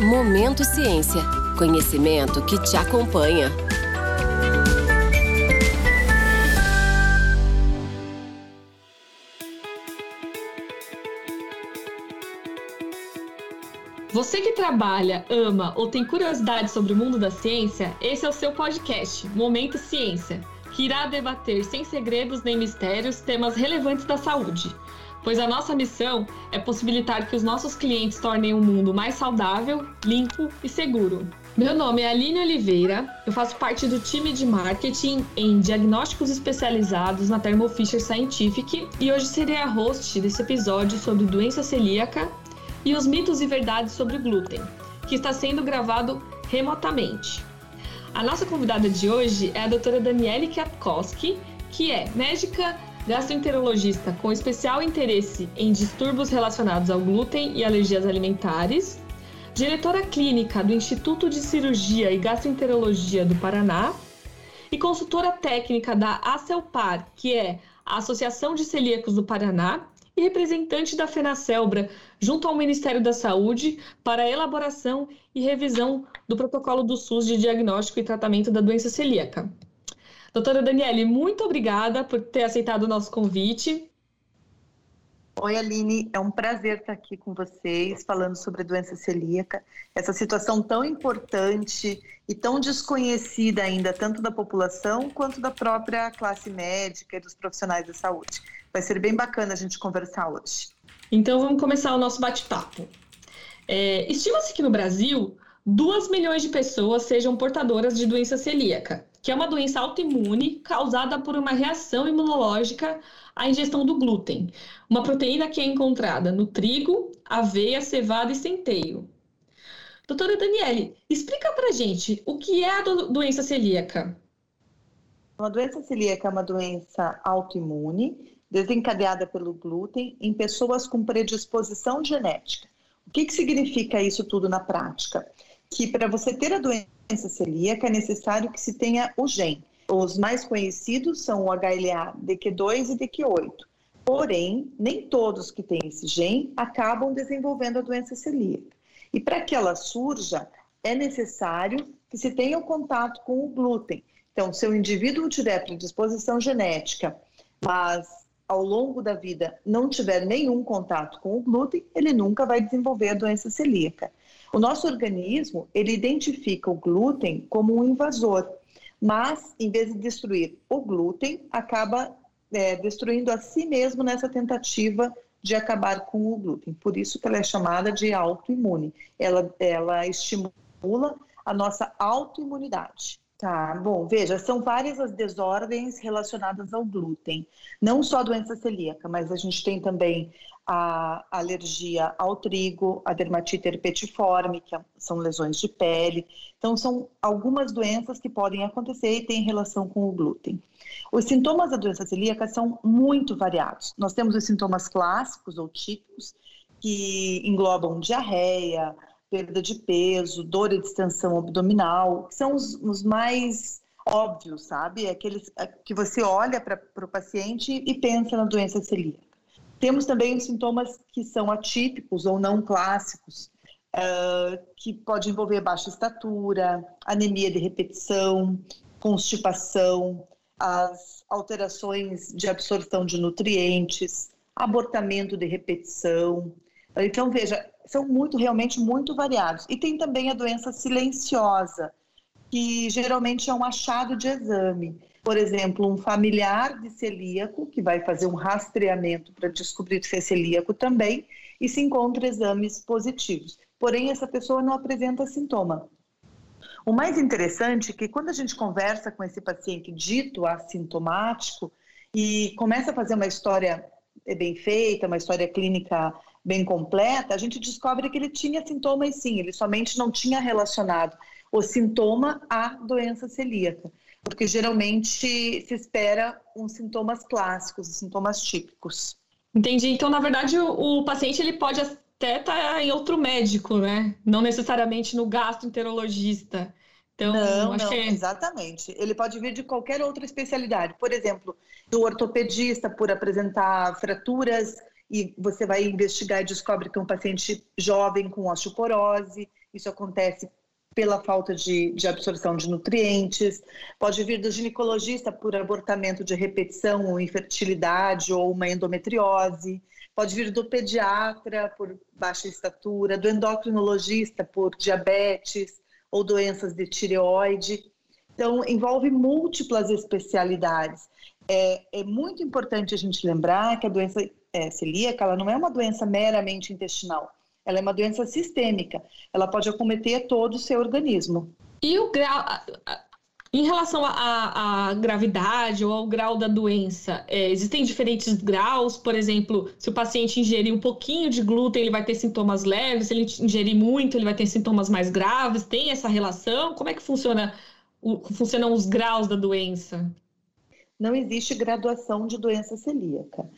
Momento 0.00 0.64
Ciência. 0.64 1.20
Conhecimento 1.58 2.42
que 2.46 2.58
te 2.62 2.74
acompanha. 2.74 3.50
Você 14.10 14.40
que 14.40 14.52
trabalha, 14.52 15.26
ama 15.28 15.74
ou 15.76 15.88
tem 15.88 16.02
curiosidade 16.02 16.70
sobre 16.70 16.94
o 16.94 16.96
mundo 16.96 17.18
da 17.18 17.30
ciência, 17.30 17.94
esse 18.00 18.24
é 18.24 18.28
o 18.28 18.32
seu 18.32 18.52
podcast, 18.52 19.28
Momento 19.28 19.76
Ciência, 19.76 20.40
que 20.72 20.86
irá 20.86 21.08
debater 21.08 21.62
sem 21.62 21.84
segredos 21.84 22.42
nem 22.42 22.56
mistérios 22.56 23.20
temas 23.20 23.54
relevantes 23.54 24.06
da 24.06 24.16
saúde 24.16 24.74
pois 25.22 25.38
a 25.38 25.46
nossa 25.46 25.74
missão 25.74 26.26
é 26.50 26.58
possibilitar 26.58 27.28
que 27.28 27.36
os 27.36 27.42
nossos 27.42 27.74
clientes 27.74 28.18
tornem 28.18 28.54
o 28.54 28.62
mundo 28.62 28.94
mais 28.94 29.14
saudável, 29.14 29.86
limpo 30.04 30.48
e 30.62 30.68
seguro. 30.68 31.28
Meu 31.56 31.74
nome 31.74 32.02
é 32.02 32.10
Aline 32.10 32.40
Oliveira, 32.40 33.08
eu 33.26 33.32
faço 33.32 33.56
parte 33.56 33.86
do 33.86 33.98
time 33.98 34.32
de 34.32 34.46
marketing 34.46 35.26
em 35.36 35.60
diagnósticos 35.60 36.30
especializados 36.30 37.28
na 37.28 37.38
Thermo 37.38 37.68
Fisher 37.68 38.00
Scientific 38.00 38.88
e 38.98 39.12
hoje 39.12 39.26
serei 39.26 39.56
a 39.56 39.66
host 39.66 40.20
desse 40.20 40.40
episódio 40.40 40.96
sobre 40.96 41.26
doença 41.26 41.62
celíaca 41.62 42.28
e 42.84 42.94
os 42.94 43.06
mitos 43.06 43.40
e 43.40 43.46
verdades 43.46 43.92
sobre 43.92 44.16
o 44.16 44.22
glúten, 44.22 44.60
que 45.06 45.16
está 45.16 45.32
sendo 45.32 45.62
gravado 45.62 46.22
remotamente. 46.48 47.44
A 48.14 48.22
nossa 48.22 48.46
convidada 48.46 48.88
de 48.88 49.08
hoje 49.08 49.52
é 49.54 49.64
a 49.64 49.68
doutora 49.68 50.00
Daniele 50.00 50.48
Kwiatkowski, 50.48 51.38
que 51.70 51.92
é 51.92 52.10
médica 52.14 52.76
gastroenterologista 53.10 54.16
com 54.22 54.30
especial 54.30 54.80
interesse 54.80 55.48
em 55.56 55.72
distúrbios 55.72 56.30
relacionados 56.30 56.90
ao 56.90 57.00
glúten 57.00 57.58
e 57.58 57.64
alergias 57.64 58.06
alimentares, 58.06 59.00
diretora 59.52 60.02
clínica 60.06 60.62
do 60.62 60.72
Instituto 60.72 61.28
de 61.28 61.40
Cirurgia 61.40 62.12
e 62.12 62.18
Gastroenterologia 62.18 63.24
do 63.24 63.34
Paraná 63.34 63.92
e 64.70 64.78
consultora 64.78 65.32
técnica 65.32 65.96
da 65.96 66.20
ACELPAR, 66.22 67.08
que 67.16 67.34
é 67.34 67.58
a 67.84 67.98
Associação 67.98 68.54
de 68.54 68.64
Celíacos 68.64 69.16
do 69.16 69.24
Paraná, 69.24 69.88
e 70.16 70.22
representante 70.22 70.94
da 70.94 71.08
FenaCelbra 71.08 71.90
junto 72.20 72.46
ao 72.46 72.54
Ministério 72.54 73.02
da 73.02 73.12
Saúde 73.12 73.80
para 74.04 74.30
elaboração 74.30 75.08
e 75.34 75.40
revisão 75.40 76.04
do 76.28 76.36
protocolo 76.36 76.84
do 76.84 76.96
SUS 76.96 77.26
de 77.26 77.36
diagnóstico 77.38 77.98
e 77.98 78.04
tratamento 78.04 78.52
da 78.52 78.60
doença 78.60 78.88
celíaca. 78.88 79.50
Doutora 80.32 80.62
Daniele, 80.62 81.04
muito 81.04 81.42
obrigada 81.42 82.04
por 82.04 82.20
ter 82.20 82.44
aceitado 82.44 82.84
o 82.84 82.88
nosso 82.88 83.10
convite. 83.10 83.90
Oi, 85.40 85.56
Aline, 85.56 86.08
é 86.12 86.20
um 86.20 86.30
prazer 86.30 86.78
estar 86.78 86.92
aqui 86.92 87.16
com 87.16 87.34
vocês 87.34 88.04
falando 88.04 88.36
sobre 88.36 88.62
a 88.62 88.64
doença 88.64 88.94
celíaca, 88.94 89.64
essa 89.92 90.12
situação 90.12 90.62
tão 90.62 90.84
importante 90.84 92.00
e 92.28 92.34
tão 92.34 92.60
desconhecida 92.60 93.62
ainda, 93.62 93.92
tanto 93.92 94.22
da 94.22 94.30
população 94.30 95.10
quanto 95.10 95.40
da 95.40 95.50
própria 95.50 96.12
classe 96.12 96.48
médica 96.48 97.16
e 97.16 97.20
dos 97.20 97.34
profissionais 97.34 97.84
da 97.84 97.94
saúde. 97.94 98.40
Vai 98.72 98.82
ser 98.82 99.00
bem 99.00 99.16
bacana 99.16 99.54
a 99.54 99.56
gente 99.56 99.80
conversar 99.80 100.28
hoje. 100.28 100.68
Então, 101.10 101.40
vamos 101.40 101.60
começar 101.60 101.92
o 101.92 101.98
nosso 101.98 102.20
bate-papo. 102.20 102.88
É, 103.66 104.06
Estima-se 104.12 104.54
que 104.54 104.62
no 104.62 104.70
Brasil, 104.70 105.36
2 105.66 106.08
milhões 106.08 106.42
de 106.42 106.50
pessoas 106.50 107.02
sejam 107.02 107.36
portadoras 107.36 107.98
de 107.98 108.06
doença 108.06 108.36
celíaca 108.36 109.09
que 109.22 109.30
é 109.30 109.34
uma 109.34 109.46
doença 109.46 109.80
autoimune 109.80 110.56
causada 110.60 111.18
por 111.18 111.36
uma 111.36 111.52
reação 111.52 112.08
imunológica 112.08 113.00
à 113.34 113.48
ingestão 113.48 113.84
do 113.84 113.98
glúten, 113.98 114.50
uma 114.88 115.02
proteína 115.02 115.48
que 115.48 115.60
é 115.60 115.64
encontrada 115.64 116.32
no 116.32 116.46
trigo, 116.46 117.12
aveia, 117.24 117.80
cevada 117.80 118.32
e 118.32 118.34
centeio. 118.34 119.08
Doutora 120.08 120.36
Daniele, 120.36 120.96
explica 121.08 121.52
pra 121.52 121.70
gente 121.70 122.22
o 122.26 122.36
que 122.36 122.64
é 122.64 122.78
a 122.78 122.82
do 122.82 123.08
doença 123.12 123.42
celíaca. 123.42 124.16
Uma 125.38 125.48
doença 125.48 125.80
celíaca 125.82 126.28
é 126.28 126.30
uma 126.30 126.42
doença 126.42 127.20
autoimune 127.24 128.36
desencadeada 128.50 129.26
pelo 129.26 129.54
glúten 129.54 130.16
em 130.20 130.34
pessoas 130.34 130.86
com 130.86 131.04
predisposição 131.04 132.04
genética. 132.04 132.68
O 133.06 133.10
que, 133.10 133.24
que 133.24 133.32
significa 133.32 134.02
isso 134.02 134.24
tudo 134.24 134.48
na 134.48 134.60
prática? 134.60 135.26
Que 135.72 135.86
para 135.86 136.08
você 136.08 136.34
ter 136.34 136.52
a 136.52 136.58
doença 136.58 137.28
celíaca 137.28 137.86
é 137.86 137.90
necessário 137.90 138.50
que 138.50 138.60
se 138.60 138.74
tenha 138.74 139.12
o 139.16 139.26
gene. 139.26 139.64
Os 139.88 140.18
mais 140.18 140.44
conhecidos 140.44 141.22
são 141.22 141.46
o 141.46 141.52
HLA 141.52 142.14
DQ2 142.24 142.90
e 142.90 142.98
DQ8. 142.98 143.52
Porém, 144.04 144.72
nem 144.78 145.08
todos 145.08 145.50
que 145.50 145.62
têm 145.62 145.80
esse 145.84 146.06
gene 146.06 146.52
acabam 146.56 147.12
desenvolvendo 147.12 147.78
a 147.78 147.82
doença 147.82 148.16
celíaca. 148.16 148.76
E 149.12 149.20
para 149.20 149.40
que 149.40 149.54
ela 149.54 149.74
surja, 149.74 150.48
é 150.82 150.94
necessário 150.94 151.88
que 152.08 152.18
se 152.18 152.32
tenha 152.32 152.58
o 152.58 152.62
contato 152.62 153.20
com 153.24 153.44
o 153.44 153.48
glúten. 153.48 154.02
Então, 154.32 154.52
se 154.52 154.66
o 154.66 154.74
indivíduo 154.74 155.28
tiver 155.28 155.64
predisposição 155.64 156.40
genética, 156.40 157.16
mas 157.64 158.08
ao 158.50 158.64
longo 158.64 159.00
da 159.00 159.14
vida 159.14 159.56
não 159.64 159.88
tiver 159.88 160.26
nenhum 160.26 160.64
contato 160.64 161.20
com 161.20 161.36
o 161.36 161.40
glúten, 161.40 161.84
ele 161.94 162.12
nunca 162.12 162.44
vai 162.44 162.60
desenvolver 162.60 163.10
a 163.10 163.14
doença 163.14 163.48
celíaca. 163.48 164.10
O 164.52 164.58
nosso 164.58 164.88
organismo, 164.88 165.68
ele 165.72 165.92
identifica 165.92 166.68
o 166.68 166.74
glúten 166.74 167.46
como 167.48 167.76
um 167.76 167.84
invasor, 167.84 168.50
mas 169.00 169.54
em 169.56 169.70
vez 169.70 169.92
de 169.92 170.00
destruir 170.00 170.58
o 170.68 170.80
glúten, 170.80 171.46
acaba 171.52 172.12
é, 172.52 172.74
destruindo 172.74 173.30
a 173.30 173.38
si 173.38 173.64
mesmo 173.66 174.02
nessa 174.02 174.28
tentativa 174.28 175.14
de 175.40 175.54
acabar 175.54 176.00
com 176.06 176.32
o 176.32 176.36
glúten. 176.36 176.74
Por 176.74 176.96
isso 176.96 177.20
que 177.20 177.28
ela 177.28 177.38
é 177.38 177.44
chamada 177.44 177.92
de 177.92 178.12
autoimune. 178.12 178.92
Ela, 179.16 179.54
ela 179.60 180.08
estimula 180.08 181.14
a 181.46 181.54
nossa 181.54 181.92
autoimunidade. 182.00 183.20
Tá, 183.40 183.74
bom, 183.76 184.06
veja, 184.06 184.38
são 184.38 184.62
várias 184.62 185.00
as 185.00 185.12
desordens 185.12 185.98
relacionadas 185.98 186.74
ao 186.74 186.84
glúten. 186.84 187.46
Não 187.80 188.02
só 188.02 188.18
a 188.18 188.22
doença 188.22 188.54
celíaca, 188.54 189.08
mas 189.08 189.32
a 189.32 189.36
gente 189.36 189.64
tem 189.64 189.80
também 189.80 190.30
a 190.66 191.24
alergia 191.30 192.14
ao 192.18 192.36
trigo, 192.36 193.00
a 193.02 193.14
dermatite 193.14 193.66
herpetiforme, 193.66 194.60
que 194.60 194.76
são 194.98 195.16
lesões 195.16 195.56
de 195.56 195.68
pele. 195.68 196.26
Então, 196.58 196.76
são 196.76 197.08
algumas 197.22 197.72
doenças 197.72 198.20
que 198.20 198.28
podem 198.28 198.62
acontecer 198.62 199.10
e 199.10 199.26
têm 199.26 199.42
relação 199.42 199.88
com 199.88 200.06
o 200.06 200.12
glúten. 200.12 200.62
Os 201.10 201.24
sintomas 201.24 201.70
da 201.70 201.78
doença 201.78 202.04
celíaca 202.04 202.46
são 202.46 202.78
muito 202.84 203.34
variados. 203.38 203.94
Nós 203.96 204.12
temos 204.12 204.34
os 204.34 204.44
sintomas 204.44 204.86
clássicos 204.86 205.56
ou 205.56 205.66
típicos, 205.66 206.34
que 206.78 207.40
englobam 207.42 208.00
diarreia, 208.00 208.94
perda 209.30 209.62
de 209.62 209.76
peso, 209.76 210.42
dor 210.42 210.72
e 210.72 210.80
distensão 210.80 211.38
abdominal, 211.38 212.24
que 212.24 212.34
são 212.34 212.54
os, 212.54 212.74
os 212.74 213.02
mais 213.02 213.80
óbvios, 214.06 214.64
sabe? 214.64 215.08
Aqueles 215.08 215.50
que 215.84 215.94
você 215.94 216.22
olha 216.22 216.60
para 216.60 217.04
o 217.04 217.08
paciente 217.08 217.72
e 217.86 217.94
pensa 217.94 218.36
na 218.36 218.44
doença 218.44 218.80
celíaca. 218.82 219.20
Temos 219.78 220.04
também 220.04 220.38
sintomas 220.40 220.98
que 221.12 221.24
são 221.24 221.50
atípicos 221.50 222.26
ou 222.26 222.38
não 222.38 222.60
clássicos, 222.60 223.50
uh, 223.96 224.58
que 224.76 224.92
pode 224.92 225.30
envolver 225.30 225.60
baixa 225.60 225.88
estatura, 225.88 226.84
anemia 227.06 227.50
de 227.50 227.58
repetição, 227.58 228.58
constipação, 228.98 230.26
as 230.58 231.24
alterações 231.30 232.32
de 232.34 232.48
absorção 232.48 233.06
de 233.06 233.18
nutrientes, 233.18 234.30
abortamento 234.54 235.36
de 235.36 235.46
repetição. 235.46 236.52
Então, 236.96 237.30
veja, 237.30 237.64
são 237.90 238.06
muito, 238.06 238.38
realmente 238.38 238.78
muito 238.78 239.16
variados. 239.16 239.66
E 239.68 239.76
tem 239.76 239.98
também 239.98 240.30
a 240.30 240.34
doença 240.34 240.70
silenciosa, 240.70 241.92
que 242.48 242.88
geralmente 242.88 243.50
é 243.50 243.54
um 243.54 243.64
achado 243.64 244.16
de 244.16 244.28
exame. 244.28 244.96
Por 245.24 245.36
exemplo, 245.36 245.92
um 245.92 245.96
familiar 245.96 246.80
de 246.80 246.88
celíaco, 246.88 247.66
que 247.66 247.82
vai 247.82 248.00
fazer 248.04 248.26
um 248.26 248.34
rastreamento 248.36 249.32
para 249.32 249.48
descobrir 249.48 250.04
se 250.04 250.16
é 250.16 250.20
celíaco 250.20 250.72
também, 250.72 251.26
e 251.60 251.68
se 251.68 251.80
encontra 251.80 252.28
exames 252.28 252.78
positivos. 252.78 253.58
Porém, 253.76 254.10
essa 254.10 254.26
pessoa 254.26 254.62
não 254.62 254.74
apresenta 254.74 255.26
sintoma. 255.26 255.88
O 256.86 256.92
mais 256.92 257.18
interessante 257.18 257.90
é 257.90 257.94
que 257.94 258.08
quando 258.08 258.28
a 258.28 258.32
gente 258.32 258.54
conversa 258.54 259.10
com 259.10 259.24
esse 259.24 259.40
paciente 259.40 259.90
dito 259.90 260.46
assintomático 260.46 261.72
e 262.14 262.54
começa 262.56 262.92
a 262.92 262.94
fazer 262.94 263.14
uma 263.14 263.26
história 263.26 263.84
bem 264.38 264.54
feita, 264.54 265.08
uma 265.08 265.16
história 265.16 265.48
clínica 265.48 266.14
bem 266.44 266.64
completa, 266.64 267.34
a 267.34 267.38
gente 267.38 267.58
descobre 267.58 268.08
que 268.10 268.16
ele 268.16 268.30
tinha 268.30 268.66
sintomas 268.66 269.16
sim, 269.16 269.38
ele 269.38 269.52
somente 269.52 269.98
não 269.98 270.10
tinha 270.10 270.40
relacionado 270.40 271.16
o 271.52 271.60
sintoma 271.62 272.40
à 272.48 272.68
doença 272.74 273.28
celíaca 273.28 273.90
porque 274.22 274.46
geralmente 274.46 275.08
se 275.08 275.74
espera 275.74 276.40
uns 276.56 276.72
sintomas 276.72 277.24
clássicos, 277.24 277.88
sintomas 277.88 278.42
típicos. 278.42 279.16
Entendi. 279.54 279.88
Então, 279.88 280.10
na 280.10 280.20
verdade, 280.20 280.58
o, 280.58 281.00
o 281.00 281.04
paciente 281.04 281.40
ele 281.40 281.54
pode 281.54 281.80
até 281.80 282.38
estar 282.38 282.44
tá 282.44 282.82
em 282.82 282.92
outro 282.92 283.16
médico, 283.16 283.78
né? 283.78 284.14
Não 284.24 284.42
necessariamente 284.42 285.16
no 285.16 285.26
gastroenterologista. 285.26 286.72
Então, 287.14 287.32
não, 287.32 287.76
não, 287.76 287.92
é... 287.92 288.06
exatamente. 288.06 288.94
Ele 288.96 289.14
pode 289.14 289.38
vir 289.40 289.52
de 289.52 289.62
qualquer 289.62 290.02
outra 290.02 290.24
especialidade. 290.24 290.94
Por 290.98 291.12
exemplo, 291.12 291.56
do 291.88 292.02
ortopedista 292.02 292.88
por 292.88 293.10
apresentar 293.10 293.98
fraturas 293.98 294.76
e 295.10 295.34
você 295.36 295.66
vai 295.66 295.84
investigar 295.84 296.40
e 296.40 296.44
descobre 296.44 296.88
que 296.88 296.98
é 296.98 297.02
um 297.02 297.06
paciente 297.06 297.66
jovem 297.76 298.28
com 298.28 298.50
osteoporose 298.50 299.48
Isso 299.74 299.88
acontece 299.88 300.48
pela 300.94 301.22
falta 301.22 301.54
de, 301.54 301.92
de, 301.92 302.08
absorção 302.08 302.56
de 302.56 302.68
nutrientes, 302.68 303.62
pode 303.98 304.22
vir 304.24 304.38
do 304.38 304.50
ginecologista 304.50 305.30
por 305.30 305.54
abortamento 305.54 306.24
de 306.24 306.34
repetição 306.34 307.06
ou 307.06 307.20
infertilidade 307.20 308.32
ou 308.32 308.50
uma 308.50 308.68
endometriose, 308.68 309.80
pode 310.16 310.34
vir 310.34 310.50
do 310.50 310.64
pediatra 310.64 311.68
por 311.76 311.96
baixa 312.12 312.48
estatura, 312.48 313.16
do 313.16 313.28
endocrinologista 313.28 314.42
por 314.42 314.74
diabetes 314.76 315.80
ou 316.10 316.24
doenças 316.24 316.74
de 316.74 316.86
tireoide. 316.86 317.84
Então, 318.34 318.64
envolve 318.66 319.10
múltiplas 319.10 319.90
especialidades. 319.90 321.08
É, 321.48 322.00
é 322.00 322.04
muito 322.04 322.42
importante 322.42 322.94
a 322.94 322.98
gente 322.98 323.24
lembrar 323.24 323.78
que 323.78 323.86
a 323.86 323.90
doença 323.90 324.20
é, 324.52 324.70
celíaca 324.70 325.24
ela 325.24 325.36
não 325.36 325.48
é 325.48 325.56
uma 325.56 325.70
doença 325.70 326.04
meramente 326.06 326.72
intestinal 326.72 327.30
ela 327.64 327.78
é 327.78 327.82
uma 327.82 327.94
doença 327.94 328.26
sistêmica. 328.26 329.02
Ela 329.32 329.46
pode 329.46 329.68
acometer 329.68 330.26
todo 330.26 330.54
o 330.54 330.58
seu 330.58 330.78
organismo. 330.80 331.54
E 331.82 331.98
o 331.98 332.10
grau. 332.10 332.44
Em 333.52 333.64
relação 333.64 334.04
à 334.04 334.94
gravidade 334.94 335.84
ou 335.84 335.92
ao 335.92 336.06
grau 336.06 336.38
da 336.38 336.46
doença, 336.46 337.24
é, 337.26 337.50
existem 337.50 337.82
diferentes 337.82 338.34
graus? 338.34 338.96
Por 338.96 339.12
exemplo, 339.12 339.68
se 339.76 339.88
o 339.88 339.92
paciente 339.92 340.38
ingerir 340.38 340.72
um 340.72 340.78
pouquinho 340.78 341.28
de 341.28 341.42
glúten, 341.42 341.82
ele 341.82 341.90
vai 341.90 342.04
ter 342.04 342.14
sintomas 342.14 342.62
leves, 342.62 343.08
se 343.08 343.14
ele 343.14 343.22
ingerir 343.22 343.74
muito, 343.74 344.16
ele 344.16 344.24
vai 344.24 344.34
ter 344.34 344.46
sintomas 344.46 344.88
mais 344.88 345.10
graves. 345.10 345.64
Tem 345.64 345.90
essa 345.90 346.06
relação? 346.06 346.74
Como 346.74 346.90
é 346.90 346.94
que 346.94 347.02
funciona, 347.02 347.52
o, 348.00 348.20
funcionam 348.32 348.72
os 348.72 348.86
graus 348.86 349.26
da 349.26 349.34
doença? 349.34 350.08
Não 351.00 351.16
existe 351.16 351.54
graduação 351.54 352.26
de 352.26 352.36
doença 352.36 352.76
celíaca. 352.76 353.48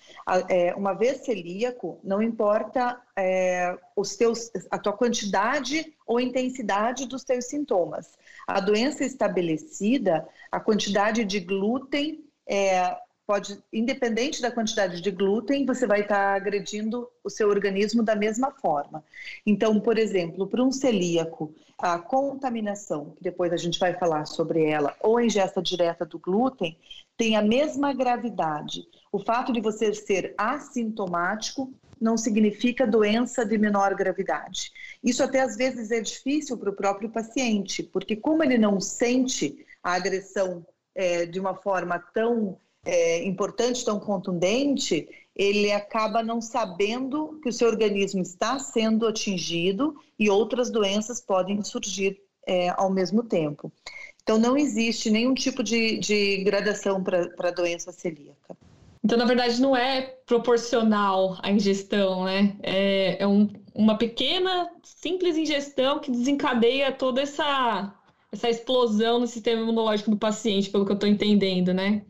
É, 0.48 0.72
uma 0.76 0.92
vez 0.92 1.24
celíaco, 1.24 1.98
não 2.04 2.22
importa 2.22 3.02
é, 3.16 3.76
os 3.96 4.14
teus, 4.14 4.48
a 4.70 4.78
tua 4.78 4.92
quantidade 4.92 5.92
ou 6.06 6.20
intensidade 6.20 7.04
dos 7.04 7.24
teus 7.24 7.46
sintomas. 7.46 8.16
A 8.46 8.60
doença 8.60 9.04
estabelecida, 9.04 10.26
a 10.52 10.60
quantidade 10.60 11.24
de 11.24 11.40
glúten 11.40 12.24
é, 12.46 12.96
pode, 13.26 13.62
independente 13.72 14.42
da 14.42 14.50
quantidade 14.50 15.00
de 15.00 15.10
glúten, 15.10 15.64
você 15.64 15.86
vai 15.86 16.02
estar 16.02 16.34
agredindo 16.34 17.08
o 17.22 17.30
seu 17.30 17.48
organismo 17.48 18.02
da 18.02 18.14
mesma 18.14 18.50
forma. 18.50 19.04
Então, 19.46 19.80
por 19.80 19.98
exemplo, 19.98 20.46
para 20.46 20.62
um 20.62 20.72
celíaco, 20.72 21.54
a 21.78 21.98
contaminação, 21.98 23.10
que 23.16 23.22
depois 23.22 23.52
a 23.52 23.56
gente 23.56 23.78
vai 23.78 23.94
falar 23.94 24.26
sobre 24.26 24.64
ela, 24.64 24.94
ou 25.00 25.16
a 25.16 25.24
ingesta 25.24 25.62
direta 25.62 26.04
do 26.04 26.18
glúten, 26.18 26.76
tem 27.16 27.36
a 27.36 27.42
mesma 27.42 27.92
gravidade. 27.92 28.86
O 29.10 29.18
fato 29.18 29.52
de 29.52 29.60
você 29.60 29.92
ser 29.94 30.34
assintomático 30.36 31.72
não 32.00 32.16
significa 32.16 32.86
doença 32.86 33.44
de 33.44 33.56
menor 33.56 33.94
gravidade. 33.94 34.72
Isso 35.02 35.22
até 35.22 35.40
às 35.40 35.56
vezes 35.56 35.90
é 35.90 36.00
difícil 36.00 36.58
para 36.58 36.70
o 36.70 36.74
próprio 36.74 37.08
paciente, 37.08 37.82
porque 37.82 38.16
como 38.16 38.42
ele 38.42 38.58
não 38.58 38.80
sente 38.80 39.64
a 39.82 39.94
agressão 39.94 40.66
é, 40.94 41.26
de 41.26 41.38
uma 41.38 41.54
forma 41.54 41.98
tão 42.12 42.58
é, 42.84 43.24
importante, 43.24 43.84
tão 43.84 43.98
contundente, 44.00 45.08
ele 45.34 45.72
acaba 45.72 46.22
não 46.22 46.40
sabendo 46.40 47.38
que 47.42 47.48
o 47.48 47.52
seu 47.52 47.68
organismo 47.68 48.20
está 48.20 48.58
sendo 48.58 49.06
atingido 49.06 49.94
e 50.18 50.28
outras 50.28 50.70
doenças 50.70 51.20
podem 51.20 51.62
surgir 51.62 52.20
é, 52.46 52.70
ao 52.70 52.90
mesmo 52.90 53.22
tempo. 53.22 53.72
Então, 54.22 54.38
não 54.38 54.56
existe 54.56 55.10
nenhum 55.10 55.34
tipo 55.34 55.62
de, 55.62 55.98
de 55.98 56.44
gradação 56.44 57.02
para 57.02 57.48
a 57.48 57.50
doença 57.50 57.90
celíaca. 57.92 58.56
Então, 59.04 59.18
na 59.18 59.24
verdade, 59.24 59.60
não 59.60 59.76
é 59.76 60.02
proporcional 60.26 61.36
à 61.42 61.50
ingestão, 61.50 62.24
né? 62.24 62.56
É, 62.62 63.20
é 63.20 63.26
um, 63.26 63.48
uma 63.74 63.98
pequena, 63.98 64.70
simples 64.84 65.36
ingestão 65.36 65.98
que 65.98 66.10
desencadeia 66.10 66.92
toda 66.92 67.20
essa, 67.20 67.92
essa 68.30 68.48
explosão 68.48 69.18
no 69.18 69.26
sistema 69.26 69.62
imunológico 69.62 70.10
do 70.10 70.16
paciente, 70.16 70.70
pelo 70.70 70.84
que 70.84 70.92
eu 70.92 70.94
estou 70.94 71.08
entendendo, 71.08 71.74
né? 71.74 72.02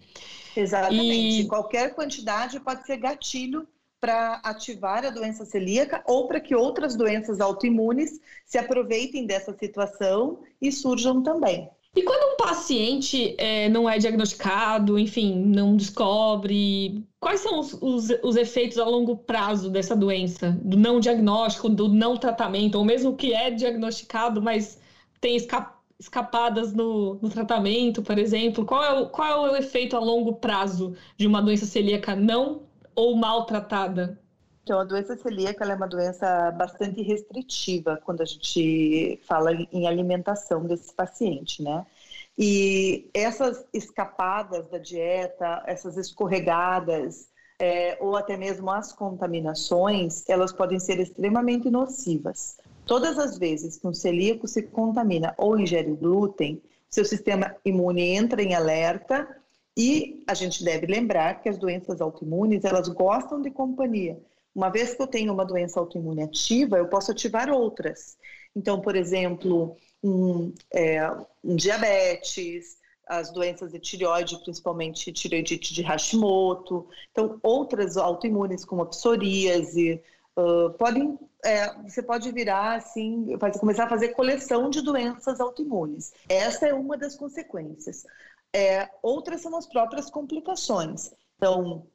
Exatamente. 0.57 1.43
E... 1.43 1.47
Qualquer 1.47 1.95
quantidade 1.95 2.61
pode 2.61 2.87
ser 2.87 2.97
gatilho 2.99 3.67
para 4.01 4.41
ativar 4.43 5.05
a 5.05 5.11
doença 5.11 5.45
celíaca 5.45 6.03
ou 6.07 6.27
para 6.27 6.41
que 6.41 6.57
outras 6.57 6.97
doenças 6.97 7.41
autoimunes 7.41 8.21
se 8.45 8.59
aproveitem 8.59 9.27
dessa 9.27 9.57
situação 9.57 10.41
e 10.61 10.73
surjam 10.73 11.23
também. 11.23 11.71
E 11.95 12.03
quando 12.03 12.33
um 12.33 12.37
paciente 12.37 13.35
é, 13.39 13.69
não 13.69 13.89
é 13.89 13.99
diagnosticado, 13.99 14.99
enfim, 14.99 15.39
não 15.45 15.77
descobre, 15.77 17.05
quais 17.21 17.41
são 17.41 17.61
os, 17.61 17.75
os, 17.75 18.09
os, 18.23 18.37
efeitos 18.37 18.79
a 18.79 18.85
longo 18.85 19.15
prazo 19.15 19.71
dessa 19.71 19.95
doença? 19.95 20.59
Do 20.63 20.77
não 20.77 20.99
diagnóstico, 20.99 21.69
do 21.69 21.89
não 21.89 22.17
tratamento, 22.17 22.77
ou 22.77 22.85
mesmo 22.85 23.15
que 23.15 23.35
é 23.35 23.51
diagnosticado, 23.51 24.41
mas 24.41 24.81
tem 25.21 25.37
escapado 25.37 25.72
escapadas 26.03 26.73
no, 26.73 27.15
no 27.15 27.31
tratamento, 27.31 28.03
por 28.03 28.19
exemplo? 28.19 28.65
Qual 28.65 28.83
é, 28.83 28.93
o, 28.93 29.09
qual 29.09 29.47
é 29.47 29.53
o 29.53 29.57
efeito 29.57 29.97
a 29.97 30.01
longo 30.01 30.35
prazo 30.35 30.97
de 31.17 31.27
uma 31.27 31.41
doença 31.41 31.65
celíaca 31.65 32.17
não 32.17 32.63
ou 32.95 33.17
maltratada? 33.17 34.19
Então, 34.65 34.79
a 34.81 34.85
doença 34.85 35.17
celíaca 35.17 35.65
é 35.65 35.75
uma 35.75 35.89
doença 35.89 36.51
bastante 36.53 37.03
restritiva 37.03 38.01
quando 38.05 38.21
a 38.21 38.25
gente 38.25 39.21
fala 39.27 39.53
em 39.73 39.87
alimentação 39.87 40.65
desse 40.65 40.93
paciente, 40.93 41.63
né? 41.63 41.85
E 42.39 43.11
essas 43.13 43.65
escapadas 43.73 44.69
da 44.69 44.79
dieta, 44.79 45.63
essas 45.67 45.97
escorregadas, 45.97 47.29
é, 47.59 47.97
ou 48.01 48.17
até 48.17 48.37
mesmo 48.37 48.71
as 48.71 48.93
contaminações, 48.93 50.29
elas 50.29 50.53
podem 50.53 50.81
ser 50.81 50.99
extremamente 50.99 51.71
nocivas. 51.71 52.57
Todas 52.93 53.19
as 53.19 53.39
vezes 53.39 53.79
que 53.79 53.89
um 53.89 53.95
celíaco 53.95 54.47
se 54.47 54.65
contamina 54.65 55.35
ou 55.39 55.59
ingere 55.59 55.97
glúten, 55.97 56.61
seu 56.91 57.07
sistema 57.07 57.57
imune 57.65 58.03
entra 58.03 58.43
em 58.43 58.55
alerta 58.55 59.27
e 59.75 60.23
a 60.27 60.35
gente 60.35 60.63
deve 60.63 60.85
lembrar 60.85 61.41
que 61.41 61.49
as 61.49 61.57
doenças 61.57 62.03
autoimunes, 62.03 62.67
elas 62.67 62.89
gostam 62.89 63.41
de 63.41 63.51
companhia. 63.51 64.21
Uma 64.55 64.69
vez 64.69 64.93
que 64.93 65.01
eu 65.01 65.07
tenho 65.07 65.33
uma 65.33 65.47
doença 65.47 65.81
autoimune 65.81 66.23
ativa, 66.23 66.77
eu 66.77 66.87
posso 66.87 67.13
ativar 67.13 67.49
outras. 67.49 68.19
Então, 68.55 68.79
por 68.79 68.95
exemplo, 68.95 69.75
um, 70.05 70.53
é, 70.71 71.01
um 71.43 71.57
diabetes, 71.57 72.77
as 73.07 73.33
doenças 73.33 73.73
de 73.73 73.79
tireoide, 73.79 74.37
principalmente 74.45 75.11
tireoidite 75.15 75.73
de 75.73 75.81
Hashimoto. 75.81 76.87
Então, 77.11 77.41
outras 77.43 77.97
autoimunes 77.97 78.67
como 78.67 78.83
a 78.83 78.87
psoríase, 78.87 79.99
uh, 80.37 80.71
podem 80.75 81.19
é, 81.45 81.73
você 81.83 82.03
pode 82.03 82.31
virar 82.31 82.77
assim, 82.77 83.37
começar 83.59 83.85
a 83.85 83.89
fazer 83.89 84.11
coleção 84.11 84.71
de 84.71 84.81
doenças 84.81 85.41
autoimunes. 85.41 86.13
Essa 86.29 86.69
é 86.69 86.75
uma 86.75 86.97
das 86.97 87.17
consequências. 87.17 88.05
É, 88.55 88.89
outras 89.03 89.41
são 89.41 89.57
as 89.57 89.67
próprias 89.67 90.11
complicações. 90.11 91.13
Então, 91.37 91.87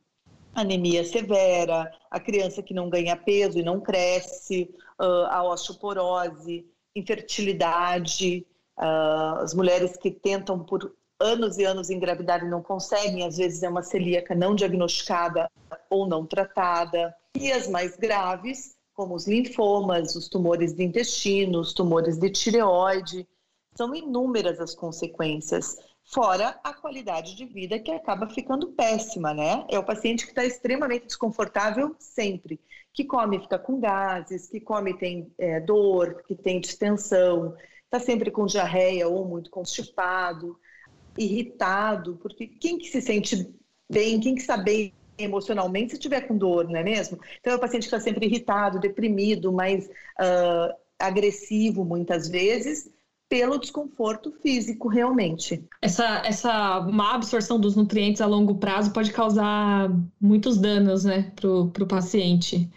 anemia 0.54 1.04
severa, 1.06 1.92
a 2.10 2.20
criança 2.20 2.64
que 2.64 2.74
não 2.74 2.90
ganha 2.90 3.16
peso 3.16 3.60
e 3.60 3.64
não 3.64 3.80
cresce, 3.80 4.74
uh, 5.00 5.28
a 5.30 5.44
osteoporose, 5.44 6.66
infertilidade, 6.96 8.46
uh, 8.78 9.40
as 9.40 9.54
mulheres 9.54 9.96
que 9.96 10.12
tentam 10.12 10.60
por 10.60 10.94
anos 11.20 11.58
e 11.58 11.64
anos 11.64 11.90
engravidar 11.90 12.44
e 12.44 12.50
não 12.50 12.62
conseguem, 12.62 13.26
às 13.26 13.38
vezes 13.38 13.64
é 13.64 13.70
uma 13.70 13.84
celíaca 13.84 14.36
não 14.36 14.56
diagnosticada 14.56 15.50
ou 15.90 16.08
não 16.08 16.26
tratada. 16.26 17.16
E 17.36 17.52
as 17.52 17.68
mais 17.68 17.96
graves, 17.96 18.77
como 18.98 19.14
os 19.14 19.28
linfomas, 19.28 20.16
os 20.16 20.28
tumores 20.28 20.74
de 20.74 20.84
intestino, 20.84 21.60
os 21.60 21.72
tumores 21.72 22.18
de 22.18 22.32
tireoide. 22.32 23.28
São 23.76 23.94
inúmeras 23.94 24.60
as 24.60 24.74
consequências, 24.74 25.78
fora 26.04 26.60
a 26.64 26.74
qualidade 26.74 27.36
de 27.36 27.46
vida 27.46 27.78
que 27.78 27.92
acaba 27.92 28.28
ficando 28.28 28.72
péssima, 28.72 29.36
né? 29.36 29.68
É 29.70 29.78
o 29.78 29.86
paciente 29.86 30.26
que 30.26 30.32
está 30.32 30.44
extremamente 30.44 31.06
desconfortável 31.06 31.96
sempre, 32.00 32.60
que 32.92 33.06
come 33.06 33.40
fica 33.40 33.60
com 33.60 33.80
gases, 33.80 34.50
que 34.50 34.60
come 34.60 34.98
tem 34.98 35.32
é, 35.38 35.60
dor, 35.60 36.24
que 36.24 36.34
tem 36.34 36.60
distensão, 36.60 37.56
está 37.84 38.00
sempre 38.00 38.32
com 38.32 38.48
diarreia 38.48 39.08
ou 39.08 39.24
muito 39.26 39.52
constipado, 39.52 40.58
irritado, 41.16 42.18
porque 42.18 42.48
quem 42.48 42.80
que 42.80 42.88
se 42.88 43.00
sente 43.00 43.48
bem, 43.88 44.20
quem 44.20 44.34
que 44.34 44.42
está 44.42 44.58
bem 44.58 44.92
emocionalmente 45.18 45.94
se 45.94 46.00
tiver 46.00 46.22
com 46.22 46.38
dor, 46.38 46.68
não 46.68 46.78
é 46.78 46.84
mesmo? 46.84 47.20
Então 47.40 47.54
é 47.54 47.56
o 47.56 47.60
paciente 47.60 47.84
que 47.84 47.96
está 47.96 48.00
sempre 48.00 48.26
irritado, 48.26 48.80
deprimido, 48.80 49.52
mais 49.52 49.88
uh, 49.88 50.74
agressivo 51.00 51.84
muitas 51.84 52.28
vezes, 52.28 52.90
pelo 53.30 53.58
desconforto 53.58 54.32
físico 54.42 54.88
realmente. 54.88 55.64
Essa, 55.82 56.22
essa 56.26 56.82
má 56.82 57.16
absorção 57.16 57.60
dos 57.60 57.76
nutrientes 57.76 58.22
a 58.22 58.26
longo 58.26 58.56
prazo 58.56 58.92
pode 58.94 59.12
causar 59.12 59.90
muitos 60.20 60.58
danos, 60.58 61.04
né, 61.04 61.32
para 61.36 61.50
o 61.50 61.88
paciente. 61.88 62.70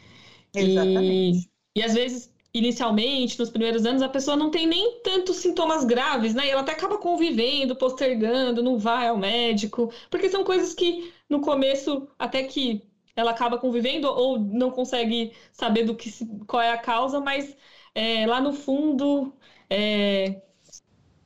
Exatamente. 0.54 1.50
E, 1.76 1.80
e 1.80 1.82
às 1.82 1.94
vezes 1.94 2.30
inicialmente, 2.52 3.38
nos 3.38 3.50
primeiros 3.50 3.87
anos, 3.87 4.02
a 4.02 4.09
pessoa 4.09 4.37
não 4.37 4.50
tem 4.50 4.66
nem 4.66 5.00
tantos 5.02 5.37
sintomas 5.37 5.85
graves, 5.85 6.35
né? 6.35 6.47
E 6.47 6.50
ela 6.50 6.62
até 6.62 6.73
acaba 6.73 6.99
convivendo, 6.99 7.76
postergando, 7.76 8.62
não 8.62 8.78
vai 8.78 9.09
ao 9.09 9.16
médico, 9.19 9.92
porque 10.11 10.28
são 10.28 10.45
coisas 10.45 10.75
que 10.75 11.12
no 11.28 11.40
começo, 11.40 12.09
até 12.19 12.42
que 12.45 12.83
ela 13.14 13.30
acaba 13.33 13.59
convivendo 13.59 14.09
ou 14.09 14.38
não 14.38 14.71
consegue 14.71 15.33
saber 15.52 15.85
do 15.85 15.95
que 15.97 16.11
qual 16.47 16.62
é 16.62 16.73
a 16.73 16.78
causa, 16.78 17.21
mas 17.21 17.57
é, 17.95 18.26
lá 18.26 18.40
no 18.40 18.52
fundo 18.52 19.33
é, 19.69 20.42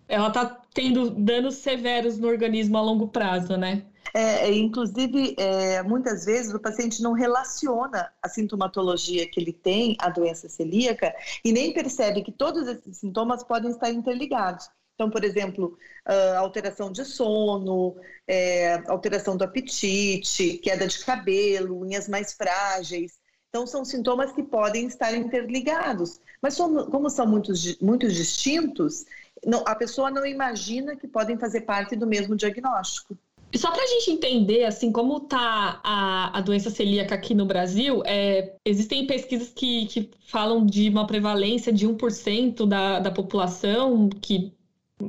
ela 0.08 0.28
está 0.28 0.46
tendo 0.74 1.10
danos 1.10 1.56
severos 1.56 2.18
no 2.18 2.28
organismo 2.28 2.76
a 2.78 2.82
longo 2.82 3.08
prazo, 3.08 3.56
né? 3.56 3.86
É, 4.12 4.52
inclusive, 4.52 5.34
é, 5.38 5.82
muitas 5.82 6.24
vezes 6.24 6.52
o 6.52 6.60
paciente 6.60 7.02
não 7.02 7.12
relaciona 7.12 8.12
a 8.22 8.28
sintomatologia 8.28 9.28
que 9.28 9.40
ele 9.40 9.52
tem 9.52 9.96
à 9.98 10.08
doença 10.08 10.48
celíaca 10.48 11.14
e 11.44 11.52
nem 11.52 11.72
percebe 11.72 12.22
que 12.22 12.30
todos 12.30 12.68
esses 12.68 12.98
sintomas 12.98 13.42
podem 13.42 13.70
estar 13.70 13.90
interligados. 13.90 14.68
Então, 14.94 15.10
por 15.10 15.24
exemplo, 15.24 15.76
uh, 16.08 16.38
alteração 16.38 16.90
de 16.90 17.04
sono, 17.04 17.96
é, 18.28 18.74
alteração 18.88 19.36
do 19.36 19.42
apetite, 19.42 20.58
queda 20.58 20.86
de 20.86 21.04
cabelo, 21.04 21.80
unhas 21.80 22.08
mais 22.08 22.32
frágeis. 22.32 23.18
Então, 23.48 23.66
são 23.66 23.84
sintomas 23.84 24.32
que 24.32 24.42
podem 24.42 24.86
estar 24.86 25.12
interligados. 25.14 26.20
Mas, 26.40 26.56
como 26.56 27.10
são 27.10 27.26
muitos, 27.26 27.78
muito 27.80 28.08
distintos, 28.08 29.04
não, 29.44 29.64
a 29.66 29.74
pessoa 29.74 30.10
não 30.10 30.24
imagina 30.24 30.96
que 30.96 31.08
podem 31.08 31.38
fazer 31.38 31.62
parte 31.62 31.96
do 31.96 32.06
mesmo 32.06 32.36
diagnóstico. 32.36 33.16
Só 33.56 33.70
para 33.70 33.84
a 33.84 33.86
gente 33.86 34.10
entender, 34.10 34.64
assim, 34.64 34.90
como 34.90 35.18
está 35.18 35.80
a, 35.84 36.38
a 36.38 36.40
doença 36.40 36.70
celíaca 36.70 37.14
aqui 37.14 37.34
no 37.34 37.46
Brasil, 37.46 38.02
é, 38.04 38.56
existem 38.64 39.06
pesquisas 39.06 39.50
que, 39.50 39.86
que 39.86 40.10
falam 40.26 40.66
de 40.66 40.88
uma 40.88 41.06
prevalência 41.06 41.72
de 41.72 41.86
1% 41.86 42.66
da, 42.66 42.98
da 42.98 43.10
população, 43.12 44.08
que, 44.08 44.52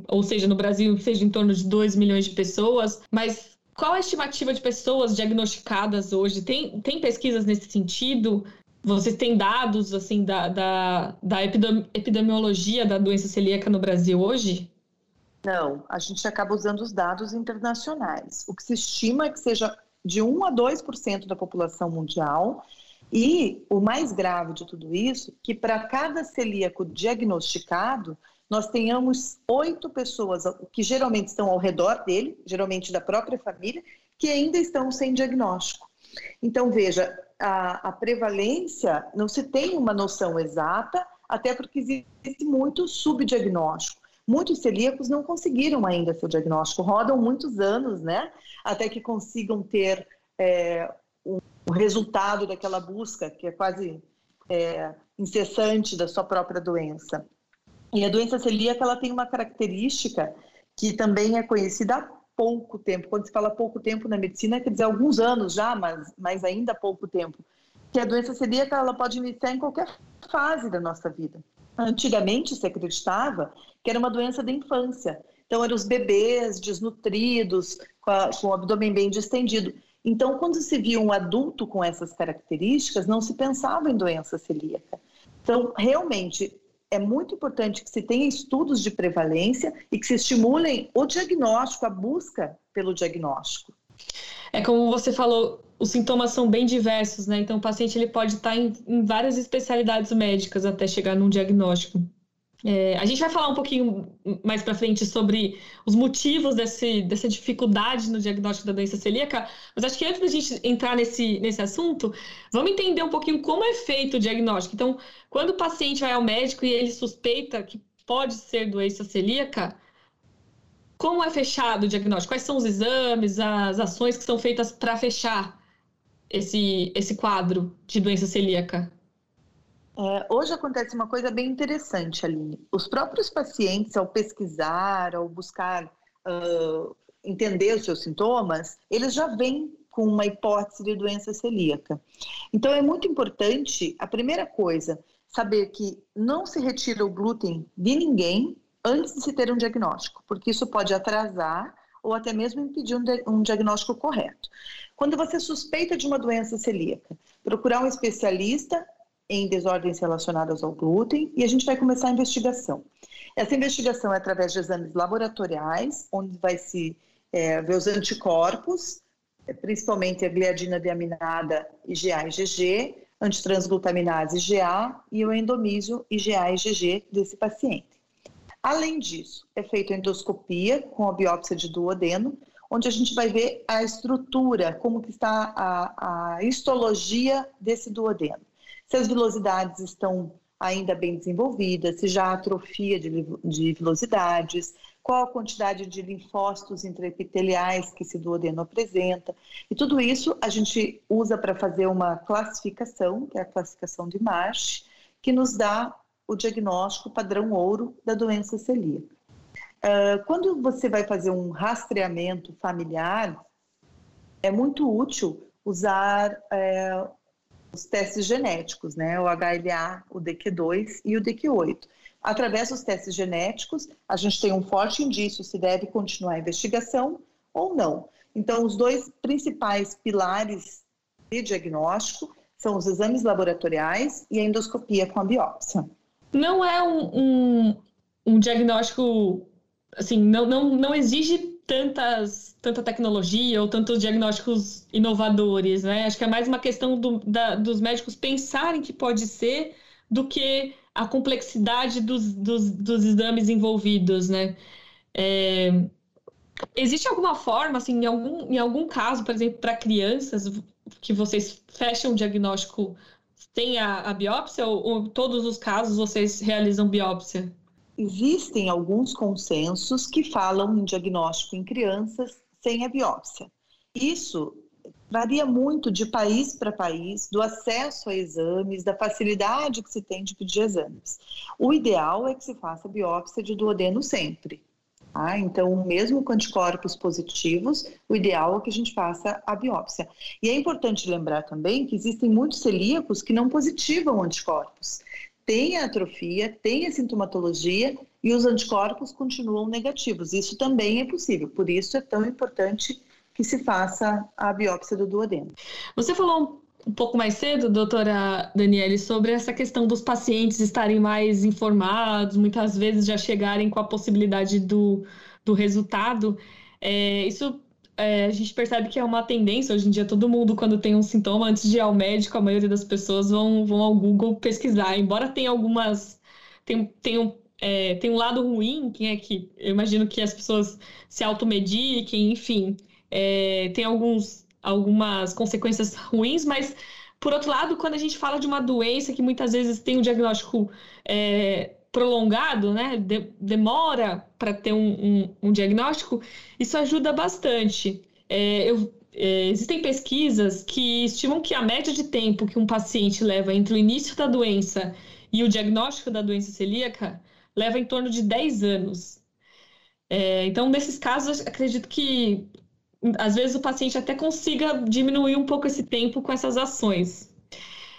ou 0.08 0.22
seja, 0.22 0.46
no 0.46 0.54
Brasil 0.54 0.96
seja 0.98 1.24
em 1.24 1.30
torno 1.30 1.52
de 1.52 1.64
2 1.64 1.96
milhões 1.96 2.26
de 2.26 2.30
pessoas, 2.32 3.02
mas 3.10 3.56
qual 3.74 3.92
a 3.92 4.00
estimativa 4.00 4.54
de 4.54 4.60
pessoas 4.60 5.16
diagnosticadas 5.16 6.12
hoje? 6.12 6.42
Tem, 6.42 6.80
tem 6.80 7.00
pesquisas 7.00 7.44
nesse 7.44 7.68
sentido? 7.68 8.44
Vocês 8.82 9.16
têm 9.16 9.36
dados, 9.36 9.92
assim, 9.92 10.24
da, 10.24 10.48
da, 10.48 11.16
da 11.20 11.42
epidemiologia 11.42 12.86
da 12.86 12.96
doença 12.96 13.26
celíaca 13.26 13.68
no 13.68 13.80
Brasil 13.80 14.20
hoje? 14.20 14.70
Não, 15.46 15.84
a 15.88 16.00
gente 16.00 16.26
acaba 16.26 16.52
usando 16.52 16.80
os 16.80 16.92
dados 16.92 17.32
internacionais. 17.32 18.44
O 18.48 18.54
que 18.54 18.64
se 18.64 18.74
estima 18.74 19.26
é 19.26 19.30
que 19.30 19.38
seja 19.38 19.78
de 20.04 20.20
1 20.20 20.44
a 20.44 20.50
2% 20.50 21.24
da 21.24 21.36
população 21.36 21.88
mundial. 21.88 22.66
E 23.12 23.64
o 23.70 23.78
mais 23.78 24.10
grave 24.10 24.54
de 24.54 24.66
tudo 24.66 24.92
isso, 24.92 25.32
que 25.44 25.54
para 25.54 25.86
cada 25.86 26.24
celíaco 26.24 26.84
diagnosticado, 26.84 28.18
nós 28.50 28.66
tenhamos 28.66 29.38
oito 29.48 29.88
pessoas 29.88 30.42
que 30.72 30.82
geralmente 30.82 31.28
estão 31.28 31.48
ao 31.48 31.58
redor 31.58 32.04
dele, 32.04 32.36
geralmente 32.44 32.90
da 32.90 33.00
própria 33.00 33.38
família, 33.38 33.84
que 34.18 34.28
ainda 34.28 34.58
estão 34.58 34.90
sem 34.90 35.14
diagnóstico. 35.14 35.88
Então, 36.42 36.72
veja, 36.72 37.16
a, 37.38 37.88
a 37.88 37.92
prevalência 37.92 39.06
não 39.14 39.28
se 39.28 39.44
tem 39.44 39.78
uma 39.78 39.94
noção 39.94 40.40
exata, 40.40 41.06
até 41.28 41.54
porque 41.54 41.78
existe 41.78 42.44
muito 42.44 42.88
subdiagnóstico. 42.88 44.05
Muitos 44.26 44.60
celíacos 44.60 45.08
não 45.08 45.22
conseguiram 45.22 45.86
ainda 45.86 46.12
seu 46.12 46.28
diagnóstico, 46.28 46.82
rodam 46.82 47.16
muitos 47.16 47.60
anos, 47.60 48.00
né, 48.00 48.32
até 48.64 48.88
que 48.88 49.00
consigam 49.00 49.62
ter 49.62 50.06
é, 50.38 50.92
o, 51.24 51.40
resultado 51.72 52.46
daquela 52.46 52.80
busca, 52.80 53.30
que 53.30 53.46
é 53.46 53.52
quase 53.52 54.02
é, 54.48 54.94
incessante 55.18 55.96
da 55.96 56.08
sua 56.08 56.24
própria 56.24 56.60
doença. 56.60 57.24
E 57.92 58.04
a 58.04 58.08
doença 58.08 58.38
celíaca 58.38 58.84
ela 58.84 58.96
tem 58.96 59.12
uma 59.12 59.26
característica 59.26 60.34
que 60.76 60.92
também 60.92 61.38
é 61.38 61.42
conhecida 61.42 61.96
há 61.96 62.08
pouco 62.36 62.78
tempo. 62.78 63.08
Quando 63.08 63.26
se 63.26 63.32
fala 63.32 63.50
pouco 63.50 63.80
tempo 63.80 64.08
na 64.08 64.18
medicina, 64.18 64.60
quer 64.60 64.70
dizer 64.70 64.84
alguns 64.84 65.18
anos 65.18 65.54
já, 65.54 65.74
mas, 65.74 66.12
mas 66.18 66.44
ainda 66.44 66.72
há 66.72 66.74
pouco 66.74 67.08
tempo. 67.08 67.38
Que 67.92 67.98
a 67.98 68.04
doença 68.04 68.34
celíaca 68.34 68.76
ela 68.76 68.92
pode 68.92 69.18
iniciar 69.18 69.52
em 69.52 69.58
qualquer 69.58 69.88
fase 70.30 70.70
da 70.70 70.78
nossa 70.78 71.08
vida. 71.08 71.42
Antigamente 71.78 72.54
se 72.54 72.66
acreditava 72.66 73.52
que 73.86 73.90
era 73.90 74.00
uma 74.00 74.10
doença 74.10 74.42
da 74.42 74.50
infância. 74.50 75.16
Então, 75.46 75.62
eram 75.62 75.76
os 75.76 75.84
bebês 75.84 76.58
desnutridos, 76.58 77.78
com, 78.00 78.10
a, 78.10 78.30
com 78.32 78.48
o 78.48 78.52
abdômen 78.52 78.92
bem 78.92 79.08
distendido. 79.08 79.72
Então, 80.04 80.38
quando 80.38 80.56
se 80.56 80.76
via 80.76 80.98
um 80.98 81.12
adulto 81.12 81.68
com 81.68 81.84
essas 81.84 82.12
características, 82.12 83.06
não 83.06 83.20
se 83.20 83.34
pensava 83.34 83.88
em 83.88 83.96
doença 83.96 84.38
celíaca. 84.38 84.98
Então, 85.40 85.72
realmente, 85.78 86.52
é 86.90 86.98
muito 86.98 87.36
importante 87.36 87.84
que 87.84 87.88
se 87.88 88.02
tenha 88.02 88.26
estudos 88.26 88.82
de 88.82 88.90
prevalência 88.90 89.72
e 89.92 90.00
que 90.00 90.06
se 90.06 90.14
estimulem 90.14 90.90
o 90.92 91.06
diagnóstico, 91.06 91.86
a 91.86 91.90
busca 91.90 92.58
pelo 92.74 92.92
diagnóstico. 92.92 93.72
É 94.52 94.62
como 94.62 94.90
você 94.90 95.12
falou, 95.12 95.64
os 95.78 95.90
sintomas 95.90 96.32
são 96.32 96.50
bem 96.50 96.66
diversos, 96.66 97.28
né? 97.28 97.38
Então 97.38 97.58
o 97.58 97.60
paciente 97.60 97.96
ele 97.96 98.08
pode 98.08 98.34
estar 98.34 98.56
em, 98.56 98.72
em 98.84 99.04
várias 99.04 99.38
especialidades 99.38 100.10
médicas 100.10 100.66
até 100.66 100.88
chegar 100.88 101.14
num 101.14 101.28
diagnóstico. 101.28 102.02
É, 102.64 102.96
a 102.96 103.04
gente 103.04 103.20
vai 103.20 103.28
falar 103.28 103.48
um 103.48 103.54
pouquinho 103.54 104.18
mais 104.42 104.62
para 104.62 104.74
frente 104.74 105.04
sobre 105.04 105.60
os 105.84 105.94
motivos 105.94 106.54
desse, 106.54 107.02
dessa 107.02 107.28
dificuldade 107.28 108.10
no 108.10 108.18
diagnóstico 108.18 108.66
da 108.66 108.72
doença 108.72 108.96
celíaca, 108.96 109.46
mas 109.74 109.84
acho 109.84 109.98
que 109.98 110.04
antes 110.04 110.20
da 110.20 110.26
gente 110.26 110.60
entrar 110.64 110.96
nesse, 110.96 111.38
nesse 111.40 111.60
assunto, 111.60 112.12
vamos 112.52 112.70
entender 112.70 113.02
um 113.02 113.10
pouquinho 113.10 113.42
como 113.42 113.62
é 113.62 113.74
feito 113.74 114.16
o 114.16 114.20
diagnóstico. 114.20 114.74
Então, 114.74 114.98
quando 115.28 115.50
o 115.50 115.54
paciente 115.54 116.00
vai 116.00 116.12
ao 116.12 116.22
médico 116.22 116.64
e 116.64 116.72
ele 116.72 116.90
suspeita 116.90 117.62
que 117.62 117.80
pode 118.06 118.34
ser 118.34 118.70
doença 118.70 119.04
celíaca, 119.04 119.76
como 120.96 121.22
é 121.22 121.30
fechado 121.30 121.84
o 121.84 121.88
diagnóstico? 121.88 122.32
Quais 122.32 122.42
são 122.42 122.56
os 122.56 122.64
exames, 122.64 123.38
as 123.38 123.78
ações 123.78 124.16
que 124.16 124.24
são 124.24 124.38
feitas 124.38 124.72
para 124.72 124.96
fechar 124.96 125.60
esse, 126.30 126.90
esse 126.94 127.16
quadro 127.16 127.76
de 127.86 128.00
doença 128.00 128.26
celíaca? 128.26 128.90
É, 129.98 130.26
hoje 130.28 130.52
acontece 130.52 130.94
uma 130.94 131.06
coisa 131.06 131.30
bem 131.30 131.46
interessante, 131.46 132.26
Aline. 132.26 132.60
Os 132.70 132.86
próprios 132.86 133.30
pacientes, 133.30 133.96
ao 133.96 134.06
pesquisar, 134.06 135.16
ao 135.16 135.26
buscar 135.26 135.84
uh, 135.86 136.94
entender 137.24 137.74
os 137.74 137.84
seus 137.84 138.02
sintomas, 138.02 138.78
eles 138.90 139.14
já 139.14 139.26
vêm 139.26 139.74
com 139.90 140.04
uma 140.04 140.26
hipótese 140.26 140.84
de 140.84 140.94
doença 140.94 141.32
celíaca. 141.32 141.98
Então, 142.52 142.72
é 142.72 142.82
muito 142.82 143.08
importante, 143.08 143.96
a 143.98 144.06
primeira 144.06 144.44
coisa, 144.44 145.02
saber 145.28 145.66
que 145.68 145.98
não 146.14 146.44
se 146.44 146.60
retira 146.60 147.04
o 147.04 147.10
glúten 147.10 147.64
de 147.74 147.96
ninguém 147.96 148.56
antes 148.84 149.14
de 149.14 149.22
se 149.22 149.32
ter 149.32 149.50
um 149.50 149.56
diagnóstico, 149.56 150.22
porque 150.28 150.50
isso 150.50 150.66
pode 150.66 150.92
atrasar 150.92 151.74
ou 152.02 152.12
até 152.12 152.32
mesmo 152.32 152.60
impedir 152.60 152.94
um, 152.94 153.02
um 153.26 153.42
diagnóstico 153.42 153.94
correto. 153.94 154.48
Quando 154.94 155.16
você 155.16 155.40
suspeita 155.40 155.96
de 155.96 156.06
uma 156.06 156.18
doença 156.18 156.56
celíaca, 156.58 157.16
procurar 157.42 157.82
um 157.82 157.86
especialista 157.86 158.86
em 159.28 159.48
desordens 159.48 159.98
relacionadas 159.98 160.62
ao 160.62 160.72
glúten 160.72 161.32
e 161.36 161.42
a 161.42 161.48
gente 161.48 161.66
vai 161.66 161.76
começar 161.76 162.08
a 162.08 162.12
investigação. 162.12 162.84
Essa 163.34 163.54
investigação 163.54 164.14
é 164.14 164.16
através 164.16 164.52
de 164.52 164.60
exames 164.60 164.94
laboratoriais, 164.94 166.08
onde 166.12 166.38
vai 166.38 166.56
se 166.56 166.96
é, 167.32 167.60
ver 167.60 167.76
os 167.76 167.86
anticorpos, 167.86 169.02
é, 169.46 169.52
principalmente 169.52 170.24
a 170.24 170.28
gliadina 170.28 170.80
deaminada 170.80 171.66
IgA 171.86 172.24
e 172.24 172.28
IgG, 172.28 172.94
antitransglutaminase 173.20 174.38
IgA 174.38 175.00
e 175.10 175.24
o 175.26 175.32
endomísio 175.32 176.06
IgA 176.10 176.50
e 176.50 176.54
IgG 176.54 177.04
desse 177.12 177.36
paciente. 177.36 178.00
Além 178.62 178.98
disso, 178.98 179.46
é 179.54 179.62
feita 179.62 179.94
endoscopia 179.94 180.82
com 180.82 181.08
a 181.08 181.12
biópsia 181.12 181.54
de 181.54 181.68
duodeno, 181.68 182.36
onde 182.70 182.88
a 182.88 182.90
gente 182.90 183.14
vai 183.14 183.28
ver 183.28 183.64
a 183.68 183.82
estrutura, 183.82 184.72
como 184.72 185.00
que 185.00 185.10
está 185.10 185.52
a, 185.56 186.36
a 186.36 186.42
histologia 186.42 187.48
desse 187.60 187.90
duodeno. 187.90 188.40
Se 188.86 188.96
as 188.96 189.08
vilosidades 189.08 189.80
estão 189.80 190.32
ainda 190.58 190.94
bem 190.94 191.16
desenvolvidas, 191.16 192.00
se 192.00 192.08
já 192.08 192.26
há 192.26 192.32
atrofia 192.32 192.98
de, 192.98 193.10
de 193.44 193.72
vilosidades, 193.74 194.74
qual 195.02 195.24
a 195.24 195.30
quantidade 195.30 195.86
de 195.86 196.02
linfócitos 196.02 196.84
intraepiteliais 196.84 197.92
que 197.92 198.02
esse 198.02 198.18
duodeno 198.18 198.62
apresenta. 198.62 199.34
E 199.70 199.74
tudo 199.74 200.00
isso 200.00 200.36
a 200.42 200.48
gente 200.48 201.00
usa 201.08 201.38
para 201.38 201.54
fazer 201.54 201.86
uma 201.86 202.16
classificação, 202.16 203.26
que 203.26 203.38
é 203.38 203.42
a 203.42 203.44
classificação 203.44 204.08
de 204.08 204.20
Marsh, 204.20 204.84
que 205.22 205.30
nos 205.30 205.56
dá 205.56 205.94
o 206.26 206.34
diagnóstico 206.34 207.10
padrão 207.10 207.52
ouro 207.52 207.96
da 208.04 208.14
doença 208.14 208.58
celíaca. 208.58 209.14
Uh, 209.76 210.24
quando 210.26 210.60
você 210.60 210.88
vai 210.88 211.04
fazer 211.04 211.30
um 211.30 211.50
rastreamento 211.50 212.52
familiar, 212.60 213.40
é 214.42 214.50
muito 214.50 214.92
útil 214.92 215.48
usar 215.64 216.36
é, 216.50 217.06
os 217.76 217.86
testes 217.86 218.26
genéticos, 218.26 218.96
né? 218.96 219.20
O 219.20 219.24
HLA, 219.24 220.02
o 220.10 220.20
DQ2 220.20 221.00
e 221.04 221.16
o 221.16 221.22
DQ8. 221.22 221.78
Através 222.22 222.70
dos 222.70 222.82
testes 222.82 223.14
genéticos, 223.14 223.88
a 224.08 224.16
gente 224.16 224.40
tem 224.40 224.52
um 224.52 224.62
forte 224.62 225.02
indício 225.02 225.44
se 225.44 225.58
deve 225.58 225.86
continuar 225.86 226.34
a 226.34 226.38
investigação 226.38 227.20
ou 227.54 227.74
não. 227.74 228.08
Então, 228.34 228.64
os 228.64 228.76
dois 228.76 229.10
principais 229.22 229.96
pilares 230.02 230.82
de 231.30 231.42
diagnóstico 231.42 232.36
são 232.58 232.76
os 232.76 232.86
exames 232.86 233.22
laboratoriais 233.22 234.26
e 234.30 234.40
a 234.40 234.42
endoscopia 234.42 235.06
com 235.06 235.20
a 235.20 235.24
biópsia 235.24 235.84
não 236.36 236.64
é 236.64 236.82
um, 236.82 237.10
um, 237.14 237.76
um 238.26 238.38
diagnóstico, 238.38 239.48
assim, 239.96 240.18
não, 240.18 240.46
não, 240.46 240.76
não 240.76 240.94
exige 240.94 241.55
tantas, 241.66 242.56
tanta 242.62 242.82
tecnologia 242.82 243.60
ou 243.60 243.68
tantos 243.68 243.98
diagnósticos 243.98 244.86
inovadores, 244.92 245.82
né? 245.82 246.04
Acho 246.06 246.18
que 246.18 246.24
é 246.24 246.26
mais 246.28 246.46
uma 246.48 246.58
questão 246.58 246.98
do, 247.00 247.18
da, 247.26 247.56
dos 247.56 247.80
médicos 247.80 248.14
pensarem 248.14 248.82
que 248.82 248.92
pode 248.92 249.26
ser 249.26 249.74
do 250.10 250.28
que 250.28 250.74
a 250.94 251.06
complexidade 251.06 252.00
dos, 252.00 252.32
dos, 252.32 252.70
dos 252.70 253.04
exames 253.04 253.48
envolvidos, 253.48 254.28
né? 254.28 254.56
É, 255.14 255.88
existe 256.76 257.08
alguma 257.08 257.34
forma, 257.34 257.78
assim, 257.78 257.94
em 258.02 258.06
algum, 258.06 258.52
em 258.52 258.58
algum 258.58 258.86
caso, 258.88 259.24
por 259.24 259.34
exemplo, 259.34 259.58
para 259.60 259.76
crianças, 259.76 260.44
que 261.00 261.12
vocês 261.12 261.62
fecham 261.68 262.12
o 262.12 262.14
diagnóstico, 262.14 262.96
tem 263.54 263.78
a, 263.78 264.02
a 264.02 264.14
biópsia 264.14 264.66
ou, 264.66 264.82
ou 264.84 265.08
todos 265.08 265.44
os 265.44 265.58
casos 265.58 265.96
vocês 265.96 266.40
realizam 266.40 266.88
biópsia? 266.88 267.52
Existem 267.98 268.68
alguns 268.68 269.14
consensos 269.14 270.06
que 270.06 270.22
falam 270.22 270.76
em 270.76 270.84
diagnóstico 270.84 271.56
em 271.56 271.64
crianças 271.64 272.42
sem 272.60 272.84
a 272.84 272.88
biópsia. 272.88 273.50
Isso 273.94 274.54
varia 275.10 275.46
muito 275.46 275.90
de 275.90 276.04
país 276.04 276.54
para 276.54 276.72
país, 276.72 277.28
do 277.30 277.40
acesso 277.40 278.10
a 278.10 278.14
exames, 278.14 278.84
da 278.84 278.94
facilidade 278.94 279.82
que 279.82 279.90
se 279.90 280.02
tem 280.02 280.22
de 280.22 280.34
pedir 280.34 280.60
exames. 280.60 281.18
O 281.58 281.72
ideal 281.72 282.28
é 282.28 282.34
que 282.34 282.44
se 282.44 282.54
faça 282.54 282.88
biópsia 282.88 283.42
de 283.42 283.54
duodeno 283.54 284.02
sempre. 284.02 284.62
Tá? 285.12 285.38
Então, 285.38 285.86
mesmo 285.86 286.22
com 286.22 286.34
anticorpos 286.34 286.94
positivos, 286.94 287.90
o 288.06 288.14
ideal 288.14 288.58
é 288.58 288.60
que 288.60 288.68
a 288.68 288.72
gente 288.72 288.92
faça 288.92 289.42
a 289.46 289.56
biópsia. 289.56 290.06
E 290.42 290.50
é 290.50 290.54
importante 290.54 291.08
lembrar 291.08 291.42
também 291.44 291.86
que 291.86 291.94
existem 291.94 292.28
muitos 292.28 292.60
celíacos 292.60 293.22
que 293.22 293.32
não 293.32 293.48
positivam 293.48 294.22
anticorpos 294.22 295.00
tem 295.46 295.78
a 295.78 295.84
atrofia, 295.84 296.54
tem 296.60 296.86
a 296.86 296.92
sintomatologia 296.92 297.96
e 298.22 298.34
os 298.34 298.44
anticorpos 298.44 299.12
continuam 299.12 299.68
negativos. 299.68 300.32
Isso 300.32 300.58
também 300.58 301.00
é 301.00 301.04
possível, 301.04 301.48
por 301.48 301.70
isso 301.70 301.96
é 301.96 302.00
tão 302.00 302.26
importante 302.26 303.00
que 303.32 303.44
se 303.44 303.62
faça 303.62 304.24
a 304.36 304.52
biópsia 304.52 304.96
do 304.96 305.06
duodeno. 305.06 305.54
Você 305.94 306.14
falou 306.14 306.62
um 306.86 306.92
pouco 306.92 307.16
mais 307.16 307.34
cedo, 307.34 307.68
doutora 307.68 308.50
Daniele, 308.54 308.98
sobre 308.98 309.32
essa 309.32 309.52
questão 309.52 309.86
dos 309.86 310.00
pacientes 310.00 310.58
estarem 310.60 310.98
mais 310.98 311.44
informados, 311.44 312.36
muitas 312.36 312.76
vezes 312.76 313.06
já 313.06 313.16
chegarem 313.16 313.70
com 313.70 313.78
a 313.78 313.84
possibilidade 313.84 314.58
do, 314.58 315.04
do 315.44 315.52
resultado. 315.52 316.36
É, 316.80 317.26
isso 317.26 317.60
é, 317.96 318.26
a 318.26 318.30
gente 318.30 318.52
percebe 318.52 318.88
que 318.88 318.98
é 318.98 319.04
uma 319.04 319.22
tendência 319.22 319.74
hoje 319.74 319.88
em 319.88 319.90
dia, 319.90 320.04
todo 320.04 320.28
mundo, 320.28 320.54
quando 320.54 320.78
tem 320.80 320.94
um 320.94 321.02
sintoma, 321.02 321.48
antes 321.48 321.68
de 321.70 321.78
ir 321.78 321.80
ao 321.80 321.94
médico, 321.94 322.36
a 322.36 322.40
maioria 322.42 322.68
das 322.68 322.84
pessoas 322.84 323.30
vão, 323.30 323.64
vão 323.64 323.80
ao 323.80 323.94
Google 323.94 324.36
pesquisar. 324.36 324.98
Embora 324.98 325.28
tenha 325.28 325.50
algumas. 325.50 326.20
Tem, 326.64 326.86
tem, 327.02 327.18
um, 327.18 327.38
é, 327.60 327.94
tem 327.96 328.10
um 328.10 328.16
lado 328.16 328.42
ruim, 328.42 328.90
que 328.90 329.06
é 329.06 329.16
que 329.16 329.50
eu 329.56 329.70
imagino 329.70 330.06
que 330.06 330.20
as 330.20 330.34
pessoas 330.34 330.78
se 331.08 331.24
automediquem, 331.24 332.32
enfim, 332.32 332.76
é, 333.10 333.70
tem 333.74 333.84
alguns, 333.84 334.46
algumas 334.62 335.32
consequências 335.34 335.94
ruins, 335.94 336.44
mas. 336.44 336.76
Por 337.18 337.32
outro 337.32 337.50
lado, 337.50 337.76
quando 337.78 337.94
a 337.94 337.98
gente 337.98 338.18
fala 338.18 338.38
de 338.38 338.46
uma 338.46 338.60
doença 338.60 339.12
que 339.12 339.22
muitas 339.22 339.52
vezes 339.52 339.80
tem 339.80 339.96
um 339.96 340.02
diagnóstico 340.02 340.70
é, 341.08 341.75
prolongado, 341.96 342.74
né, 342.74 342.98
de, 342.98 343.30
demora 343.40 344.28
para 344.38 344.52
ter 344.52 344.74
um, 344.74 344.92
um, 344.92 345.36
um, 345.44 345.50
diagnóstico, 345.50 346.20
isso 346.60 346.76
ajuda 346.76 347.10
bastante. 347.10 348.02
É, 348.28 348.70
eu, 348.70 348.92
é, 349.14 349.48
existem 349.48 349.80
pesquisas 349.80 350.62
que 350.62 351.06
estimam 351.06 351.40
que 351.40 351.54
a 351.54 351.62
média 351.62 351.94
de 351.94 352.04
tempo 352.04 352.46
que 352.46 352.58
um 352.58 352.66
paciente 352.66 353.24
leva 353.24 353.54
entre 353.54 353.72
o 353.72 353.78
início 353.78 354.14
da 354.14 354.26
doença 354.26 354.94
e 355.32 355.42
o 355.42 355.48
diagnóstico 355.48 356.10
da 356.10 356.20
doença 356.20 356.50
celíaca 356.50 357.18
leva 357.56 357.78
em 357.78 357.84
torno 357.86 358.10
de 358.10 358.20
10 358.20 358.62
anos. 358.62 359.18
É, 360.10 360.44
então, 360.44 360.68
nesses 360.68 360.98
casos, 360.98 361.40
acredito 361.46 361.88
que 361.88 362.46
às 363.18 363.36
vezes 363.36 363.56
o 363.56 363.60
paciente 363.60 363.96
até 363.96 364.14
consiga 364.14 364.84
diminuir 364.86 365.36
um 365.36 365.46
pouco 365.46 365.66
esse 365.66 365.82
tempo 365.84 366.20
com 366.20 366.30
essas 366.30 366.58
ações. 366.58 367.34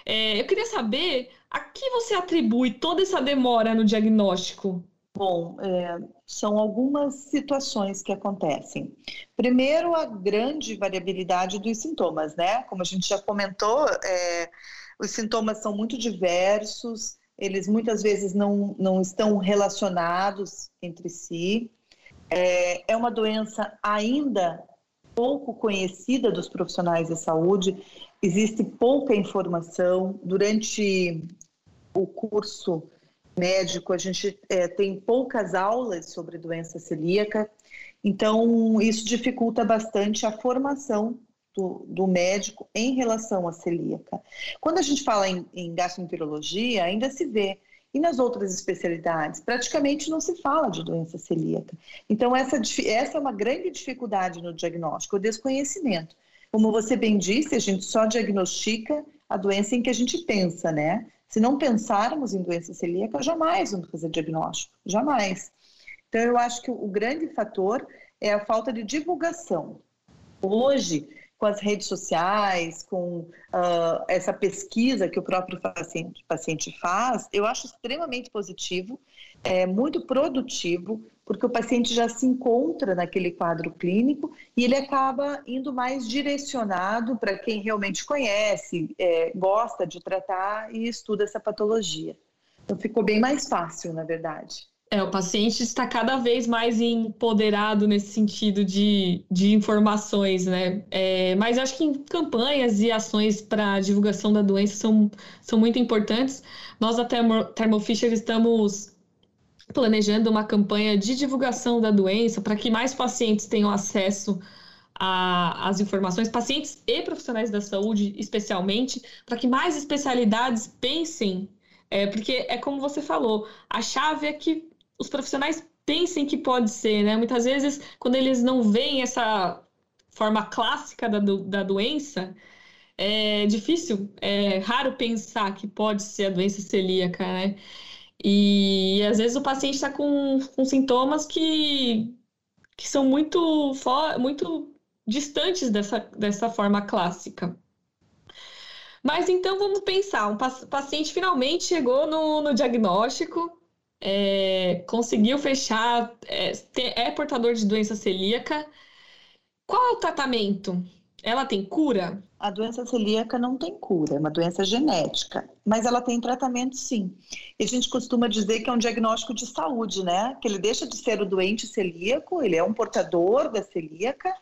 É, 0.06 0.40
eu 0.40 0.46
queria 0.46 0.68
saber 0.68 1.32
a 1.50 1.60
que 1.60 1.90
você 1.92 2.14
atribui 2.14 2.72
toda 2.72 3.02
essa 3.02 3.22
demora 3.22 3.74
no 3.74 3.86
diagnóstico? 3.86 4.84
Bom, 5.16 5.58
é, 5.62 5.98
são 6.28 6.60
algumas 6.60 7.16
situações 7.32 8.04
que 8.04 8.12
acontecem. 8.12 8.96
Primeiro, 9.36 9.96
a 9.96 10.06
grande 10.06 10.76
variabilidade 10.76 11.58
dos 11.58 11.80
sintomas, 11.80 12.36
né? 12.36 12.64
Como 12.64 12.84
a 12.84 12.86
gente 12.86 13.08
já 13.08 13.20
comentou, 13.20 13.88
é, 14.04 14.50
os 15.00 15.10
sintomas 15.10 15.64
são 15.64 15.76
muito 15.76 15.98
diversos, 15.98 17.18
eles 17.38 17.68
muitas 17.68 18.04
vezes 18.04 18.34
não, 18.34 18.76
não 18.78 19.02
estão 19.02 19.38
relacionados 19.38 20.70
entre 20.82 21.10
si. 21.10 21.72
É, 22.30 22.92
é 22.92 22.96
uma 22.96 23.10
doença 23.10 23.76
ainda 23.82 24.64
pouco 25.18 25.56
conhecida 25.56 26.32
dos 26.32 26.48
profissionais 26.48 27.10
da 27.10 27.16
saúde, 27.16 27.84
existe 28.22 28.64
pouca 28.64 29.16
informação. 29.16 30.20
Durante 30.24 31.24
o 31.98 32.06
curso 32.06 32.84
médico, 33.38 33.94
a 33.94 33.98
gente 33.98 34.40
é, 34.50 34.68
tem 34.68 35.00
poucas 35.00 35.54
aulas 35.54 36.08
sobre 36.08 36.38
doença 36.38 36.80
celíaca, 36.80 37.50
então 38.04 38.82
isso 38.82 39.06
dificulta 39.06 39.66
bastante 39.66 40.26
a 40.26 40.32
formação 40.32 41.20
do, 41.56 41.86
do, 41.88 42.08
médico 42.08 42.70
em 42.74 42.94
relação 42.94 43.48
à 43.48 43.52
celíaca. 43.52 44.22
Quando 44.62 44.78
a 44.78 44.82
gente 44.82 45.04
fala 45.04 45.28
em, 45.28 45.46
em 45.54 45.74
gastroenterologia, 45.74 46.84
ainda 46.84 47.10
se 47.10 47.26
vê. 47.26 47.60
E 47.94 48.00
nas 48.00 48.20
outras 48.20 48.54
especialidades, 48.54 49.40
praticamente 49.40 50.10
não 50.10 50.20
se 50.20 50.40
fala 50.42 50.70
de 50.70 50.84
doença 50.84 51.18
celíaca. 51.18 51.76
Então, 52.08 52.36
essa, 52.36 52.58
essa 52.86 53.18
é 53.18 53.20
uma 53.20 53.32
grande 53.32 53.72
dificuldade 53.72 54.42
no 54.42 54.54
diagnóstico, 54.54 55.16
o 55.16 55.20
desconhecimento. 55.20 56.16
Como 56.52 56.72
você 56.72 56.96
bem 56.96 57.18
disse, 57.18 57.56
a 57.56 57.60
gente 57.60 57.86
só 57.86 58.06
diagnostica 58.06 59.04
a 59.28 59.36
doença 59.36 59.76
em 59.76 59.82
que 59.82 59.90
a 59.90 59.94
gente 59.94 60.20
pensa, 60.20 60.72
né? 60.72 61.08
Se 61.30 61.40
não 61.40 61.58
pensarmos 61.58 62.34
em 62.34 62.42
doença 62.42 62.74
celíaca, 62.74 63.22
jamais 63.22 63.72
vamos 63.72 63.90
fazer 63.90 64.10
diagnóstico, 64.10 64.74
jamais. 64.86 65.52
Então, 66.08 66.22
eu 66.22 66.38
acho 66.38 66.62
que 66.62 66.72
o 66.72 66.88
grande 66.88 67.28
fator 67.34 67.86
é 68.20 68.34
a 68.34 68.46
falta 68.46 68.72
de 68.72 68.84
divulgação. 68.84 69.82
Hoje, 70.42 71.08
com 71.38 71.46
as 71.46 71.60
redes 71.62 71.88
sociais, 71.88 72.84
com 72.84 73.20
uh, 73.20 74.04
essa 74.08 74.34
pesquisa 74.34 75.08
que 75.08 75.20
o 75.20 75.24
próprio 75.24 75.60
paciente, 75.60 76.24
paciente 76.28 76.78
faz, 76.80 77.28
eu 77.32 77.46
acho 77.46 77.68
extremamente 77.68 78.32
positivo, 78.32 79.00
é 79.44 79.66
muito 79.66 80.06
produtivo, 80.06 81.04
porque 81.28 81.46
o 81.46 81.50
paciente 81.50 81.94
já 81.94 82.08
se 82.08 82.26
encontra 82.26 82.96
naquele 82.96 83.32
quadro 83.32 83.70
clínico 83.72 84.32
e 84.56 84.64
ele 84.64 84.76
acaba 84.76 85.44
indo 85.46 85.74
mais 85.74 86.08
direcionado 86.08 87.18
para 87.18 87.38
quem 87.38 87.62
realmente 87.62 88.06
conhece, 88.06 88.96
é, 88.98 89.34
gosta 89.36 89.86
de 89.86 90.00
tratar 90.00 90.74
e 90.74 90.88
estuda 90.88 91.26
essa 91.26 91.40
patologia. 91.40 92.18
Então 92.64 92.78
ficou 92.78 93.04
bem 93.04 93.20
mais 93.20 93.48
fácil, 93.48 93.92
na 93.92 94.06
verdade. 94.06 94.66
É, 94.90 95.04
o 95.04 95.12
paciente 95.12 95.62
está 95.64 95.86
cada 95.86 96.16
vez 96.16 96.48
mais 96.48 96.80
empoderado 96.80 97.86
nesse 97.90 98.14
sentido 98.14 98.64
de, 98.64 99.22
de 99.30 99.54
informações, 99.54 100.46
né? 100.46 100.82
É, 100.90 101.36
mas 101.36 101.58
acho 101.58 101.78
que 101.78 101.98
campanhas 102.10 102.80
e 102.80 102.90
ações 102.90 103.42
para 103.42 103.82
divulgação 103.82 104.32
da 104.32 104.42
doença 104.42 104.78
são, 104.78 105.12
são 105.42 105.60
muito 105.60 105.78
importantes. 105.78 106.42
Nós 106.80 106.96
da 106.96 107.04
Thermo, 107.04 107.44
Thermo 107.44 107.82
Fisher 107.82 108.14
estamos 108.14 108.96
planejando 109.74 110.30
uma 110.30 110.44
campanha 110.46 110.98
de 110.98 111.16
divulgação 111.16 111.82
da 111.82 111.92
doença 111.92 112.42
para 112.42 112.56
que 112.56 112.70
mais 112.70 112.94
pacientes 112.94 113.48
tenham 113.48 113.70
acesso 113.70 114.40
às 115.00 115.80
informações, 115.80 116.30
pacientes 116.30 116.82
e 116.88 117.02
profissionais 117.04 117.52
da 117.52 117.62
saúde, 117.62 118.14
especialmente, 118.18 119.02
para 119.26 119.38
que 119.38 119.48
mais 119.48 119.78
especialidades 119.78 120.68
pensem, 120.82 121.50
é, 121.90 122.08
porque 122.08 122.46
é 122.50 122.58
como 122.58 122.80
você 122.80 123.02
falou, 123.02 123.48
a 123.70 123.82
chave 123.82 124.28
é 124.28 124.34
que 124.34 124.70
os 124.98 125.08
profissionais 125.10 125.64
pensem 125.86 126.26
que 126.26 126.38
pode 126.38 126.72
ser, 126.72 127.04
né? 127.04 127.16
Muitas 127.16 127.46
vezes, 127.46 127.80
quando 128.00 128.16
eles 128.16 128.44
não 128.44 128.64
veem 128.64 129.02
essa 129.02 129.64
forma 130.10 130.44
clássica 130.46 131.08
da, 131.08 131.20
do, 131.20 131.38
da 131.44 131.64
doença, 131.64 132.36
é 132.98 133.46
difícil, 133.48 134.12
é 134.22 134.60
raro 134.60 134.96
pensar 134.98 135.54
que 135.56 135.68
pode 135.68 136.04
ser 136.04 136.28
a 136.28 136.30
doença 136.32 136.62
celíaca, 136.62 137.26
né? 137.26 137.56
E, 138.24 139.04
às 139.04 139.18
vezes 139.18 139.36
o 139.36 139.42
paciente 139.42 139.76
está 139.76 139.92
com, 139.92 140.40
com 140.56 140.66
sintomas 140.66 141.26
que, 141.26 142.16
que 142.76 142.88
são 142.88 143.06
muito, 143.06 143.74
muito 144.20 144.74
distantes 145.08 145.70
dessa, 145.70 146.00
dessa 146.18 146.50
forma 146.50 146.82
clássica. 146.82 147.58
Mas 149.04 149.30
então 149.30 149.58
vamos 149.58 149.82
pensar, 149.82 150.28
um 150.28 150.38
paciente 150.38 151.14
finalmente 151.14 151.64
chegou 151.64 152.08
no, 152.08 152.42
no 152.42 152.54
diagnóstico, 152.54 153.58
é, 154.02 154.84
conseguiu 154.88 155.38
fechar, 155.38 156.14
é, 156.26 156.52
é, 156.76 157.12
portador 157.12 157.54
de 157.54 157.66
doença 157.66 157.96
celíaca. 157.96 158.70
Qual 159.66 159.82
é 159.82 159.92
o 159.92 160.00
tratamento? 160.00 160.84
Ela 161.30 161.46
tem 161.46 161.64
cura? 161.64 162.24
A 162.40 162.50
doença 162.50 162.86
celíaca 162.86 163.38
não 163.38 163.58
tem 163.58 163.74
cura, 163.78 164.16
é 164.16 164.20
uma 164.20 164.30
doença 164.30 164.64
genética, 164.64 165.50
mas 165.66 165.86
ela 165.86 166.02
tem 166.02 166.22
tratamento 166.22 166.78
sim. 166.78 167.14
E 167.60 167.66
a 167.66 167.68
gente 167.68 167.90
costuma 167.90 168.30
dizer 168.30 168.62
que 168.62 168.70
é 168.70 168.74
um 168.74 168.78
diagnóstico 168.78 169.34
de 169.34 169.46
saúde, 169.46 170.06
né? 170.06 170.38
Que 170.42 170.48
ele 170.48 170.58
deixa 170.58 170.88
de 170.88 170.96
ser 170.96 171.22
o 171.22 171.26
doente 171.26 171.68
celíaco, 171.68 172.42
ele 172.42 172.56
é 172.56 172.64
um 172.64 172.74
portador 172.74 173.52
da 173.52 173.62
celíaca, 173.62 174.34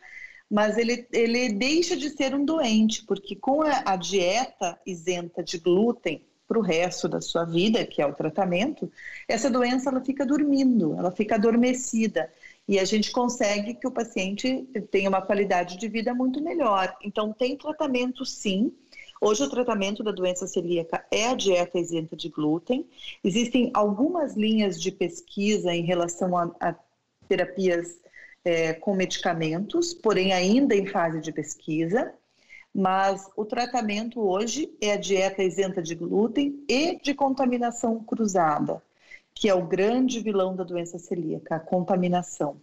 mas 0.49 0.77
ele, 0.77 1.07
ele 1.11 1.53
deixa 1.53 1.97
de 1.97 2.09
ser 2.11 2.35
um 2.35 2.45
doente, 2.45 3.03
porque 3.03 3.35
com 3.35 3.63
a, 3.63 3.81
a 3.83 3.95
dieta 3.95 4.79
isenta 4.85 5.41
de 5.41 5.57
glúten 5.57 6.23
para 6.47 6.59
o 6.59 6.61
resto 6.61 7.07
da 7.07 7.19
sua 7.19 7.45
vida, 7.45 7.83
que 7.83 7.99
é 7.99 8.05
o 8.05 8.13
tratamento, 8.13 8.91
essa 9.27 9.49
doença 9.49 9.89
ela 9.89 10.01
fica 10.01 10.23
dormindo, 10.23 10.95
ela 10.95 11.09
fica 11.09 11.33
adormecida 11.33 12.29
e 12.67 12.79
a 12.79 12.85
gente 12.85 13.11
consegue 13.11 13.75
que 13.75 13.87
o 13.87 13.91
paciente 13.91 14.67
tenha 14.89 15.09
uma 15.09 15.21
qualidade 15.21 15.77
de 15.77 15.87
vida 15.87 16.13
muito 16.13 16.41
melhor. 16.41 16.95
Então, 17.03 17.31
tem 17.31 17.55
tratamento 17.55 18.25
sim. 18.25 18.71
Hoje, 19.21 19.43
o 19.43 19.49
tratamento 19.49 20.03
da 20.03 20.11
doença 20.11 20.47
celíaca 20.47 21.05
é 21.11 21.27
a 21.27 21.35
dieta 21.35 21.77
isenta 21.77 22.15
de 22.15 22.27
glúten. 22.29 22.87
Existem 23.23 23.69
algumas 23.73 24.35
linhas 24.35 24.81
de 24.81 24.91
pesquisa 24.91 25.73
em 25.73 25.83
relação 25.83 26.35
a, 26.35 26.51
a 26.59 26.75
terapias 27.27 27.99
é, 28.43 28.73
com 28.73 28.95
medicamentos, 28.95 29.93
porém, 29.93 30.33
ainda 30.33 30.75
em 30.75 30.87
fase 30.87 31.21
de 31.21 31.31
pesquisa. 31.31 32.13
Mas 32.73 33.29
o 33.37 33.45
tratamento 33.45 34.19
hoje 34.19 34.75
é 34.81 34.93
a 34.93 34.97
dieta 34.97 35.43
isenta 35.43 35.81
de 35.81 35.95
glúten 35.95 36.63
e 36.67 36.99
de 36.99 37.13
contaminação 37.13 38.03
cruzada 38.03 38.81
que 39.35 39.49
é 39.49 39.53
o 39.53 39.65
grande 39.67 40.21
vilão 40.21 40.55
da 40.55 40.63
doença 40.63 40.97
celíaca, 40.97 41.57
a 41.57 41.59
contaminação. 41.59 42.55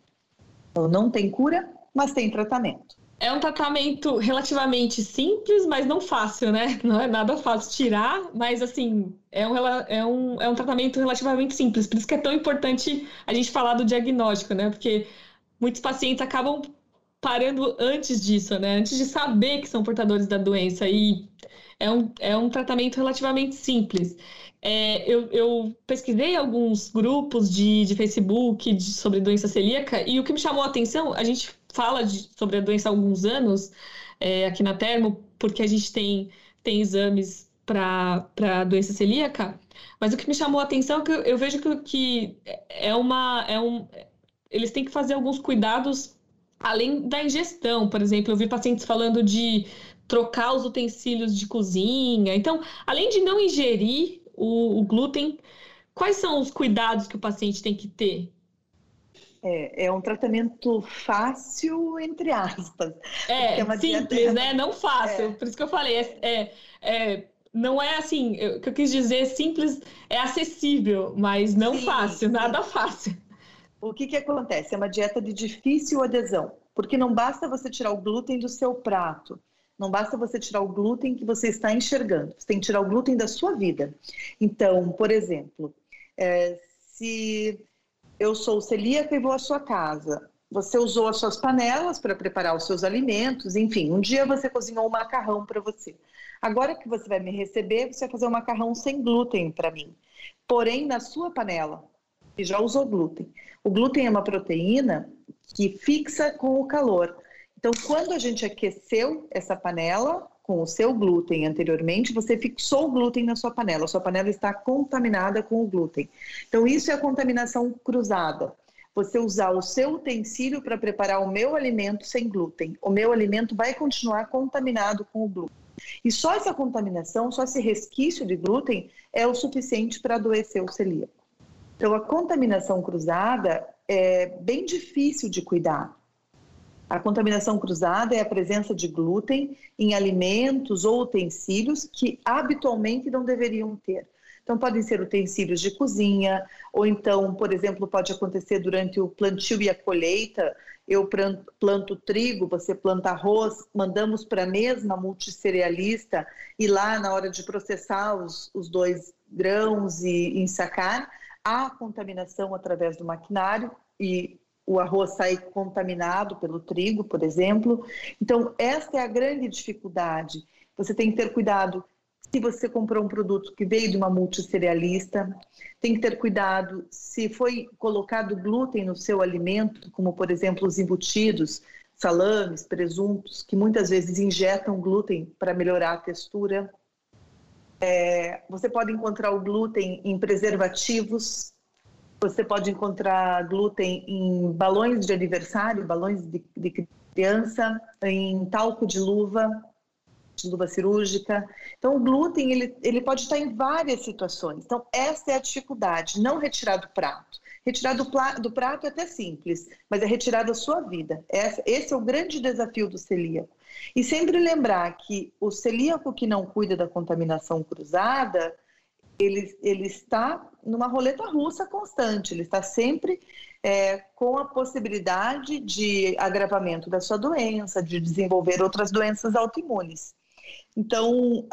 Então, 0.70 0.88
não 0.88 1.10
tem 1.10 1.30
cura, 1.30 1.70
mas 1.94 2.12
tem 2.12 2.30
tratamento. 2.30 2.96
É 3.20 3.30
um 3.30 3.38
tratamento 3.38 4.16
relativamente 4.16 5.04
simples, 5.04 5.66
mas 5.66 5.86
não 5.86 6.00
fácil, 6.00 6.50
né? 6.50 6.80
Não 6.82 7.00
é 7.00 7.06
nada 7.06 7.36
fácil 7.36 7.70
tirar, 7.70 8.20
mas 8.34 8.60
assim, 8.60 9.14
é 9.30 9.46
um, 9.46 9.56
é 9.56 10.04
um, 10.04 10.42
é 10.42 10.48
um 10.48 10.54
tratamento 10.56 10.98
relativamente 10.98 11.54
simples. 11.54 11.86
Por 11.86 11.98
isso 11.98 12.06
que 12.06 12.14
é 12.14 12.18
tão 12.18 12.32
importante 12.32 13.06
a 13.24 13.32
gente 13.32 13.52
falar 13.52 13.74
do 13.74 13.84
diagnóstico, 13.84 14.54
né? 14.54 14.70
Porque 14.70 15.06
muitos 15.60 15.80
pacientes 15.80 16.20
acabam 16.20 16.62
parando 17.20 17.76
antes 17.78 18.20
disso, 18.20 18.58
né? 18.58 18.78
Antes 18.78 18.98
de 18.98 19.04
saber 19.04 19.60
que 19.60 19.68
são 19.68 19.84
portadores 19.84 20.26
da 20.26 20.36
doença. 20.38 20.88
E 20.88 21.28
é 21.82 21.90
um, 21.90 22.12
é 22.20 22.36
um 22.36 22.48
tratamento 22.48 22.96
relativamente 22.96 23.56
simples. 23.56 24.16
É, 24.62 25.10
eu, 25.10 25.26
eu, 25.32 25.76
pesquisei 25.86 26.36
alguns 26.36 26.88
grupos 26.88 27.52
de, 27.52 27.84
de 27.84 27.96
Facebook 27.96 28.72
de, 28.72 28.84
sobre 28.84 29.20
doença 29.20 29.48
celíaca 29.48 30.08
e 30.08 30.20
o 30.20 30.24
que 30.24 30.32
me 30.32 30.38
chamou 30.38 30.62
a 30.62 30.66
atenção, 30.66 31.12
a 31.12 31.24
gente 31.24 31.50
fala 31.72 32.04
de, 32.04 32.30
sobre 32.36 32.58
a 32.58 32.60
doença 32.60 32.88
há 32.88 32.92
alguns 32.92 33.24
anos 33.24 33.72
é, 34.20 34.46
aqui 34.46 34.62
na 34.62 34.74
Termo, 34.74 35.24
porque 35.38 35.62
a 35.62 35.66
gente 35.66 35.92
tem, 35.92 36.30
tem 36.62 36.80
exames 36.80 37.50
para 37.66 38.64
doença 38.68 38.92
celíaca, 38.92 39.58
mas 39.98 40.12
o 40.14 40.16
que 40.16 40.28
me 40.28 40.34
chamou 40.34 40.60
a 40.60 40.64
atenção 40.64 41.00
é 41.00 41.04
que 41.04 41.10
eu, 41.10 41.22
eu 41.22 41.38
vejo 41.38 41.58
que, 41.60 41.76
que, 41.78 42.36
é 42.68 42.94
uma. 42.94 43.44
É 43.48 43.58
um, 43.58 43.88
eles 44.50 44.70
têm 44.70 44.84
que 44.84 44.90
fazer 44.92 45.14
alguns 45.14 45.38
cuidados 45.38 46.16
além 46.60 47.08
da 47.08 47.24
ingestão. 47.24 47.88
Por 47.88 48.00
exemplo, 48.02 48.32
eu 48.32 48.36
vi 48.36 48.46
pacientes 48.46 48.84
falando 48.84 49.22
de 49.22 49.66
trocar 50.12 50.52
os 50.52 50.66
utensílios 50.66 51.34
de 51.34 51.46
cozinha. 51.46 52.34
Então, 52.34 52.60
além 52.86 53.08
de 53.08 53.22
não 53.22 53.40
ingerir 53.40 54.20
o, 54.34 54.78
o 54.78 54.82
glúten, 54.82 55.38
quais 55.94 56.16
são 56.16 56.38
os 56.38 56.50
cuidados 56.50 57.06
que 57.06 57.16
o 57.16 57.18
paciente 57.18 57.62
tem 57.62 57.74
que 57.74 57.88
ter? 57.88 58.30
É, 59.42 59.86
é 59.86 59.90
um 59.90 60.02
tratamento 60.02 60.82
fácil, 60.82 61.98
entre 61.98 62.30
aspas. 62.30 62.92
É, 63.26 63.58
é 63.58 63.64
simples, 63.78 64.18
dieta... 64.18 64.32
né? 64.34 64.52
Não 64.52 64.70
fácil. 64.76 65.30
É. 65.30 65.32
Por 65.32 65.48
isso 65.48 65.56
que 65.56 65.62
eu 65.62 65.68
falei, 65.68 65.96
é, 65.96 66.18
é, 66.20 66.52
é 66.82 67.28
não 67.50 67.80
é 67.80 67.96
assim, 67.96 68.32
o 68.48 68.60
que 68.60 68.68
eu 68.68 68.74
quis 68.74 68.92
dizer 68.92 69.24
simples, 69.24 69.80
é 70.10 70.18
acessível, 70.18 71.14
mas 71.16 71.54
não 71.54 71.74
sim, 71.74 71.86
fácil, 71.86 72.28
sim. 72.28 72.34
nada 72.34 72.62
fácil. 72.62 73.16
O 73.80 73.94
que, 73.94 74.06
que 74.06 74.16
acontece? 74.16 74.74
É 74.74 74.76
uma 74.76 74.90
dieta 74.90 75.22
de 75.22 75.32
difícil 75.32 76.02
adesão, 76.02 76.52
porque 76.74 76.98
não 76.98 77.14
basta 77.14 77.48
você 77.48 77.70
tirar 77.70 77.92
o 77.92 78.00
glúten 78.00 78.38
do 78.38 78.48
seu 78.48 78.74
prato, 78.74 79.40
não 79.78 79.90
basta 79.90 80.16
você 80.16 80.38
tirar 80.38 80.60
o 80.60 80.68
glúten 80.68 81.14
que 81.14 81.24
você 81.24 81.48
está 81.48 81.72
enxergando, 81.72 82.34
você 82.36 82.46
tem 82.46 82.60
que 82.60 82.66
tirar 82.66 82.80
o 82.80 82.88
glúten 82.88 83.16
da 83.16 83.26
sua 83.26 83.54
vida. 83.54 83.94
Então, 84.40 84.92
por 84.92 85.10
exemplo, 85.10 85.74
é, 86.16 86.60
se 86.78 87.60
eu 88.18 88.34
sou 88.34 88.60
celíaca 88.60 89.14
e 89.14 89.18
vou 89.18 89.32
à 89.32 89.38
sua 89.38 89.58
casa, 89.58 90.30
você 90.50 90.78
usou 90.78 91.08
as 91.08 91.16
suas 91.16 91.38
panelas 91.38 91.98
para 91.98 92.14
preparar 92.14 92.54
os 92.54 92.66
seus 92.66 92.84
alimentos, 92.84 93.56
enfim, 93.56 93.90
um 93.90 94.00
dia 94.00 94.26
você 94.26 94.50
cozinhou 94.50 94.86
um 94.86 94.90
macarrão 94.90 95.46
para 95.46 95.60
você. 95.60 95.96
Agora 96.40 96.74
que 96.74 96.88
você 96.88 97.08
vai 97.08 97.20
me 97.20 97.30
receber, 97.30 97.92
você 97.92 98.00
vai 98.00 98.10
fazer 98.10 98.26
um 98.26 98.30
macarrão 98.30 98.74
sem 98.74 99.02
glúten 99.02 99.50
para 99.50 99.70
mim. 99.70 99.94
Porém, 100.46 100.86
na 100.86 101.00
sua 101.00 101.30
panela, 101.30 101.84
que 102.36 102.44
já 102.44 102.60
usou 102.60 102.84
glúten. 102.84 103.32
O 103.64 103.70
glúten 103.70 104.06
é 104.06 104.10
uma 104.10 104.24
proteína 104.24 105.08
que 105.54 105.78
fixa 105.78 106.30
com 106.32 106.60
o 106.60 106.66
calor. 106.66 107.16
Então, 107.62 107.70
quando 107.86 108.12
a 108.12 108.18
gente 108.18 108.44
aqueceu 108.44 109.28
essa 109.30 109.54
panela 109.54 110.28
com 110.42 110.60
o 110.60 110.66
seu 110.66 110.92
glúten 110.92 111.46
anteriormente, 111.46 112.12
você 112.12 112.36
fixou 112.36 112.88
o 112.88 112.90
glúten 112.90 113.24
na 113.24 113.36
sua 113.36 113.52
panela. 113.52 113.84
A 113.84 113.86
sua 113.86 114.00
panela 114.00 114.28
está 114.28 114.52
contaminada 114.52 115.44
com 115.44 115.62
o 115.62 115.66
glúten. 115.68 116.10
Então, 116.48 116.66
isso 116.66 116.90
é 116.90 116.94
a 116.94 116.98
contaminação 116.98 117.72
cruzada. 117.84 118.52
Você 118.96 119.16
usar 119.20 119.52
o 119.52 119.62
seu 119.62 119.92
utensílio 119.92 120.60
para 120.60 120.76
preparar 120.76 121.22
o 121.22 121.30
meu 121.30 121.54
alimento 121.54 122.04
sem 122.04 122.28
glúten. 122.28 122.76
O 122.82 122.90
meu 122.90 123.12
alimento 123.12 123.54
vai 123.54 123.72
continuar 123.72 124.26
contaminado 124.26 125.06
com 125.12 125.24
o 125.24 125.28
glúten. 125.28 125.56
E 126.04 126.10
só 126.10 126.34
essa 126.34 126.52
contaminação, 126.52 127.30
só 127.30 127.44
esse 127.44 127.60
resquício 127.60 128.26
de 128.26 128.34
glúten 128.34 128.90
é 129.12 129.24
o 129.24 129.36
suficiente 129.36 130.00
para 130.00 130.16
adoecer 130.16 130.64
o 130.64 130.72
celíaco. 130.72 131.14
Então, 131.76 131.94
a 131.94 132.00
contaminação 132.00 132.82
cruzada 132.82 133.64
é 133.86 134.26
bem 134.26 134.64
difícil 134.64 135.30
de 135.30 135.42
cuidar. 135.42 136.01
A 136.92 137.00
contaminação 137.00 137.58
cruzada 137.58 138.14
é 138.14 138.20
a 138.20 138.24
presença 138.26 138.74
de 138.74 138.86
glúten 138.86 139.56
em 139.78 139.94
alimentos 139.94 140.84
ou 140.84 141.04
utensílios 141.04 141.88
que 141.90 142.20
habitualmente 142.22 143.10
não 143.10 143.24
deveriam 143.24 143.74
ter. 143.76 144.06
Então, 144.42 144.58
podem 144.58 144.82
ser 144.82 145.00
utensílios 145.00 145.58
de 145.62 145.70
cozinha, 145.70 146.44
ou 146.70 146.84
então, 146.84 147.34
por 147.34 147.50
exemplo, 147.50 147.88
pode 147.88 148.12
acontecer 148.12 148.58
durante 148.58 149.00
o 149.00 149.08
plantio 149.08 149.62
e 149.62 149.70
a 149.70 149.74
colheita. 149.74 150.54
Eu 150.86 151.08
planto 151.58 151.96
trigo, 151.96 152.46
você 152.46 152.74
planta 152.74 153.08
arroz, 153.08 153.66
mandamos 153.74 154.22
para 154.22 154.42
a 154.42 154.46
mesma 154.46 154.94
multisserealista 154.94 156.26
e 156.58 156.66
lá, 156.66 156.98
na 156.98 157.14
hora 157.14 157.30
de 157.30 157.42
processar 157.42 158.16
os, 158.16 158.50
os 158.52 158.68
dois 158.68 159.14
grãos 159.30 160.04
e 160.04 160.38
ensacar, 160.38 161.10
há 161.42 161.70
contaminação 161.70 162.54
através 162.54 162.98
do 162.98 163.04
maquinário 163.06 163.70
e 163.98 164.41
o 164.66 164.78
arroz 164.78 165.16
sai 165.16 165.36
contaminado 165.36 166.36
pelo 166.36 166.60
trigo, 166.60 167.04
por 167.04 167.22
exemplo. 167.22 167.84
Então, 168.20 168.54
esta 168.58 168.98
é 168.98 169.00
a 169.00 169.06
grande 169.06 169.48
dificuldade. 169.48 170.44
Você 170.76 170.94
tem 170.94 171.10
que 171.10 171.16
ter 171.16 171.32
cuidado 171.32 171.84
se 172.32 172.40
você 172.40 172.66
comprou 172.66 173.04
um 173.04 173.08
produto 173.08 173.54
que 173.54 173.66
veio 173.66 173.90
de 173.90 173.96
uma 173.96 174.08
multisserealista, 174.08 175.28
tem 175.78 175.92
que 175.92 176.00
ter 176.00 176.16
cuidado 176.16 176.86
se 176.90 177.28
foi 177.28 177.68
colocado 177.76 178.34
glúten 178.34 178.86
no 178.86 178.96
seu 178.96 179.20
alimento, 179.20 179.90
como 179.90 180.14
por 180.14 180.30
exemplo 180.30 180.66
os 180.66 180.78
embutidos, 180.78 181.62
salames, 181.94 182.62
presuntos, 182.62 183.42
que 183.42 183.54
muitas 183.54 183.90
vezes 183.90 184.18
injetam 184.18 184.80
glúten 184.80 185.26
para 185.38 185.52
melhorar 185.52 185.92
a 185.92 185.98
textura. 185.98 186.72
É, 187.78 188.42
você 188.48 188.66
pode 188.66 188.90
encontrar 188.90 189.30
o 189.32 189.40
glúten 189.40 190.00
em 190.02 190.18
preservativos, 190.18 191.52
você 192.28 192.44
pode 192.44 192.70
encontrar 192.70 193.46
glúten 193.48 194.04
em 194.06 194.52
balões 194.52 195.04
de 195.04 195.12
aniversário, 195.12 195.84
balões 195.84 196.22
de, 196.22 196.42
de 196.56 196.88
criança, 197.12 197.80
em 198.02 198.44
talco 198.46 198.86
de 198.86 198.98
luva, 198.98 199.50
de 200.36 200.48
luva 200.48 200.66
cirúrgica. 200.66 201.44
Então, 201.78 201.96
o 201.96 202.00
glúten 202.00 202.52
ele, 202.52 202.76
ele 202.82 203.00
pode 203.00 203.22
estar 203.22 203.38
em 203.38 203.54
várias 203.54 204.04
situações. 204.04 204.64
Então, 204.64 204.86
essa 204.92 205.32
é 205.32 205.34
a 205.34 205.40
dificuldade, 205.40 206.20
não 206.20 206.38
retirar 206.38 206.76
do 206.76 206.88
prato. 206.88 207.40
Retirar 207.64 207.94
do, 207.94 208.04
do 208.40 208.50
prato 208.50 208.86
é 208.86 208.88
até 208.88 209.06
simples, 209.06 209.68
mas 209.88 210.02
é 210.02 210.06
retirar 210.06 210.42
da 210.44 210.54
sua 210.54 210.80
vida. 210.80 211.24
Essa, 211.28 211.62
esse 211.66 211.92
é 211.92 211.96
o 211.96 212.00
grande 212.00 212.40
desafio 212.40 212.88
do 212.88 212.98
celíaco. 212.98 213.56
E 213.94 214.02
sempre 214.02 214.38
lembrar 214.38 214.96
que 214.96 215.32
o 215.40 215.50
celíaco 215.50 216.12
que 216.12 216.26
não 216.26 216.44
cuida 216.44 216.76
da 216.76 216.88
contaminação 216.88 217.62
cruzada, 217.62 218.54
ele, 219.18 219.56
ele 219.62 219.86
está 219.86 220.48
numa 220.64 220.86
roleta 220.86 221.24
russa 221.24 221.66
constante, 221.66 222.34
ele 222.34 222.42
está 222.42 222.62
sempre 222.62 223.20
é, 223.62 223.98
com 224.14 224.38
a 224.38 224.44
possibilidade 224.44 225.58
de 225.60 226.16
agravamento 226.18 226.90
da 226.90 227.00
sua 227.00 227.16
doença, 227.16 227.82
de 227.82 228.00
desenvolver 228.00 228.62
outras 228.62 228.90
doenças 228.90 229.34
autoimunes. 229.34 230.14
Então, 230.76 231.46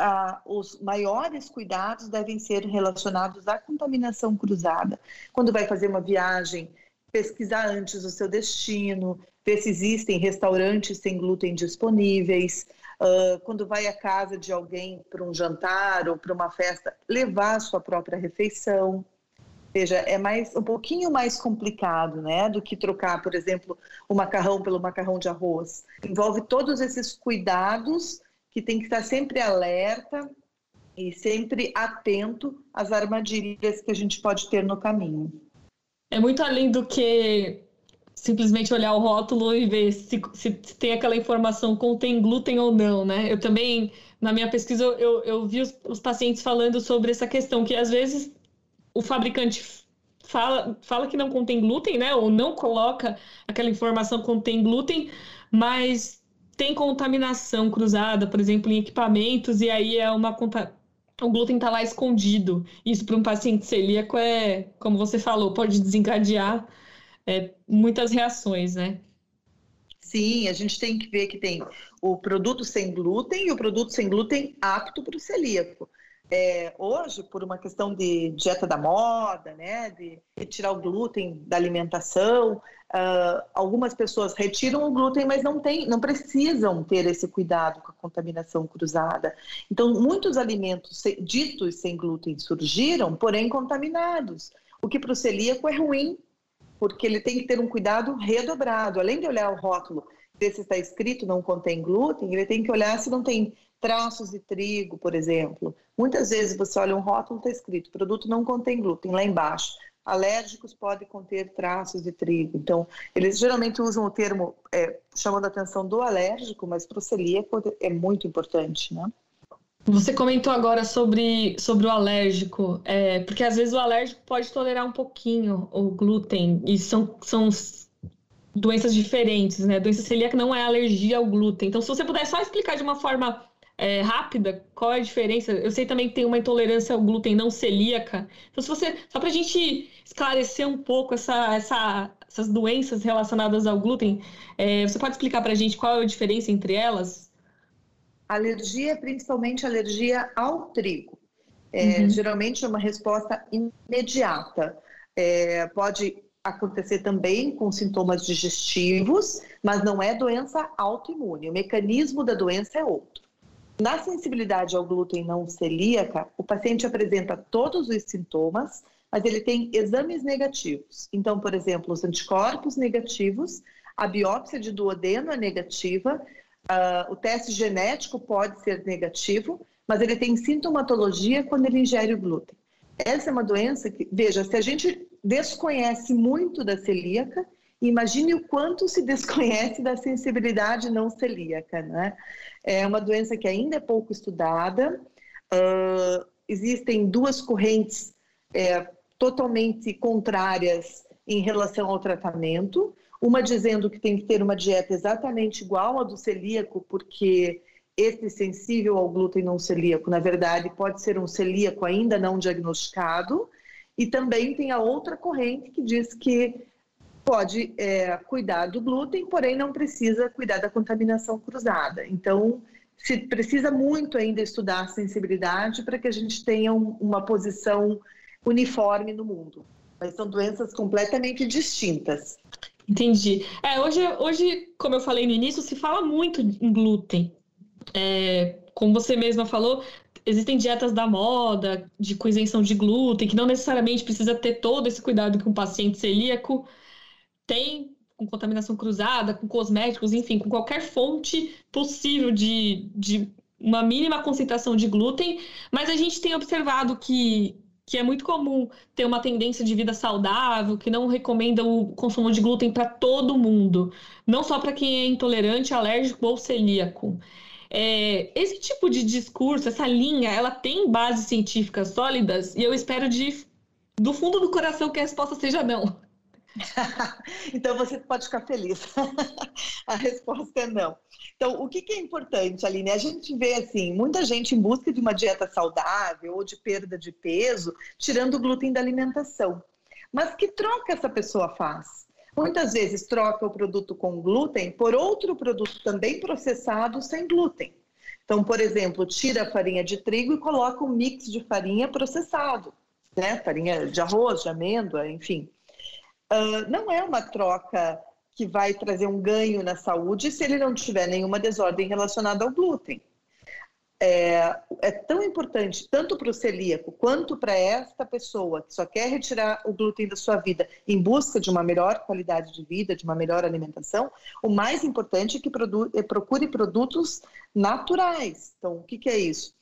os 0.46 0.80
maiores 0.82 1.50
cuidados 1.50 2.08
devem 2.08 2.40
ser 2.40 2.66
relacionados 2.66 3.48
à 3.48 3.58
contaminação 3.58 4.36
cruzada. 4.36 5.00
Quando 5.34 5.52
vai 5.52 5.68
fazer 5.68 5.88
uma 5.88 6.02
viagem, 6.02 6.70
pesquisar 7.12 7.68
antes 7.70 8.04
o 8.04 8.10
seu 8.10 8.28
destino, 8.28 9.20
ver 9.46 9.58
se 9.58 9.70
existem 9.70 10.20
restaurantes 10.20 11.00
sem 11.00 11.18
glúten 11.18 11.54
disponíveis. 11.54 12.68
Uh, 13.02 13.40
quando 13.42 13.66
vai 13.66 13.88
à 13.88 13.94
casa 13.94 14.38
de 14.38 14.52
alguém 14.52 15.02
para 15.10 15.24
um 15.24 15.34
jantar 15.34 16.10
ou 16.10 16.18
para 16.18 16.34
uma 16.34 16.52
festa, 16.52 16.94
levar 17.08 17.56
a 17.56 17.60
sua 17.60 17.80
própria 17.80 18.18
refeição. 18.18 19.06
Ou 19.38 19.72
seja, 19.72 19.98
é 19.98 20.18
mais 20.18 20.54
um 20.56 20.62
pouquinho 20.62 21.10
mais 21.10 21.40
complicado, 21.40 22.22
né, 22.22 22.50
do 22.50 22.62
que 22.62 22.76
trocar, 22.76 23.22
por 23.22 23.36
exemplo, 23.36 23.78
o 24.08 24.16
macarrão 24.16 24.62
pelo 24.62 24.80
macarrão 24.80 25.18
de 25.18 25.30
arroz. 25.30 25.86
Envolve 26.04 26.42
todos 26.42 26.82
esses 26.82 27.14
cuidados 27.14 28.20
que 28.52 28.62
tem 28.62 28.80
que 28.80 28.86
estar 28.86 29.04
sempre 29.04 29.40
alerta 29.40 30.30
e 30.98 31.14
sempre 31.14 31.72
atento 31.76 32.62
às 32.74 32.92
armadilhas 32.92 33.82
que 33.82 33.92
a 33.92 33.96
gente 33.96 34.20
pode 34.22 34.50
ter 34.50 34.64
no 34.64 34.76
caminho. 34.76 35.32
É 36.12 36.20
muito 36.20 36.44
além 36.44 36.72
do 36.72 36.86
que 36.86 37.64
simplesmente 38.20 38.74
olhar 38.74 38.94
o 38.94 39.00
rótulo 39.00 39.56
e 39.56 39.66
ver 39.66 39.94
se, 39.94 40.22
se, 40.34 40.52
tem 40.52 40.92
aquela 40.92 41.16
informação 41.16 41.76
contém 41.76 42.22
glúten 42.22 42.60
ou 42.60 42.72
não, 42.72 43.06
né? 43.06 43.32
Eu 43.32 43.40
também, 43.40 43.92
na 44.20 44.34
minha 44.34 44.50
pesquisa, 44.50 44.84
eu, 44.84 45.24
eu 45.24 45.48
vi 45.48 45.62
os, 45.62 45.74
os 45.88 46.00
pacientes 46.00 46.42
falando 46.42 46.82
sobre 46.82 47.12
essa 47.12 47.26
questão, 47.26 47.64
que 47.64 47.74
às 47.74 47.90
vezes 47.90 48.32
o 48.94 49.02
fabricante 49.02 49.64
fala, 50.26 50.78
fala 50.82 51.08
que 51.08 51.16
não 51.16 51.30
contém 51.30 51.62
glúten, 51.62 51.98
né? 51.98 52.14
Ou 52.14 52.30
não 52.30 52.54
coloca 52.56 53.18
aquela 53.48 53.70
informação 53.70 54.22
contém 54.22 54.64
glúten, 54.64 55.10
mas 55.50 56.22
tem 56.58 56.76
contaminação 56.76 57.72
cruzada, 57.72 58.28
por 58.28 58.40
exemplo, 58.42 58.70
em 58.70 58.80
equipamentos, 58.80 59.62
e 59.62 59.70
aí 59.70 59.98
é 59.98 60.12
uma 60.12 60.36
o 61.22 61.30
glúten 61.30 61.56
está 61.56 61.70
lá 61.70 61.82
escondido. 61.82 62.66
Isso 62.86 63.06
para 63.06 63.16
um 63.16 63.24
paciente 63.24 63.66
celíaco 63.66 64.18
é, 64.18 64.64
como 64.78 64.98
você 64.98 65.18
falou, 65.18 65.54
pode 65.54 65.80
desencadear 65.82 66.68
é, 67.30 67.54
muitas 67.68 68.12
reações, 68.12 68.74
né? 68.74 69.00
Sim, 70.02 70.48
a 70.48 70.54
gente 70.54 70.80
tem 70.80 70.98
que 70.98 71.08
ver 71.08 71.28
que 71.28 71.38
tem 71.38 71.64
o 72.02 72.18
produto 72.18 72.66
sem 72.66 72.92
glúten 72.92 73.48
e 73.48 73.52
o 73.52 73.56
produto 73.56 73.92
sem 73.92 74.10
glúten 74.10 74.58
apto 74.60 75.04
para 75.04 75.16
o 75.16 75.20
celíaco. 75.20 75.88
É, 76.32 76.74
hoje, 76.80 77.22
por 77.22 77.44
uma 77.44 77.60
questão 77.60 77.94
de 77.94 78.32
dieta 78.32 78.66
da 78.66 78.78
moda, 78.78 79.54
né, 79.54 79.92
de 79.92 80.20
retirar 80.36 80.72
o 80.72 80.82
glúten 80.82 81.40
da 81.46 81.58
alimentação, 81.58 82.54
uh, 82.54 83.44
algumas 83.54 83.94
pessoas 83.94 84.34
retiram 84.34 84.84
o 84.84 84.92
glúten, 84.92 85.26
mas 85.26 85.44
não, 85.44 85.60
tem, 85.60 85.88
não 85.88 86.00
precisam 86.00 86.84
ter 86.84 87.06
esse 87.06 87.28
cuidado 87.28 87.82
com 87.82 87.92
a 87.92 87.96
contaminação 87.96 88.66
cruzada. 88.66 89.36
Então, 89.72 89.94
muitos 89.94 90.38
alimentos 90.38 91.04
ditos 91.20 91.76
sem 91.76 91.96
glúten 91.96 92.38
surgiram, 92.40 93.16
porém 93.16 93.50
contaminados, 93.50 94.52
o 94.82 94.88
que 94.88 95.00
para 95.00 95.12
o 95.12 95.16
celíaco 95.16 95.68
é 95.68 95.76
ruim, 95.76 96.18
porque 96.80 97.06
ele 97.06 97.20
tem 97.20 97.38
que 97.38 97.46
ter 97.46 97.60
um 97.60 97.68
cuidado 97.68 98.16
redobrado. 98.16 99.00
Além 99.00 99.20
de 99.20 99.28
olhar 99.28 99.52
o 99.52 99.60
rótulo, 99.60 100.08
ver 100.40 100.54
se 100.54 100.62
está 100.62 100.78
escrito 100.78 101.26
não 101.26 101.42
contém 101.42 101.82
glúten, 101.82 102.34
ele 102.34 102.46
tem 102.46 102.64
que 102.64 102.72
olhar 102.72 102.98
se 102.98 103.10
não 103.10 103.22
tem 103.22 103.54
traços 103.82 104.32
de 104.32 104.40
trigo, 104.40 104.98
por 104.98 105.14
exemplo. 105.14 105.76
Muitas 105.98 106.30
vezes 106.30 106.58
você 106.58 106.80
olha 106.80 106.96
um 106.96 107.02
rótulo, 107.02 107.40
está 107.40 107.50
escrito 107.50 107.92
produto 107.92 108.30
não 108.30 108.44
contém 108.44 108.82
glúten, 108.82 109.12
lá 109.12 109.24
embaixo. 109.24 109.78
Alérgicos 110.06 110.74
podem 110.74 111.08
conter 111.08 111.54
traços 111.54 112.02
de 112.02 112.12
trigo. 112.12 112.58
Então, 112.58 112.88
eles 113.14 113.38
geralmente 113.38 113.82
usam 113.82 114.06
o 114.06 114.10
termo 114.10 114.56
é, 114.72 114.98
chamando 115.16 115.46
a 115.46 115.50
atenção 115.50 115.86
do 115.86 116.02
alérgico, 116.02 116.66
mas 116.66 116.86
para 116.86 117.00
o 117.00 117.02
celíaco 117.02 117.62
é 117.80 117.90
muito 117.90 118.26
importante, 118.26 118.94
né? 118.94 119.06
Você 119.92 120.14
comentou 120.14 120.54
agora 120.54 120.84
sobre, 120.84 121.56
sobre 121.60 121.88
o 121.88 121.90
alérgico, 121.90 122.80
é, 122.86 123.22
porque 123.22 123.44
às 123.44 123.56
vezes 123.56 123.74
o 123.74 123.80
alérgico 123.80 124.22
pode 124.26 124.52
tolerar 124.52 124.86
um 124.86 124.92
pouquinho 124.92 125.68
o 125.72 125.90
glúten, 125.90 126.62
e 126.66 126.78
são, 126.78 127.16
são 127.22 127.50
doenças 128.56 128.94
diferentes, 128.94 129.60
né? 129.66 129.80
Doença 129.80 130.04
celíaca 130.04 130.38
não 130.38 130.54
é 130.54 130.62
alergia 130.62 131.18
ao 131.18 131.26
glúten. 131.26 131.70
Então, 131.70 131.82
se 131.82 131.88
você 131.88 132.06
puder 132.06 132.26
só 132.28 132.40
explicar 132.40 132.76
de 132.76 132.84
uma 132.84 132.96
forma 132.96 133.44
é, 133.78 134.02
rápida 134.02 134.64
qual 134.76 134.94
é 134.94 134.98
a 134.98 135.04
diferença, 135.04 135.52
eu 135.54 135.72
sei 135.72 135.86
também 135.88 136.10
que 136.10 136.16
tem 136.16 136.26
uma 136.26 136.38
intolerância 136.38 136.94
ao 136.94 137.02
glúten 137.02 137.36
não 137.36 137.50
celíaca. 137.50 138.28
Então, 138.52 138.62
se 138.62 138.68
você, 138.70 138.96
só 139.10 139.20
para 139.20 139.30
a 139.30 139.32
gente 139.32 139.90
esclarecer 140.06 140.68
um 140.68 140.78
pouco 140.78 141.16
essa, 141.16 141.56
essa, 141.56 142.12
essas 142.28 142.48
doenças 142.48 143.04
relacionadas 143.04 143.66
ao 143.66 143.80
glúten, 143.80 144.22
é, 144.58 144.88
você 144.88 145.00
pode 145.00 145.14
explicar 145.14 145.42
para 145.42 145.54
a 145.54 145.56
gente 145.56 145.78
qual 145.78 146.00
é 146.00 146.04
a 146.04 146.06
diferença 146.06 146.52
entre 146.52 146.74
elas? 146.74 147.29
Alergia, 148.30 148.96
principalmente 148.96 149.66
alergia 149.66 150.32
ao 150.36 150.68
trigo. 150.68 151.18
É, 151.74 152.02
uhum. 152.02 152.10
Geralmente 152.10 152.64
é 152.64 152.68
uma 152.68 152.80
resposta 152.80 153.44
imediata. 153.52 154.78
É, 155.16 155.68
pode 155.68 156.16
acontecer 156.44 157.00
também 157.00 157.56
com 157.56 157.72
sintomas 157.72 158.26
digestivos, 158.26 159.42
mas 159.62 159.84
não 159.84 160.02
é 160.02 160.14
doença 160.14 160.70
autoimune. 160.78 161.50
O 161.50 161.54
mecanismo 161.54 162.24
da 162.24 162.34
doença 162.34 162.80
é 162.80 162.84
outro. 162.84 163.24
Na 163.80 163.98
sensibilidade 164.00 164.76
ao 164.76 164.86
glúten 164.86 165.24
não 165.24 165.48
celíaca, 165.48 166.28
o 166.38 166.44
paciente 166.44 166.86
apresenta 166.86 167.38
todos 167.38 167.88
os 167.88 168.04
sintomas, 168.04 168.84
mas 169.12 169.24
ele 169.24 169.42
tem 169.42 169.72
exames 169.74 170.24
negativos. 170.24 171.08
Então, 171.14 171.40
por 171.40 171.54
exemplo, 171.54 171.94
os 171.94 172.04
anticorpos 172.04 172.76
negativos, 172.76 173.64
a 173.96 174.08
biópsia 174.08 174.60
de 174.60 174.72
duodeno 174.72 175.32
é 175.32 175.38
negativa 175.38 176.22
Uh, 176.66 177.12
o 177.12 177.16
teste 177.16 177.52
genético 177.52 178.20
pode 178.20 178.62
ser 178.62 178.86
negativo, 178.86 179.66
mas 179.88 180.02
ele 180.02 180.16
tem 180.16 180.38
sintomatologia 180.38 181.44
quando 181.44 181.66
ele 181.66 181.80
ingere 181.80 182.14
o 182.14 182.20
glúten. 182.20 182.56
Essa 182.98 183.30
é 183.30 183.34
uma 183.34 183.44
doença 183.44 183.90
que, 183.90 184.08
veja, 184.12 184.44
se 184.44 184.56
a 184.56 184.62
gente 184.62 185.08
desconhece 185.24 186.14
muito 186.14 186.64
da 186.64 186.78
celíaca, 186.78 187.46
imagine 187.82 188.34
o 188.34 188.48
quanto 188.48 188.88
se 188.88 189.02
desconhece 189.02 189.82
da 189.82 189.96
sensibilidade 189.96 190.90
não 190.90 191.10
celíaca, 191.10 191.82
né? 191.82 192.16
É 192.64 192.86
uma 192.86 193.00
doença 193.00 193.38
que 193.38 193.48
ainda 193.48 193.78
é 193.78 193.80
pouco 193.80 194.12
estudada, 194.12 195.02
uh, 195.54 196.26
existem 196.48 197.08
duas 197.08 197.42
correntes 197.42 198.14
é, 198.54 198.88
totalmente 199.18 199.94
contrárias 199.94 201.06
em 201.28 201.42
relação 201.42 201.88
ao 201.88 202.00
tratamento. 202.00 202.96
Uma 203.22 203.44
dizendo 203.44 203.90
que 203.90 204.00
tem 204.00 204.18
que 204.18 204.26
ter 204.26 204.42
uma 204.42 204.56
dieta 204.56 204.94
exatamente 204.94 205.64
igual 205.64 206.00
à 206.00 206.04
do 206.04 206.16
celíaco, 206.16 206.86
porque 206.88 207.62
esse 207.98 208.30
sensível 208.30 208.98
ao 208.98 209.10
glúten 209.10 209.44
não 209.44 209.60
celíaco, 209.60 210.10
na 210.10 210.20
verdade, 210.20 210.70
pode 210.70 211.02
ser 211.02 211.20
um 211.20 211.28
celíaco 211.28 211.86
ainda 211.86 212.18
não 212.18 212.40
diagnosticado. 212.40 213.50
E 213.98 214.08
também 214.08 214.56
tem 214.56 214.72
a 214.72 214.80
outra 214.80 215.18
corrente 215.18 215.72
que 215.72 215.84
diz 215.84 216.14
que 216.14 216.66
pode 217.26 217.74
é, 217.78 218.16
cuidar 218.16 218.68
do 218.68 218.80
glúten, 218.80 219.26
porém 219.28 219.58
não 219.58 219.74
precisa 219.74 220.30
cuidar 220.30 220.60
da 220.60 220.70
contaminação 220.70 221.38
cruzada. 221.38 222.08
Então, 222.08 222.62
se 222.98 223.18
precisa 223.18 223.70
muito 223.70 224.18
ainda 224.18 224.42
estudar 224.42 224.86
a 224.86 224.88
sensibilidade 224.88 225.84
para 225.84 226.00
que 226.00 226.08
a 226.08 226.12
gente 226.12 226.44
tenha 226.44 226.74
um, 226.74 226.98
uma 227.00 227.26
posição 227.26 228.00
uniforme 228.46 229.14
no 229.14 229.26
mundo. 229.26 229.66
Mas 230.00 230.16
são 230.16 230.28
doenças 230.28 230.74
completamente 230.74 231.46
distintas. 231.46 232.38
Entendi. 232.90 233.46
É, 233.62 233.80
hoje, 233.80 234.00
hoje, 234.20 234.74
como 234.78 234.96
eu 234.96 235.00
falei 235.00 235.28
no 235.28 235.32
início, 235.34 235.62
se 235.62 235.76
fala 235.76 236.02
muito 236.02 236.42
em 236.42 236.74
glúten. 236.74 237.32
É, 237.94 238.58
como 238.74 238.94
você 238.94 239.16
mesma 239.16 239.46
falou, 239.46 239.84
existem 240.26 240.58
dietas 240.58 240.92
da 240.92 241.08
moda, 241.08 241.90
de 242.00 242.16
com 242.16 242.28
isenção 242.28 242.64
de 242.64 242.74
glúten, 242.74 243.28
que 243.28 243.36
não 243.36 243.46
necessariamente 243.46 244.04
precisa 244.04 244.34
ter 244.34 244.56
todo 244.56 244.88
esse 244.88 245.02
cuidado 245.02 245.38
que 245.38 245.48
um 245.48 245.54
paciente 245.54 246.00
celíaco 246.00 246.68
tem 247.46 247.96
com 248.18 248.26
contaminação 248.26 248.76
cruzada, 248.76 249.34
com 249.34 249.48
cosméticos, 249.48 250.12
enfim, 250.12 250.40
com 250.40 250.50
qualquer 250.50 250.82
fonte 250.82 251.56
possível 251.72 252.32
de, 252.32 252.90
de 252.96 253.32
uma 253.60 253.84
mínima 253.84 254.24
concentração 254.24 254.76
de 254.76 254.88
glúten, 254.88 255.40
mas 255.72 255.90
a 255.90 255.96
gente 255.96 256.20
tem 256.20 256.36
observado 256.36 256.98
que 256.98 257.56
que 257.90 257.98
é 257.98 258.04
muito 258.04 258.24
comum 258.24 258.70
ter 258.96 259.04
uma 259.04 259.20
tendência 259.20 259.66
de 259.66 259.74
vida 259.74 259.94
saudável, 259.96 260.78
que 260.78 260.92
não 260.92 261.08
recomenda 261.08 261.64
o 261.64 261.88
consumo 261.96 262.32
de 262.32 262.40
glúten 262.40 262.72
para 262.72 262.86
todo 262.86 263.38
mundo, 263.38 263.92
não 264.28 264.44
só 264.44 264.60
para 264.60 264.72
quem 264.74 265.02
é 265.02 265.06
intolerante, 265.08 265.74
alérgico 265.74 266.24
ou 266.28 266.38
celíaco. 266.38 267.20
É, 267.70 268.32
esse 268.40 268.60
tipo 268.60 268.90
de 268.92 269.04
discurso, 269.04 269.68
essa 269.70 269.88
linha, 269.88 270.30
ela 270.30 270.52
tem 270.52 270.90
bases 270.90 271.26
científicas 271.26 271.90
sólidas 271.90 272.56
e 272.56 272.64
eu 272.64 272.74
espero 272.76 273.10
de, 273.10 273.44
do 274.00 274.14
fundo 274.14 274.40
do 274.40 274.52
coração 274.52 274.92
que 274.92 275.00
a 275.00 275.04
resposta 275.04 275.34
seja 275.36 275.64
não. 275.64 276.00
então 277.54 277.78
você 277.78 278.00
pode 278.00 278.26
ficar 278.26 278.42
feliz. 278.42 278.80
a 279.88 279.96
resposta 279.96 280.62
é 280.62 280.68
não. 280.68 280.98
Então, 281.36 281.62
o 281.62 281.70
que, 281.70 281.82
que, 281.82 281.94
é 281.94 282.00
importante, 282.00 282.66
Aline? 282.66 282.92
A 282.92 282.98
gente 282.98 283.36
vê 283.38 283.56
assim, 283.56 283.94
muita 283.94 284.26
gente 284.26 284.56
em 284.56 284.62
busca 284.62 284.92
de 284.92 285.00
uma 285.00 285.14
dieta 285.14 285.50
saudável 285.50 286.36
ou 286.36 286.44
de 286.44 286.58
perda 286.58 286.98
de 286.98 287.12
peso, 287.12 287.74
tirando 287.98 288.36
o 288.36 288.40
glúten 288.40 288.74
da 288.74 288.80
alimentação. 288.80 289.64
Mas 290.12 290.36
que 290.36 290.50
troca 290.50 290.94
essa 290.94 291.10
pessoa 291.10 291.56
faz? 291.56 292.08
Muitas 292.36 292.74
vezes 292.74 293.06
troca 293.06 293.46
o 293.46 293.52
produto 293.52 293.96
com 293.96 294.22
glúten 294.22 294.72
por 294.72 294.96
outro 294.96 295.36
produto 295.36 295.84
também 295.84 296.20
processado 296.20 297.02
sem 297.02 297.28
glúten. 297.28 297.74
Então, 298.24 298.44
por 298.44 298.60
exemplo, 298.60 299.06
tira 299.06 299.44
a 299.44 299.52
farinha 299.52 299.84
de 299.84 299.98
trigo 299.98 300.34
e 300.34 300.40
coloca 300.40 300.84
um 300.84 300.90
mix 300.90 301.26
de 301.32 301.44
farinha 301.44 301.88
processado, 301.88 302.74
né? 303.16 303.38
Farinha 303.38 303.88
de 303.88 304.00
arroz, 304.00 304.44
de 304.44 304.50
amêndoa, 304.50 305.10
enfim. 305.10 305.50
Uh, 306.32 306.70
não 306.70 306.92
é 306.92 307.04
uma 307.04 307.22
troca 307.22 308.00
que 308.36 308.46
vai 308.46 308.74
trazer 308.74 309.06
um 309.06 309.20
ganho 309.20 309.62
na 309.62 309.76
saúde 309.76 310.32
se 310.32 310.44
ele 310.44 310.58
não 310.58 310.74
tiver 310.74 311.08
nenhuma 311.08 311.40
desordem 311.40 311.88
relacionada 311.88 312.46
ao 312.46 312.52
glúten. 312.52 313.02
É, 314.02 314.56
é 314.82 314.92
tão 314.92 315.22
importante, 315.22 315.90
tanto 315.92 316.18
para 316.18 316.30
o 316.30 316.34
celíaco 316.34 316.90
quanto 316.90 317.36
para 317.36 317.54
esta 317.54 318.06
pessoa 318.06 318.62
que 318.62 318.74
só 318.74 318.86
quer 318.86 319.10
retirar 319.10 319.62
o 319.66 319.74
glúten 319.74 320.08
da 320.08 320.16
sua 320.16 320.38
vida 320.38 320.70
em 320.88 321.02
busca 321.02 321.38
de 321.38 321.50
uma 321.50 321.62
melhor 321.62 322.06
qualidade 322.06 322.54
de 322.54 322.64
vida, 322.64 322.96
de 322.96 323.04
uma 323.04 323.14
melhor 323.14 323.44
alimentação, 323.44 324.10
o 324.42 324.48
mais 324.48 324.86
importante 324.86 325.36
é 325.36 325.42
que 325.42 325.50
produ 325.50 325.92
é 325.94 326.02
procure 326.02 326.48
produtos 326.48 327.22
naturais. 327.54 328.54
Então, 328.58 328.78
o 328.78 328.84
que, 328.84 328.98
que 328.98 329.10
é 329.10 329.18
isso? 329.18 329.54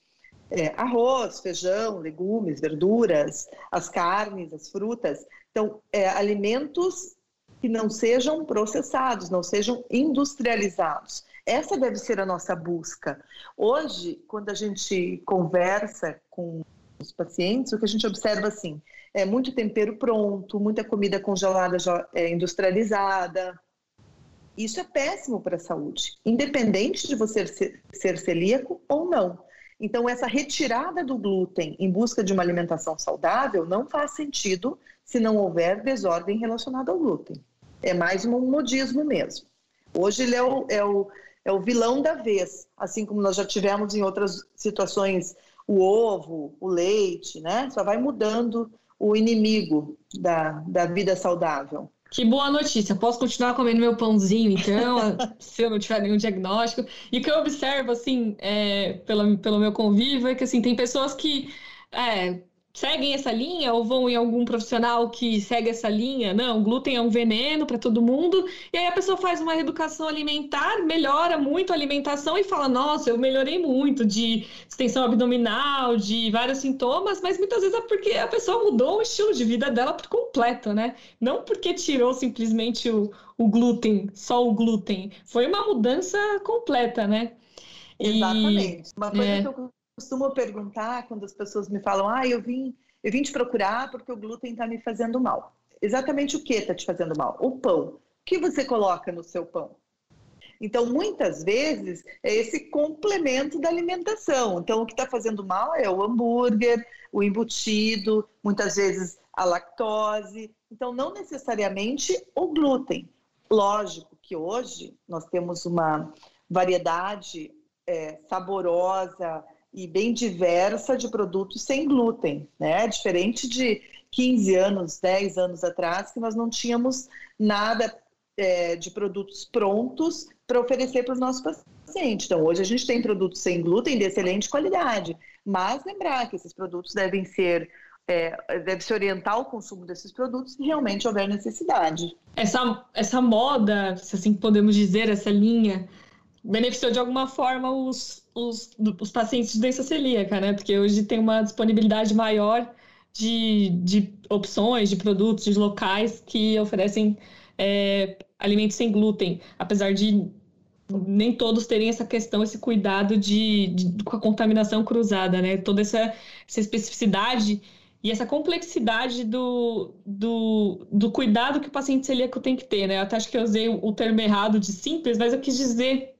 É, 0.51 0.67
arroz, 0.77 1.39
feijão, 1.39 1.97
legumes, 1.97 2.61
verduras, 2.61 3.49
as 3.71 3.89
carnes, 3.89 4.53
as 4.53 4.69
frutas. 4.69 5.25
Então, 5.57 5.81
é, 5.91 6.07
alimentos 6.07 7.15
que 7.59 7.67
não 7.67 7.89
sejam 7.89 8.45
processados, 8.45 9.31
não 9.31 9.41
sejam 9.41 9.83
industrializados. 9.89 11.25
Essa 11.47 11.75
deve 11.75 11.95
ser 11.95 12.19
a 12.19 12.27
nossa 12.27 12.55
busca. 12.55 13.19
Hoje, 13.57 14.23
quando 14.27 14.49
a 14.49 14.53
gente 14.53 15.19
conversa 15.25 16.21
com 16.29 16.61
os 16.99 17.11
pacientes, 17.11 17.73
o 17.73 17.79
que 17.79 17.85
a 17.85 17.87
gente 17.87 18.05
observa 18.05 18.49
assim 18.49 18.79
é 19.15 19.25
muito 19.25 19.51
tempero 19.51 19.97
pronto, 19.97 20.59
muita 20.59 20.83
comida 20.83 21.19
congelada 21.19 21.79
já 21.79 22.07
é, 22.13 22.29
industrializada. 22.29 23.59
Isso 24.55 24.79
é 24.79 24.83
péssimo 24.83 25.41
para 25.41 25.55
a 25.55 25.59
saúde, 25.59 26.19
independente 26.23 27.07
de 27.07 27.15
você 27.15 27.47
ser, 27.47 27.81
ser 27.91 28.19
celíaco 28.19 28.79
ou 28.87 29.09
não. 29.09 29.39
Então, 29.79 30.09
essa 30.09 30.25
retirada 30.25 31.03
do 31.03 31.17
glúten 31.17 31.75
em 31.79 31.89
busca 31.89 32.23
de 32.23 32.33
uma 32.33 32.41
alimentação 32.41 32.97
saudável 32.97 33.65
não 33.65 33.85
faz 33.85 34.11
sentido 34.11 34.77
se 35.03 35.19
não 35.19 35.37
houver 35.37 35.83
desordem 35.83 36.37
relacionada 36.37 36.91
ao 36.91 36.97
glúten. 36.97 37.43
É 37.81 37.93
mais 37.93 38.25
um 38.25 38.39
modismo 38.39 39.03
mesmo. 39.03 39.47
Hoje 39.93 40.23
ele 40.23 40.35
é 40.35 40.43
o, 40.43 40.65
é 40.69 40.83
o 40.83 41.07
é 41.47 41.51
o 41.51 41.61
vilão 41.61 42.01
da 42.01 42.13
vez, 42.13 42.67
assim 42.75 43.05
como 43.05 43.21
nós 43.21 43.37
já 43.37 43.45
tivemos 43.45 43.95
em 43.95 44.03
outras 44.03 44.43
situações 44.53 45.33
o 45.65 45.79
ovo, 45.79 46.53
o 46.59 46.67
leite, 46.67 47.39
né? 47.39 47.69
Só 47.69 47.85
vai 47.85 47.97
mudando 47.97 48.69
o 48.99 49.15
inimigo 49.15 49.97
da, 50.19 50.61
da 50.67 50.85
vida 50.85 51.15
saudável. 51.15 51.89
Que 52.09 52.23
boa 52.25 52.49
notícia. 52.49 52.95
Posso 52.95 53.19
continuar 53.19 53.53
comendo 53.53 53.79
meu 53.79 53.95
pãozinho, 53.97 54.51
então, 54.51 55.17
se 55.39 55.61
eu 55.63 55.69
não 55.69 55.79
tiver 55.79 56.01
nenhum 56.01 56.17
diagnóstico. 56.17 56.87
E 57.11 57.19
o 57.19 57.21
que 57.21 57.29
eu 57.29 57.39
observo, 57.39 57.91
assim, 57.91 58.35
é, 58.39 58.93
pelo, 59.05 59.37
pelo 59.39 59.59
meu 59.59 59.71
convívio, 59.73 60.27
é 60.27 60.35
que, 60.35 60.43
assim, 60.43 60.61
tem 60.61 60.75
pessoas 60.75 61.13
que 61.13 61.53
é, 61.91 62.41
seguem 62.77 63.15
essa 63.15 63.31
linha 63.31 63.73
ou 63.73 63.83
vão 63.83 64.07
em 64.07 64.15
algum 64.15 64.45
profissional 64.45 65.09
que 65.09 65.41
segue 65.41 65.71
essa 65.71 65.89
linha? 65.89 66.31
Não, 66.31 66.61
glúten 66.61 66.95
é 66.95 67.01
um 67.01 67.09
veneno 67.09 67.65
para 67.65 67.79
todo 67.79 68.03
mundo. 68.03 68.47
E 68.71 68.77
aí 68.77 68.85
a 68.85 68.91
pessoa 68.91 69.17
faz 69.17 69.41
uma 69.41 69.55
reeducação 69.55 70.07
alimentar, 70.07 70.83
melhora 70.85 71.39
muito 71.39 71.71
a 71.71 71.75
alimentação 71.75 72.37
e 72.37 72.43
fala: 72.43 72.69
Nossa, 72.69 73.09
eu 73.09 73.17
melhorei 73.17 73.57
muito 73.57 74.05
de 74.05 74.45
extensão 74.69 75.05
abdominal, 75.05 75.97
de 75.97 76.29
vários 76.29 76.59
sintomas, 76.59 77.19
mas 77.19 77.39
muitas 77.39 77.61
vezes 77.61 77.75
é 77.75 77.81
porque 77.81 78.11
a 78.11 78.27
pessoa 78.27 78.63
mudou 78.63 78.99
o 78.99 79.01
estilo 79.01 79.33
de 79.33 79.43
vida 79.43 79.71
dela 79.71 79.93
por 79.93 80.07
completo, 80.07 80.71
né? 80.71 80.95
Não 81.19 81.41
porque 81.41 81.73
tirou 81.73 82.13
simplesmente 82.13 82.91
o, 82.91 83.11
o 83.39 83.47
glúten, 83.47 84.07
só 84.13 84.47
o 84.47 84.53
glúten. 84.53 85.11
Foi 85.25 85.47
uma 85.47 85.65
mudança 85.65 86.19
completa, 86.43 87.07
né? 87.07 87.31
Exatamente. 87.99 88.91
Uma 88.95 89.09
coisa 89.09 89.31
é... 89.31 89.41
que 89.41 89.47
eu 89.47 89.76
costumo 89.97 90.31
perguntar 90.31 91.07
quando 91.07 91.25
as 91.25 91.33
pessoas 91.33 91.67
me 91.67 91.81
falam: 91.81 92.07
ah, 92.07 92.25
eu 92.25 92.39
vim, 92.39 92.75
eu 93.03 93.11
vim 93.11 93.23
te 93.23 93.31
procurar 93.31 93.89
porque 93.89 94.11
o 94.11 94.17
glúten 94.17 94.51
está 94.51 94.67
me 94.67 94.79
fazendo 94.79 95.19
mal. 95.19 95.55
Exatamente 95.81 96.35
o 96.35 96.43
que 96.43 96.53
está 96.53 96.73
te 96.73 96.85
fazendo 96.85 97.17
mal? 97.17 97.35
O 97.41 97.59
pão. 97.59 97.79
O 97.79 97.99
que 98.23 98.37
você 98.37 98.63
coloca 98.63 99.11
no 99.11 99.23
seu 99.23 99.45
pão? 99.45 99.75
Então, 100.59 100.87
muitas 100.87 101.43
vezes, 101.43 102.03
é 102.23 102.33
esse 102.33 102.69
complemento 102.69 103.59
da 103.59 103.69
alimentação. 103.69 104.59
Então, 104.59 104.81
o 104.81 104.85
que 104.85 104.93
está 104.93 105.07
fazendo 105.07 105.43
mal 105.43 105.75
é 105.75 105.89
o 105.89 106.03
hambúrguer, 106.03 106.85
o 107.11 107.21
embutido, 107.21 108.27
muitas 108.43 108.75
vezes 108.75 109.19
a 109.33 109.45
lactose. 109.45 110.53
Então, 110.71 110.91
não 110.91 111.13
necessariamente 111.13 112.19
o 112.35 112.47
glúten. 112.47 113.07
Lógico 113.49 114.17
que 114.21 114.35
hoje 114.35 114.97
nós 115.07 115.25
temos 115.25 115.65
uma 115.65 116.11
variedade 116.49 117.53
é, 117.85 118.19
saborosa, 118.27 119.43
e 119.73 119.87
bem 119.87 120.13
diversa 120.13 120.97
de 120.97 121.09
produtos 121.09 121.63
sem 121.63 121.85
glúten, 121.85 122.49
né? 122.59 122.87
Diferente 122.87 123.47
de 123.47 123.81
15 124.11 124.55
anos, 124.55 124.99
10 124.99 125.37
anos 125.37 125.63
atrás, 125.63 126.11
que 126.11 126.19
nós 126.19 126.35
não 126.35 126.49
tínhamos 126.49 127.07
nada 127.37 127.95
é, 128.37 128.75
de 128.75 128.91
produtos 128.91 129.45
prontos 129.45 130.27
para 130.45 130.59
oferecer 130.59 131.03
para 131.03 131.13
os 131.13 131.19
nossos 131.19 131.41
pacientes. 131.41 132.25
Então, 132.25 132.43
hoje 132.43 132.61
a 132.61 132.65
gente 132.65 132.87
tem 132.87 133.01
produtos 133.01 133.41
sem 133.41 133.61
glúten 133.61 133.97
de 133.97 134.05
excelente 134.05 134.49
qualidade, 134.49 135.17
mas 135.45 135.83
lembrar 135.85 136.29
que 136.29 136.35
esses 136.35 136.53
produtos 136.53 136.93
devem 136.93 137.25
ser 137.25 137.69
é, 138.07 138.59
deve 138.59 138.81
se 138.81 138.93
orientar 138.93 139.37
o 139.37 139.45
consumo 139.45 139.85
desses 139.85 140.13
produtos 140.13 140.53
se 140.53 140.63
realmente 140.63 141.05
houver 141.05 141.27
necessidade. 141.27 142.15
Essa, 142.35 142.85
essa 142.93 143.21
moda, 143.21 143.97
se 143.97 144.15
assim 144.15 144.33
podemos 144.33 144.75
dizer, 144.75 145.09
essa 145.09 145.29
linha, 145.29 145.89
beneficiou 146.41 146.91
de 146.91 146.99
alguma 146.99 147.27
forma 147.27 147.69
os, 147.69 148.25
os, 148.37 148.69
os 148.99 149.11
pacientes 149.11 149.53
de 149.53 149.59
doença 149.59 149.81
celíaca, 149.81 150.39
né? 150.39 150.53
Porque 150.53 150.77
hoje 150.77 151.03
tem 151.03 151.17
uma 151.17 151.41
disponibilidade 151.41 152.13
maior 152.13 152.71
de, 153.11 153.69
de 153.83 154.13
opções, 154.29 154.89
de 154.89 154.95
produtos, 154.95 155.45
de 155.45 155.53
locais 155.55 156.21
que 156.25 156.59
oferecem 156.59 157.17
é, 157.57 158.17
alimentos 158.37 158.77
sem 158.77 158.91
glúten, 158.91 159.41
apesar 159.57 159.93
de 159.93 160.29
nem 160.89 161.33
todos 161.33 161.65
terem 161.65 161.89
essa 161.89 162.05
questão, 162.05 162.43
esse 162.43 162.59
cuidado 162.59 163.17
de, 163.17 163.67
de 163.67 164.03
com 164.03 164.15
a 164.15 164.19
contaminação 164.19 164.83
cruzada, 164.83 165.41
né? 165.41 165.57
Toda 165.57 165.81
essa, 165.81 166.13
essa 166.47 166.59
especificidade 166.59 167.61
e 168.03 168.11
essa 168.11 168.25
complexidade 168.25 169.23
do, 169.23 169.95
do, 170.05 170.87
do 170.91 171.11
cuidado 171.11 171.59
que 171.59 171.69
o 171.69 171.71
paciente 171.71 172.05
celíaco 172.05 172.39
tem 172.39 172.55
que 172.55 172.65
ter, 172.65 172.87
né? 172.87 172.97
Eu 172.97 173.01
até 173.01 173.15
acho 173.15 173.29
que 173.29 173.37
eu 173.37 173.43
usei 173.43 173.67
o 173.67 173.91
termo 173.93 174.21
errado 174.21 174.59
de 174.59 174.71
simples, 174.71 175.17
mas 175.17 175.33
eu 175.33 175.39
quis 175.41 175.57
dizer 175.57 176.16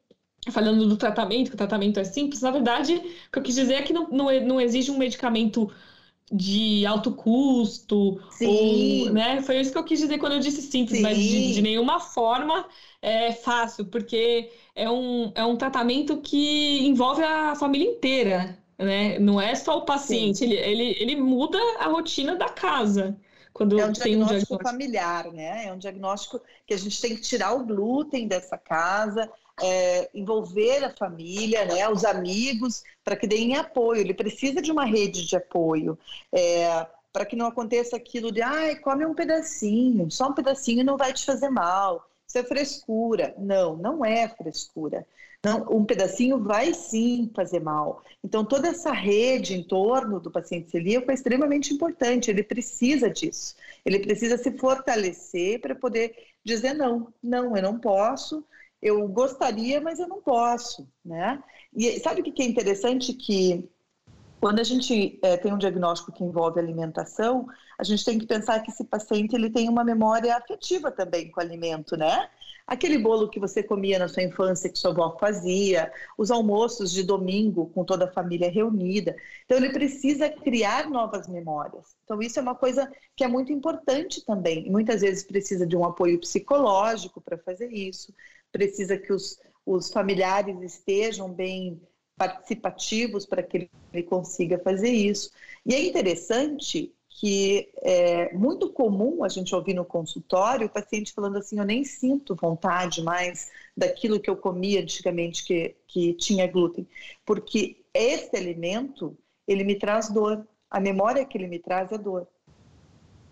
falando 0.51 0.88
do 0.88 0.97
tratamento, 0.97 1.49
que 1.49 1.55
o 1.55 1.57
tratamento 1.57 1.99
é 1.99 2.03
simples, 2.03 2.41
na 2.41 2.51
verdade, 2.51 2.95
o 2.95 3.31
que 3.31 3.39
eu 3.39 3.43
quis 3.43 3.55
dizer 3.55 3.75
é 3.75 3.81
que 3.81 3.93
não, 3.93 4.07
não, 4.10 4.41
não 4.41 4.62
exige 4.62 4.91
um 4.91 4.97
medicamento 4.97 5.71
de 6.31 6.86
alto 6.86 7.12
custo, 7.13 8.21
Sim. 8.31 9.07
Ou, 9.07 9.13
né? 9.13 9.41
Foi 9.41 9.60
isso 9.60 9.71
que 9.71 9.77
eu 9.77 9.83
quis 9.83 9.99
dizer 9.99 10.17
quando 10.17 10.33
eu 10.33 10.39
disse 10.39 10.62
simples, 10.62 10.97
Sim. 10.97 11.03
mas 11.03 11.17
de, 11.17 11.53
de, 11.53 11.62
nenhuma 11.62 11.99
forma 11.99 12.67
é 13.01 13.31
fácil, 13.31 13.86
porque 13.86 14.51
é 14.75 14.89
um, 14.89 15.31
é 15.33 15.45
um 15.45 15.55
tratamento 15.55 16.17
que 16.17 16.86
envolve 16.86 17.23
a 17.23 17.55
família 17.55 17.89
inteira, 17.89 18.57
né? 18.77 19.17
Não 19.19 19.39
é 19.39 19.55
só 19.55 19.77
o 19.77 19.86
paciente, 19.86 20.43
ele, 20.43 20.55
ele, 20.55 20.97
ele 20.99 21.15
muda 21.15 21.57
a 21.79 21.86
rotina 21.86 22.36
da 22.36 22.49
casa. 22.49 23.17
Quando 23.53 23.79
é 23.79 23.86
um 23.86 23.91
diagnóstico, 23.91 24.05
um 24.05 24.27
diagnóstico 24.27 24.63
familiar, 24.63 25.31
né? 25.31 25.65
É 25.65 25.73
um 25.73 25.79
diagnóstico 25.79 26.41
que 26.65 26.73
a 26.73 26.77
gente 26.77 27.01
tem 27.01 27.15
que 27.15 27.21
tirar 27.21 27.53
o 27.53 27.65
glúten 27.65 28.27
dessa 28.27 28.57
casa, 28.57 29.31
é, 29.62 30.10
envolver 30.13 30.84
a 30.84 30.96
família, 30.96 31.65
né, 31.65 31.88
os 31.89 32.06
amigos, 32.06 32.84
para 33.04 33.15
que 33.15 33.28
deem 33.28 33.56
apoio. 33.56 34.02
Ele 34.02 34.13
precisa 34.13 34.62
de 34.62 34.72
uma 34.72 34.86
rede 34.86 35.26
de 35.26 35.36
apoio. 35.36 35.98
É, 36.32 36.88
para 37.12 37.26
que 37.26 37.36
não 37.36 37.48
aconteça 37.48 37.96
aquilo 37.96 38.32
de, 38.32 38.41
ai, 38.41 38.76
come 38.76 39.06
um 39.06 39.15
pedacinho, 39.15 40.12
só 40.12 40.30
um 40.30 40.34
pedacinho 40.34 40.86
não 40.86 40.98
vai 40.98 41.13
te 41.13 41.26
fazer 41.26 41.50
mal. 41.50 42.08
Isso 42.28 42.38
é 42.38 42.43
frescura. 42.43 43.34
Não, 43.38 43.76
não 43.76 44.06
é 44.06 44.28
frescura. 44.28 45.08
Não, 45.43 45.65
um 45.72 45.86
pedacinho 45.86 46.43
vai 46.43 46.74
sim 46.74 47.32
fazer 47.34 47.62
mal. 47.62 48.04
Então, 48.24 48.43
toda 48.43 48.67
essa 48.67 48.91
rede 48.91 49.54
em 49.54 49.63
torno 49.63 50.20
do 50.20 50.30
paciente 50.30 50.70
celíaco 50.70 51.10
é 51.10 51.13
extremamente 51.13 51.74
importante. 51.74 52.30
Ele 52.30 52.43
precisa 52.43 53.10
disso. 53.10 53.56
Ele 53.86 54.00
precisa 54.00 54.38
se 54.38 54.52
fortalecer 54.58 55.62
para 55.62 55.74
poder 55.74 56.15
dizer 56.43 56.74
não, 56.74 57.13
não, 57.24 57.56
eu 57.56 57.63
não 57.63 57.80
posso, 57.80 58.43
eu 58.82 59.08
gostaria, 59.08 59.82
mas 59.82 60.00
eu 60.00 60.08
não 60.08 60.22
posso, 60.22 60.88
né? 61.04 61.42
E 61.74 62.00
sabe 62.00 62.22
o 62.22 62.24
que 62.24 62.42
é 62.42 62.46
interessante? 62.46 63.13
Que 63.13 63.70
quando 64.40 64.60
a 64.60 64.63
gente 64.63 65.20
é, 65.24 65.36
tem 65.36 65.54
um 65.54 65.58
diagnóstico 65.58 66.12
que 66.12 66.24
envolve 66.24 66.60
alimentação, 66.60 67.48
a 67.80 67.84
gente 67.84 68.06
tem 68.06 68.20
que 68.20 68.26
pensar 68.26 68.60
que 68.62 68.70
esse 68.70 68.84
paciente 68.84 69.36
ele 69.36 69.50
tem 69.50 69.68
uma 69.68 69.84
memória 69.84 70.36
afetiva 70.36 70.92
também 70.92 71.32
com 71.32 71.40
o 71.40 71.44
alimento, 71.44 71.98
né? 71.98 72.30
Aquele 72.68 72.98
bolo 72.98 73.30
que 73.30 73.40
você 73.40 73.63
comia 73.63 73.98
na 73.98 74.10
sua 74.10 74.24
infância, 74.24 74.70
que 74.70 74.78
sua 74.78 74.92
avó 74.92 75.18
fazia, 75.18 75.92
os 76.18 76.30
almoços 76.30 76.92
de 76.92 77.02
domingo 77.02 77.67
com 77.67 77.86
toda 77.86 78.06
a 78.06 78.12
família 78.12 78.52
reunida. 78.52 79.15
Então, 79.46 79.58
ele 79.58 79.69
precisa 79.69 80.30
criar 80.30 80.90
novas 80.90 81.30
memórias. 81.30 81.96
Então, 82.04 82.21
isso 82.21 82.38
é 82.38 82.42
uma 82.42 82.56
coisa 82.56 82.92
que 83.15 83.23
é 83.23 83.28
muito 83.28 83.54
importante 83.54 84.23
também. 84.25 84.69
Muitas 84.69 85.00
vezes 85.00 85.23
precisa 85.23 85.65
de 85.65 85.78
um 85.78 85.86
apoio 85.86 86.19
psicológico 86.19 87.21
para 87.21 87.38
fazer 87.38 87.71
isso 87.71 88.13
precisa 88.58 88.97
que 88.97 89.13
os, 89.13 89.39
os 89.65 89.91
familiares 89.91 90.60
estejam 90.62 91.31
bem 91.31 91.79
participativos 92.17 93.25
para 93.25 93.43
que 93.43 93.69
ele 93.93 94.03
consiga 94.03 94.58
fazer 94.58 94.89
isso. 94.89 95.29
E 95.63 95.75
é 95.75 95.85
interessante 95.85 96.91
que 97.10 97.71
é 97.81 98.33
muito 98.33 98.71
comum 98.71 99.23
a 99.23 99.29
gente 99.29 99.53
ouvir 99.55 99.73
no 99.73 99.85
consultório 99.85 100.67
o 100.67 100.69
paciente 100.69 101.13
falando 101.13 101.37
assim: 101.37 101.60
eu 101.60 101.65
nem 101.65 101.83
sinto 101.83 102.35
vontade 102.35 103.03
mais 103.03 103.51
daquilo 103.75 104.19
que 104.19 104.29
eu 104.29 104.35
comia 104.35 104.81
antigamente 104.81 105.43
que, 105.43 105.75
que 105.87 106.13
tinha 106.13 106.47
glúten, 106.47 106.87
porque 107.25 107.83
esse 107.93 108.35
alimento 108.35 109.15
ele 109.47 109.63
me 109.63 109.75
traz 109.75 110.10
dor, 110.10 110.45
a 110.69 110.79
memória 110.79 111.25
que 111.25 111.37
ele 111.37 111.47
me 111.47 111.60
traz 111.60 111.91
é 111.91 111.97
dor. 111.97 112.27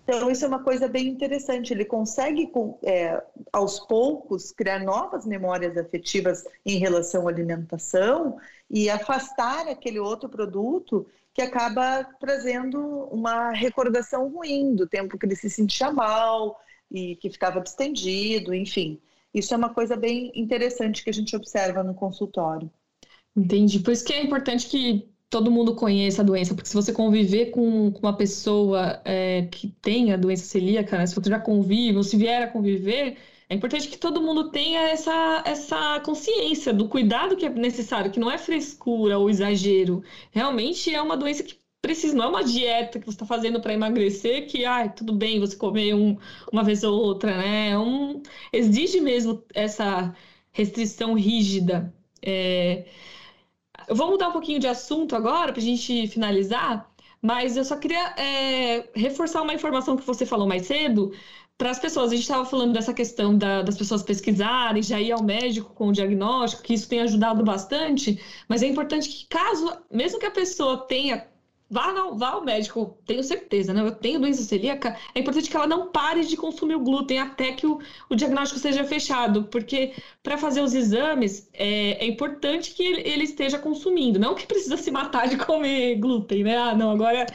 Então, 0.08 0.30
isso 0.30 0.46
é 0.46 0.48
uma 0.48 0.64
coisa 0.64 0.88
bem 0.88 1.08
interessante. 1.08 1.74
Ele 1.74 1.84
consegue, 1.84 2.52
é, 2.84 3.22
aos 3.52 3.80
poucos, 3.80 4.52
criar 4.52 4.80
novas 4.80 5.26
memórias 5.26 5.76
afetivas 5.76 6.44
em 6.64 6.78
relação 6.78 7.28
à 7.28 7.32
alimentação 7.32 8.38
e 8.70 8.88
afastar 8.88 9.68
aquele 9.68 10.00
outro 10.00 10.30
produto 10.30 11.08
que 11.34 11.42
acaba 11.42 12.04
trazendo 12.20 12.80
uma 13.12 13.52
recordação 13.52 14.30
ruim 14.30 14.76
do 14.76 14.88
tempo 14.88 15.18
que 15.18 15.26
ele 15.26 15.36
se 15.36 15.50
sentia 15.50 15.92
mal 15.92 16.60
e 16.92 17.16
que 17.16 17.30
ficava 17.30 17.60
distendido, 17.60 18.54
enfim. 18.54 19.02
Isso 19.34 19.54
é 19.54 19.58
uma 19.58 19.74
coisa 19.74 19.98
bem 19.98 20.32
interessante 20.36 21.04
que 21.04 21.10
a 21.10 21.14
gente 21.14 21.36
observa 21.36 21.84
no 21.84 21.96
consultório. 21.96 22.72
Entendi. 23.36 23.80
Por 23.80 23.92
isso 23.92 24.06
que 24.06 24.14
é 24.14 24.24
importante 24.24 24.70
que 24.70 25.10
todo 25.30 25.52
mundo 25.52 25.76
conheça 25.76 26.22
a 26.22 26.26
doença, 26.26 26.54
porque 26.56 26.70
se 26.70 26.76
você 26.76 26.94
conviver 26.94 27.48
com, 27.52 27.90
uma 28.02 28.16
pessoa 28.16 29.02
é, 29.06 29.44
que 29.52 29.70
tem 29.82 30.14
a 30.14 30.18
doença 30.18 30.46
celíaca, 30.46 30.98
né, 30.98 31.06
se 31.06 31.16
você 31.16 31.30
já 31.30 31.40
convive, 31.40 31.98
ou 31.98 32.04
se 32.04 32.18
vier 32.18 32.44
a 32.44 32.48
conviver, 32.48 33.18
é 33.50 33.56
importante 33.56 33.88
que 33.88 33.98
todo 33.98 34.22
mundo 34.22 34.50
tenha 34.52 34.82
essa, 34.90 35.44
essa 35.46 36.00
consciência 36.02 36.74
do 36.74 36.88
cuidado 36.90 37.36
que 37.36 37.46
é 37.46 37.50
necessário, 37.50 38.12
que 38.12 38.20
não 38.20 38.32
é 38.32 38.38
frescura 38.38 39.18
ou 39.20 39.30
exagero. 39.30 40.04
Realmente 40.32 40.94
é 40.94 41.02
uma 41.02 41.18
doença 41.18 41.44
que 41.44 41.56
precisa, 41.82 42.16
não 42.16 42.26
é 42.26 42.28
uma 42.28 42.44
dieta 42.44 43.00
que 43.00 43.06
você 43.06 43.12
está 43.16 43.26
fazendo 43.26 43.62
para 43.62 43.74
emagrecer, 43.74 44.48
que 44.48 44.66
ah, 44.66 44.90
tudo 44.90 45.14
bem 45.14 45.40
você 45.40 45.56
comer 45.56 45.94
um, 45.94 46.18
uma 46.52 46.64
vez 46.64 46.84
ou 46.84 47.00
outra, 47.00 47.38
né? 47.38 47.70
É 47.72 47.78
um, 47.78 48.24
exige 48.52 49.00
mesmo 49.00 49.44
essa 49.54 50.16
restrição 50.52 51.14
rígida. 51.14 51.94
É, 52.24 52.86
eu 53.88 53.96
vou 53.96 54.10
mudar 54.10 54.30
um 54.30 54.32
pouquinho 54.32 54.60
de 54.60 54.68
assunto 54.68 55.16
agora 55.16 55.52
para 55.52 55.62
a 55.62 55.66
gente 55.66 56.08
finalizar, 56.08 56.90
mas 57.22 57.58
eu 57.58 57.64
só 57.64 57.76
queria 57.78 58.14
é, 58.18 58.90
reforçar 58.96 59.42
uma 59.42 59.54
informação 59.54 59.96
que 59.98 60.06
você 60.06 60.26
falou 60.26 60.48
mais 60.48 60.66
cedo 60.66 61.12
para 61.58 61.72
as 61.72 61.80
pessoas. 61.80 62.12
A 62.12 62.16
gente 62.16 62.24
estava 62.24 62.46
falando 62.46 62.74
dessa 62.74 62.94
questão 62.94 63.38
da, 63.38 63.62
das 63.62 63.78
pessoas 63.78 64.04
pesquisarem, 64.04 64.84
já 64.84 65.00
ir 65.00 65.12
ao 65.12 65.24
médico 65.24 65.74
com 65.74 65.88
o 65.88 65.92
diagnóstico, 65.92 66.64
que 66.64 66.74
isso 66.74 66.88
tem 66.88 67.02
ajudado 67.02 67.44
bastante, 67.44 68.22
mas 68.48 68.62
é 68.62 68.68
importante 68.68 69.10
que, 69.10 69.28
caso, 69.28 69.72
mesmo 69.92 70.20
que 70.20 70.26
a 70.26 70.32
pessoa 70.32 70.86
tenha 70.88 71.28
Vá, 71.68 71.92
não, 71.92 72.16
vá 72.16 72.30
ao 72.30 72.44
médico, 72.46 72.96
tenho 73.08 73.24
certeza, 73.24 73.74
né? 73.74 73.82
Eu 73.82 73.92
tenho 73.92 74.20
doença 74.20 74.44
celíaca. 74.44 74.96
É 75.16 75.20
importante 75.20 75.50
que 75.50 75.58
ela 75.58 75.66
não 75.66 75.92
pare 75.92 76.24
de 76.24 76.38
consumir 76.38 76.76
o 76.76 76.80
glúten 76.80 77.18
até 77.18 77.54
que 77.54 77.66
o, 77.66 77.80
o 78.08 78.16
diagnóstico 78.16 78.60
seja 78.60 78.84
fechado, 78.84 79.46
porque 79.46 79.94
para 80.22 80.38
fazer 80.38 80.62
os 80.62 80.76
exames 80.76 81.50
é, 81.54 82.04
é, 82.04 82.08
importante 82.08 82.74
que 82.74 82.84
ele, 82.84 83.02
ele, 83.02 83.24
esteja 83.24 83.58
consumindo, 83.58 84.20
não 84.20 84.36
que 84.36 84.46
precisa 84.46 84.78
se 84.78 84.92
matar 84.92 85.28
de 85.28 85.38
comer 85.38 85.96
glúten, 85.96 86.44
né? 86.44 86.56
Ah, 86.56 86.76
não, 86.76 86.92
agora 86.92 87.26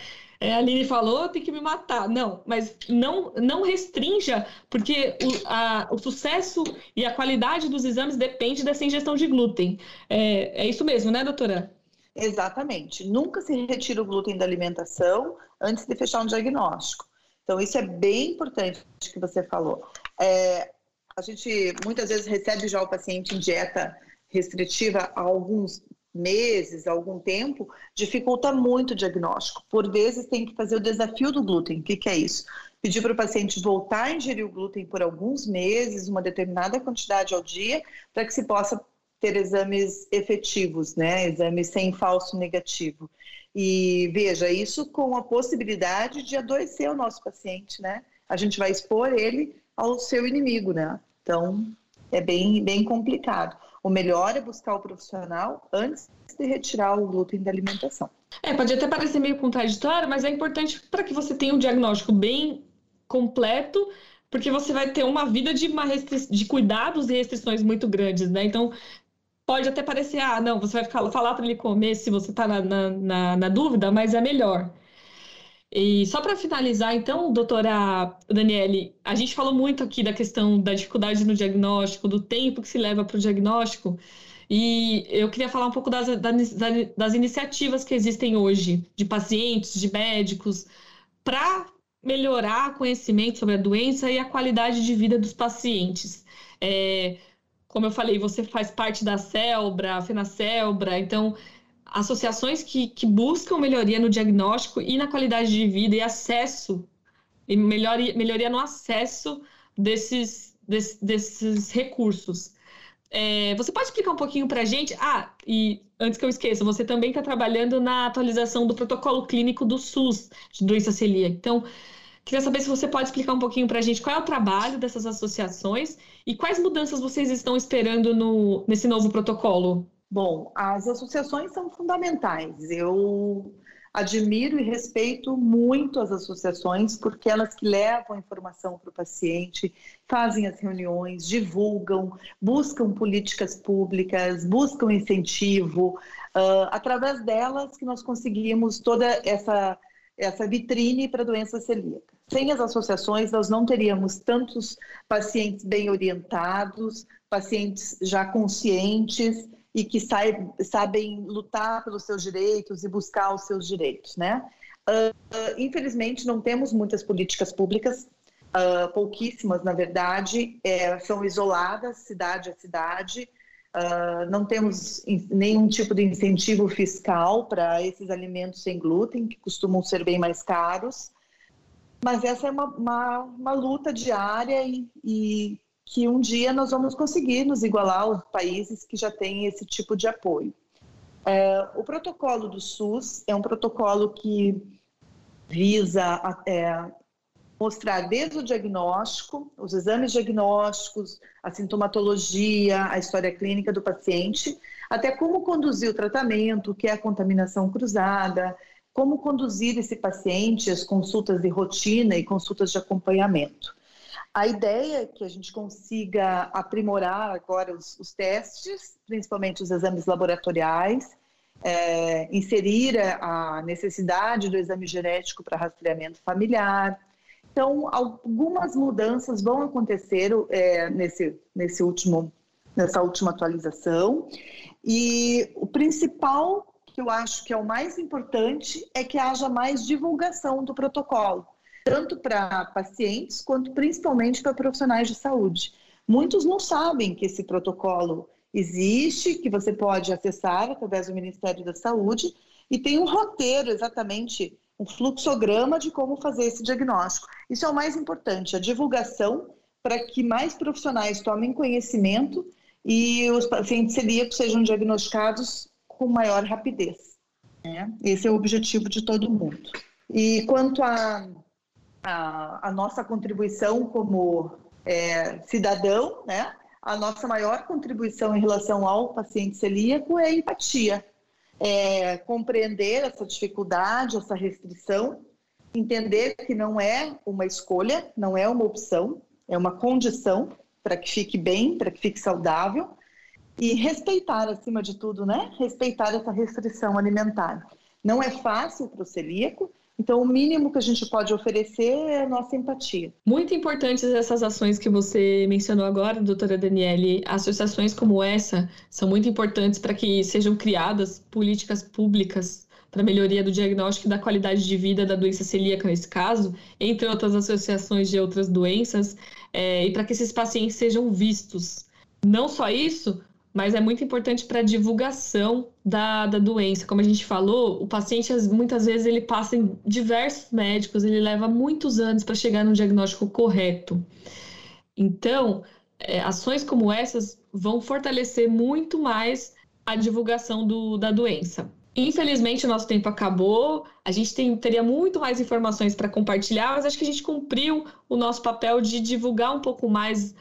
é, 0.41 0.55
a 0.55 0.59
Aline 0.59 0.85
falou, 0.85 1.29
tem 1.29 1.43
que 1.43 1.51
me 1.53 1.61
matar. 1.61 2.09
Não, 2.09 2.43
mas 2.47 2.77
não, 2.89 3.33
não 3.37 3.63
restrinja, 3.63 4.47
porque 4.71 5.17
o, 5.23 5.47
a, 5.47 5.89
o 5.91 5.99
sucesso 5.99 6.63
e 6.97 7.05
a 7.05 7.13
qualidade 7.13 7.69
dos 7.69 7.85
exames 7.85 8.17
depende 8.17 8.65
dessa 8.65 8.85
ingestão 8.85 9.17
de 9.17 9.27
glúten. 9.27 9.79
É, 10.09 10.63
é 10.65 10.67
isso 10.69 10.85
mesmo, 10.85 11.11
né, 11.11 11.25
doutora? 11.25 11.71
Exatamente. 12.15 13.07
Nunca 13.07 13.41
se 13.41 13.67
retira 13.67 14.03
o 14.03 14.05
glúten 14.05 14.37
da 14.37 14.45
alimentação 14.45 15.37
antes 15.61 15.87
de 15.87 15.95
fechar 15.95 16.23
um 16.23 16.27
diagnóstico. 16.27 17.07
Então, 17.45 17.61
isso 17.61 17.79
é 17.79 17.83
bem 17.83 18.33
importante 18.33 18.85
que 19.01 19.19
você 19.19 19.43
falou. 19.43 19.85
É, 20.21 20.71
a 21.17 21.23
gente 21.23 21.75
muitas 21.85 22.09
vezes 22.09 22.27
recebe 22.27 22.69
já 22.69 22.83
o 22.83 22.89
paciente 22.89 23.35
em 23.35 23.39
dieta 23.39 23.97
restritiva 24.29 25.11
há 25.15 25.21
alguns 25.21 25.83
meses, 26.15 26.87
há 26.87 26.93
algum 26.93 27.19
tempo, 27.19 27.69
dificulta 27.95 28.53
muito 28.53 28.93
o 28.93 28.95
diagnóstico. 28.97 29.65
Por 29.69 29.91
vezes 29.91 30.27
tem 30.27 30.47
que 30.47 30.55
fazer 30.55 30.77
o 30.77 30.81
desafio 30.81 31.31
do 31.31 31.43
glúten. 31.43 31.81
O 31.81 31.83
que, 31.83 31.97
que 31.97 32.09
é 32.09 32.17
isso? 32.17 32.45
Pedir 32.83 33.03
para 33.03 33.13
o 33.13 33.17
paciente 33.17 33.61
voltar 33.61 34.05
a 34.05 34.11
ingerir 34.13 34.45
o 34.45 34.49
glúten 34.49 34.87
por 34.87 35.03
alguns 35.03 35.47
meses, 35.47 36.09
uma 36.09 36.23
determinada 36.23 36.81
quantidade 36.81 37.35
ao 37.35 37.43
dia, 37.43 37.83
para 38.13 38.25
que 38.25 38.35
se 38.35 38.45
possa 38.45 38.81
ter 39.21 39.37
exames 39.37 40.09
efetivos, 40.11 40.97
né? 40.97 41.29
Exames 41.29 41.69
sem 41.69 41.93
falso 41.93 42.37
negativo. 42.39 43.11
E 43.55 44.11
veja, 44.15 44.51
isso 44.51 44.87
com 44.87 45.17
a 45.17 45.23
possibilidade 45.23 46.23
de 46.23 46.37
adoecer 46.37 46.91
o 46.91 46.97
nosso 46.97 47.23
paciente, 47.23 47.83
né? 47.83 48.03
A 48.29 48.37
gente 48.37 48.59
vai 48.59 48.71
expor 48.71 49.13
ele 49.13 49.57
ao 49.77 49.99
seu 49.99 50.27
inimigo, 50.27 50.73
né? 50.73 50.99
Então, 51.23 51.67
é 52.11 52.21
bem, 52.21 52.63
bem 52.65 52.85
complicado. 52.85 53.57
O 53.83 53.91
melhor 53.91 54.37
é 54.37 54.41
buscar 54.41 54.75
o 54.75 54.81
profissional 54.81 55.69
antes 55.73 56.09
de 56.39 56.47
retirar 56.47 56.99
o 56.99 57.07
glúten 57.07 57.43
da 57.43 57.51
alimentação. 57.51 58.11
É, 58.43 58.55
pode 58.55 58.73
até 58.73 58.87
parecer 58.87 59.19
meio 59.19 59.39
contraditório, 59.39 60.09
mas 60.09 60.25
é 60.25 60.31
importante 60.31 60.81
para 60.91 61.03
que 61.03 61.13
você 61.13 61.35
tenha 61.35 61.55
um 61.55 61.59
diagnóstico 61.59 62.13
bem 62.13 62.65
completo, 63.09 63.91
porque 64.31 64.51
você 64.51 64.73
vai 64.73 64.93
ter 64.93 65.05
uma 65.05 65.27
vida 65.27 65.53
de, 65.53 65.67
uma 65.67 65.85
de 65.87 66.45
cuidados 66.45 67.11
e 67.11 67.15
restrições 67.15 67.63
muito 67.63 67.89
grandes, 67.89 68.31
né? 68.31 68.45
Então, 68.45 68.73
pode 69.51 69.69
até 69.69 69.83
parecer, 69.83 70.21
ah, 70.21 70.41
não, 70.41 70.61
você 70.61 70.75
vai 70.75 70.85
ficar, 70.85 71.11
falar 71.11 71.35
para 71.35 71.45
ele 71.45 71.57
comer 71.57 71.97
se 71.97 72.09
você 72.09 72.31
está 72.31 72.47
na, 72.47 72.61
na, 72.63 73.37
na, 73.37 73.49
dúvida, 73.49 73.91
mas 73.91 74.15
é 74.15 74.21
melhor. 74.21 74.71
E 75.73 76.07
só 76.07 76.21
para 76.21 76.37
finalizar, 76.37 76.95
então, 76.95 77.33
doutora 77.33 78.17
Daniele, 78.29 78.95
a 79.05 79.13
gente 79.17 79.35
falou 79.35 79.53
muito 79.53 79.83
aqui 79.83 80.05
da 80.05 80.13
questão 80.13 80.61
da 80.61 80.73
dificuldade 80.73 81.25
no 81.25 81.35
diagnóstico, 81.35 82.07
do 82.07 82.21
tempo 82.21 82.63
que 82.63 82.69
se 82.69 82.79
leva 82.79 83.05
para 83.05 83.17
o 83.17 83.21
diagnóstico, 83.21 83.99
e 84.49 85.05
eu 85.09 85.29
queria 85.29 85.49
falar 85.49 85.67
um 85.67 85.73
pouco 85.73 85.91
das, 85.91 86.07
das, 86.21 86.55
das 86.97 87.15
iniciativas 87.15 87.83
que 87.83 87.93
existem 87.93 88.37
hoje, 88.37 88.89
de 88.95 89.05
pacientes, 89.05 89.81
de 89.81 89.93
médicos, 89.93 90.65
para 91.25 91.67
melhorar 92.01 92.71
o 92.71 92.75
conhecimento 92.75 93.41
sobre 93.41 93.57
a 93.57 93.59
doença 93.59 94.09
e 94.09 94.17
a 94.17 94.25
qualidade 94.25 94.87
de 94.87 94.95
vida 94.95 95.19
dos 95.19 95.33
pacientes. 95.33 96.25
É, 96.61 97.17
como 97.71 97.87
eu 97.87 97.91
falei, 97.91 98.19
você 98.19 98.43
faz 98.43 98.71
parte 98.71 99.05
da 99.05 99.17
Celbra, 99.17 100.03
FenaCelbra, 100.03 100.99
então 100.99 101.37
associações 101.87 102.63
que, 102.65 102.89
que 102.89 103.07
buscam 103.07 103.59
melhoria 103.59 103.99
no 103.99 104.11
diagnóstico 104.11 104.81
e 104.81 104.99
na 104.99 105.07
qualidade 105.07 105.51
de 105.51 105.67
vida 105.69 105.95
e 105.95 106.01
acesso, 106.01 106.85
e 107.47 107.57
melhoria, 107.57 108.13
melhoria 108.15 108.51
no 108.51 108.59
acesso 108.59 109.43
desses, 109.79 110.57
desses, 110.67 110.99
desses 111.01 111.71
recursos. 111.71 112.55
É, 113.09 113.55
você 113.55 113.71
pode 113.71 113.87
explicar 113.87 114.13
um 114.13 114.17
pouquinho 114.17 114.49
para 114.49 114.63
a 114.63 114.65
gente? 114.65 114.95
Ah, 115.01 115.33
e 115.47 115.81
antes 115.99 116.19
que 116.19 116.25
eu 116.25 116.29
esqueça, 116.29 116.65
você 116.65 116.85
também 116.85 117.11
está 117.11 117.23
trabalhando 117.23 117.81
na 117.81 118.07
atualização 118.07 118.67
do 118.67 118.75
protocolo 118.75 119.27
clínico 119.27 119.65
do 119.65 119.79
SUS 119.79 120.29
de 120.53 120.65
doença 120.65 120.91
celíaca. 120.91 121.35
Então, 121.37 121.65
Queria 122.31 122.45
saber 122.45 122.61
se 122.61 122.69
você 122.69 122.87
pode 122.87 123.09
explicar 123.09 123.33
um 123.33 123.41
pouquinho 123.41 123.67
para 123.67 123.81
a 123.81 123.83
gente 123.83 124.01
qual 124.01 124.15
é 124.15 124.19
o 124.21 124.25
trabalho 124.25 124.79
dessas 124.79 125.05
associações 125.05 125.99
e 126.25 126.37
quais 126.37 126.61
mudanças 126.61 127.01
vocês 127.01 127.29
estão 127.29 127.57
esperando 127.57 128.15
no, 128.15 128.65
nesse 128.69 128.87
novo 128.87 129.11
protocolo. 129.11 129.91
Bom, 130.09 130.53
as 130.55 130.87
associações 130.87 131.53
são 131.53 131.69
fundamentais. 131.69 132.71
Eu 132.71 133.53
admiro 133.93 134.61
e 134.61 134.63
respeito 134.63 135.37
muito 135.37 135.99
as 135.99 136.13
associações, 136.13 136.97
porque 136.97 137.29
elas 137.29 137.53
que 137.57 137.67
levam 137.67 138.15
a 138.15 138.21
informação 138.21 138.79
para 138.79 138.91
o 138.91 138.95
paciente, 138.95 139.75
fazem 140.09 140.47
as 140.47 140.61
reuniões, 140.61 141.27
divulgam, 141.27 142.17
buscam 142.41 142.93
políticas 142.93 143.57
públicas, 143.57 144.45
buscam 144.45 144.93
incentivo. 144.93 145.99
Uh, 146.37 146.71
através 146.71 147.25
delas 147.25 147.77
que 147.77 147.85
nós 147.85 148.05
conseguimos 148.05 148.79
toda 148.79 149.21
essa 149.25 149.77
essa 150.21 150.47
vitrine 150.47 151.09
para 151.09 151.25
doença 151.25 151.61
celíaca. 151.61 152.15
Sem 152.29 152.53
as 152.53 152.61
associações, 152.61 153.33
nós 153.33 153.49
não 153.49 153.65
teríamos 153.65 154.19
tantos 154.19 154.77
pacientes 155.09 155.65
bem 155.65 155.89
orientados, 155.89 157.07
pacientes 157.29 157.97
já 158.03 158.25
conscientes 158.25 159.49
e 159.75 159.85
que 159.85 159.99
sabem 160.01 161.21
lutar 161.21 161.83
pelos 161.85 162.05
seus 162.05 162.23
direitos 162.23 162.85
e 162.85 162.89
buscar 162.89 163.35
os 163.35 163.47
seus 163.47 163.67
direitos, 163.67 164.17
né? 164.17 164.45
Uh, 164.89 165.15
infelizmente, 165.57 166.27
não 166.27 166.41
temos 166.41 166.73
muitas 166.73 167.03
políticas 167.03 167.53
públicas, 167.53 168.09
uh, 168.49 168.93
pouquíssimas, 168.93 169.63
na 169.63 169.73
verdade, 169.73 170.59
é, 170.65 170.99
são 170.99 171.25
isoladas, 171.25 171.99
cidade 171.99 172.51
a 172.51 172.55
cidade, 172.55 173.29
Uh, 173.77 174.29
não 174.29 174.45
temos 174.45 175.05
nenhum 175.31 175.69
tipo 175.69 175.95
de 175.95 176.03
incentivo 176.03 176.69
fiscal 176.69 177.47
para 177.47 177.81
esses 177.81 178.11
alimentos 178.11 178.63
sem 178.63 178.79
glúten, 178.79 179.29
que 179.29 179.37
costumam 179.37 179.83
ser 179.83 180.05
bem 180.05 180.19
mais 180.19 180.43
caros. 180.43 181.13
Mas 182.05 182.25
essa 182.25 182.49
é 182.49 182.51
uma, 182.51 182.65
uma, 182.65 183.19
uma 183.21 183.53
luta 183.53 183.93
diária 183.93 184.67
e, 184.67 184.89
e, 185.05 185.61
que 185.85 186.09
um 186.09 186.21
dia 186.21 186.53
nós 186.53 186.71
vamos 186.71 186.95
conseguir 186.95 187.45
nos 187.45 187.63
igualar 187.63 188.03
aos 188.03 188.25
países 188.33 188.85
que 188.85 188.97
já 188.97 189.11
têm 189.11 189.47
esse 189.47 189.65
tipo 189.65 189.97
de 189.97 190.09
apoio. 190.09 190.53
É, 191.25 191.69
o 191.77 191.85
protocolo 191.85 192.49
do 192.49 192.61
SUS 192.61 193.23
é 193.27 193.35
um 193.35 193.43
protocolo 193.43 194.11
que 194.11 194.81
visa 195.49 196.21
é, 196.47 196.91
mostrar 197.61 198.09
desde 198.09 198.39
o 198.39 198.43
diagnóstico, 198.43 199.53
os 199.59 199.75
exames 199.75 200.13
diagnósticos, 200.13 201.21
a 201.43 201.51
sintomatologia, 201.51 202.87
a 202.91 202.99
história 202.99 203.31
clínica 203.31 203.71
do 203.71 203.83
paciente, 203.83 204.59
até 204.89 205.11
como 205.11 205.43
conduzir 205.43 205.91
o 205.91 205.95
tratamento, 205.95 206.71
o 206.71 206.75
que 206.75 206.89
é 206.89 206.93
a 206.93 206.99
contaminação 206.99 207.71
cruzada, 207.71 208.57
como 208.95 209.19
conduzir 209.19 209.79
esse 209.79 209.95
paciente, 209.95 210.71
as 210.71 210.83
consultas 210.83 211.43
de 211.43 211.49
rotina 211.49 212.17
e 212.17 212.25
consultas 212.25 212.73
de 212.73 212.79
acompanhamento. 212.79 213.77
A 214.33 214.47
ideia 214.47 215.03
é 215.03 215.07
que 215.07 215.25
a 215.25 215.29
gente 215.29 215.53
consiga 215.53 216.43
aprimorar 216.55 217.31
agora 217.31 217.75
os, 217.75 217.99
os 217.99 218.13
testes, 218.15 218.97
principalmente 219.07 219.63
os 219.63 219.71
exames 219.71 220.07
laboratoriais, 220.07 221.11
é, 221.63 222.35
inserir 222.35 222.99
a 222.99 223.61
necessidade 223.63 224.49
do 224.49 224.57
exame 224.57 224.87
genético 224.87 225.43
para 225.45 225.59
rastreamento 225.59 226.21
familiar. 226.25 226.99
Então, 227.53 227.89
algumas 227.93 228.77
mudanças 228.77 229.43
vão 229.43 229.63
acontecer 229.63 230.33
é, 230.51 230.89
nesse, 230.91 231.39
nesse 231.55 231.83
último, 231.83 232.33
nessa 232.77 233.03
última 233.03 233.31
atualização. 233.31 234.29
E 234.85 235.51
o 235.57 235.67
principal, 235.67 236.67
que 236.87 237.01
eu 237.01 237.11
acho 237.11 237.45
que 237.45 237.53
é 237.53 237.57
o 237.57 237.65
mais 237.65 237.99
importante, 237.99 238.89
é 238.95 239.03
que 239.03 239.19
haja 239.19 239.49
mais 239.49 239.87
divulgação 239.87 240.65
do 240.65 240.75
protocolo 240.75 241.47
tanto 241.85 242.17
para 242.17 242.67
pacientes 242.67 243.41
quanto 243.41 243.73
principalmente 243.73 244.43
para 244.43 244.55
profissionais 244.55 245.09
de 245.09 245.15
saúde. 245.15 245.73
Muitos 246.07 246.45
não 246.45 246.59
sabem 246.59 247.15
que 247.15 247.27
esse 247.27 247.45
protocolo 247.45 248.29
existe, 248.53 249.35
que 249.35 249.49
você 249.49 249.73
pode 249.73 250.13
acessar 250.13 250.71
através 250.71 251.07
do 251.07 251.15
Ministério 251.15 251.65
da 251.65 251.75
Saúde 251.75 252.35
e 252.71 252.79
tem 252.79 252.99
um 252.99 253.05
roteiro 253.05 253.71
exatamente, 253.71 254.59
um 254.81 254.87
fluxograma 254.87 255.79
de 255.79 255.91
como 255.91 256.17
fazer 256.17 256.45
esse 256.45 256.63
diagnóstico. 256.63 257.29
Isso 257.49 257.67
é 257.67 257.69
o 257.69 257.75
mais 257.75 257.95
importante, 257.95 258.57
a 258.57 258.61
divulgação 258.61 259.51
para 259.83 259.99
que 260.07 260.23
mais 260.23 260.55
profissionais 260.55 261.21
tomem 261.21 261.53
conhecimento 261.53 262.47
e 262.85 263.31
os 263.31 263.47
pacientes 263.47 263.95
celíacos 263.95 264.37
sejam 264.37 264.63
diagnosticados 264.63 265.69
com 265.87 266.07
maior 266.07 266.43
rapidez. 266.45 267.19
Né? 267.63 267.93
Esse 268.03 268.27
é 268.27 268.31
o 268.31 268.35
objetivo 268.35 268.89
de 268.89 269.03
todo 269.03 269.31
mundo. 269.31 269.61
E 270.09 270.45
quanto 270.47 270.83
a 270.83 271.29
a, 272.03 272.69
a 272.69 272.73
nossa 272.73 273.05
contribuição 273.05 273.87
como 273.87 274.53
é, 274.85 275.41
cidadão, 275.47 276.23
né? 276.27 276.55
A 276.83 276.97
nossa 276.97 277.29
maior 277.29 277.67
contribuição 277.67 278.35
em 278.35 278.41
relação 278.41 278.89
ao 278.89 279.13
paciente 279.13 279.59
celíaco 279.59 280.19
é 280.19 280.33
empatia, 280.33 281.05
é 281.61 282.17
compreender 282.17 283.05
essa 283.05 283.27
dificuldade, 283.27 284.17
essa 284.17 284.35
restrição, 284.35 285.21
entender 285.75 286.35
que 286.35 286.55
não 286.55 286.81
é 286.81 287.15
uma 287.25 287.45
escolha, 287.45 288.11
não 288.17 288.37
é 288.37 288.49
uma 288.49 288.65
opção, 288.65 289.21
é 289.47 289.57
uma 289.57 289.73
condição 289.73 290.49
para 290.83 290.97
que 290.97 291.11
fique 291.11 291.37
bem, 291.37 291.77
para 291.77 291.91
que 291.91 292.01
fique 292.01 292.19
saudável 292.19 292.97
e 293.59 293.75
respeitar 293.75 294.49
acima 294.49 294.83
de 294.83 294.99
tudo, 294.99 295.27
né? 295.27 295.51
Respeitar 295.59 296.15
essa 296.15 296.33
restrição 296.33 296.97
alimentar. 296.97 297.67
Não 298.03 298.23
é 298.23 298.31
fácil 298.31 298.89
para 298.89 299.03
o 299.03 299.07
celíaco, 299.07 299.71
então, 300.01 300.23
o 300.23 300.27
mínimo 300.27 300.73
que 300.73 300.79
a 300.79 300.81
gente 300.81 301.05
pode 301.11 301.35
oferecer 301.35 301.93
é 301.93 302.23
a 302.23 302.29
nossa 302.29 302.57
empatia. 302.57 303.13
Muito 303.27 303.53
importantes 303.53 304.03
essas 304.03 304.43
ações 304.43 304.79
que 304.79 304.89
você 304.89 305.45
mencionou 305.47 305.85
agora, 305.85 306.23
doutora 306.23 306.57
Daniele. 306.57 307.23
Associações 307.27 307.93
como 307.93 308.23
essa 308.23 308.67
são 308.89 309.07
muito 309.07 309.29
importantes 309.29 309.79
para 309.79 309.93
que 309.93 310.25
sejam 310.25 310.57
criadas 310.57 311.23
políticas 311.31 311.83
públicas 311.83 312.67
para 312.91 313.03
melhoria 313.03 313.45
do 313.45 313.53
diagnóstico 313.53 314.07
e 314.07 314.11
da 314.11 314.19
qualidade 314.19 314.67
de 314.67 314.75
vida 314.75 315.05
da 315.05 315.15
doença 315.15 315.45
celíaca, 315.45 315.87
nesse 315.87 316.09
caso, 316.09 316.55
entre 316.81 317.07
outras 317.07 317.35
associações 317.35 318.09
de 318.09 318.19
outras 318.19 318.49
doenças, 318.49 319.19
é, 319.53 319.87
e 319.87 319.93
para 319.93 320.03
que 320.03 320.15
esses 320.15 320.33
pacientes 320.33 320.77
sejam 320.77 321.13
vistos. 321.13 321.85
Não 322.25 322.49
só 322.49 322.71
isso, 322.71 323.21
mas 323.53 323.75
é 323.75 323.81
muito 323.81 324.05
importante 324.05 324.45
para 324.45 324.61
a 324.61 324.63
divulgação 324.63 325.69
da, 325.85 326.27
da 326.27 326.39
doença. 326.39 326.87
Como 326.87 327.01
a 327.01 327.05
gente 327.05 327.25
falou, 327.25 327.83
o 327.83 327.87
paciente 327.87 328.33
muitas 328.49 328.87
vezes 328.87 329.07
ele 329.07 329.21
passa 329.21 329.57
em 329.57 329.77
diversos 329.85 330.53
médicos, 330.53 331.03
ele 331.03 331.21
leva 331.21 331.49
muitos 331.49 331.99
anos 331.99 332.23
para 332.23 332.35
chegar 332.35 332.65
no 332.65 332.73
diagnóstico 332.73 333.29
correto. 333.29 334.05
Então, 334.97 335.65
é, 335.99 336.21
ações 336.21 336.63
como 336.63 336.93
essas 336.93 337.39
vão 337.53 337.81
fortalecer 337.81 338.49
muito 338.49 338.99
mais 338.99 339.53
a 339.85 339.97
divulgação 339.97 340.65
do, 340.65 340.97
da 340.97 341.11
doença. 341.11 341.71
Infelizmente, 341.97 342.65
o 342.65 342.69
nosso 342.69 342.87
tempo 342.87 343.09
acabou. 343.09 343.85
A 344.05 344.13
gente 344.13 344.33
tem, 344.33 344.57
teria 344.57 344.83
muito 344.83 345.19
mais 345.19 345.41
informações 345.41 345.95
para 345.95 346.09
compartilhar, 346.09 346.77
mas 346.77 346.85
acho 346.85 346.97
que 346.97 347.03
a 347.05 347.07
gente 347.07 347.23
cumpriu 347.23 347.85
o 348.09 348.17
nosso 348.17 348.41
papel 348.43 348.81
de 348.81 349.01
divulgar 349.01 349.57
um 349.57 349.61
pouco 349.61 349.89
mais 349.89 350.35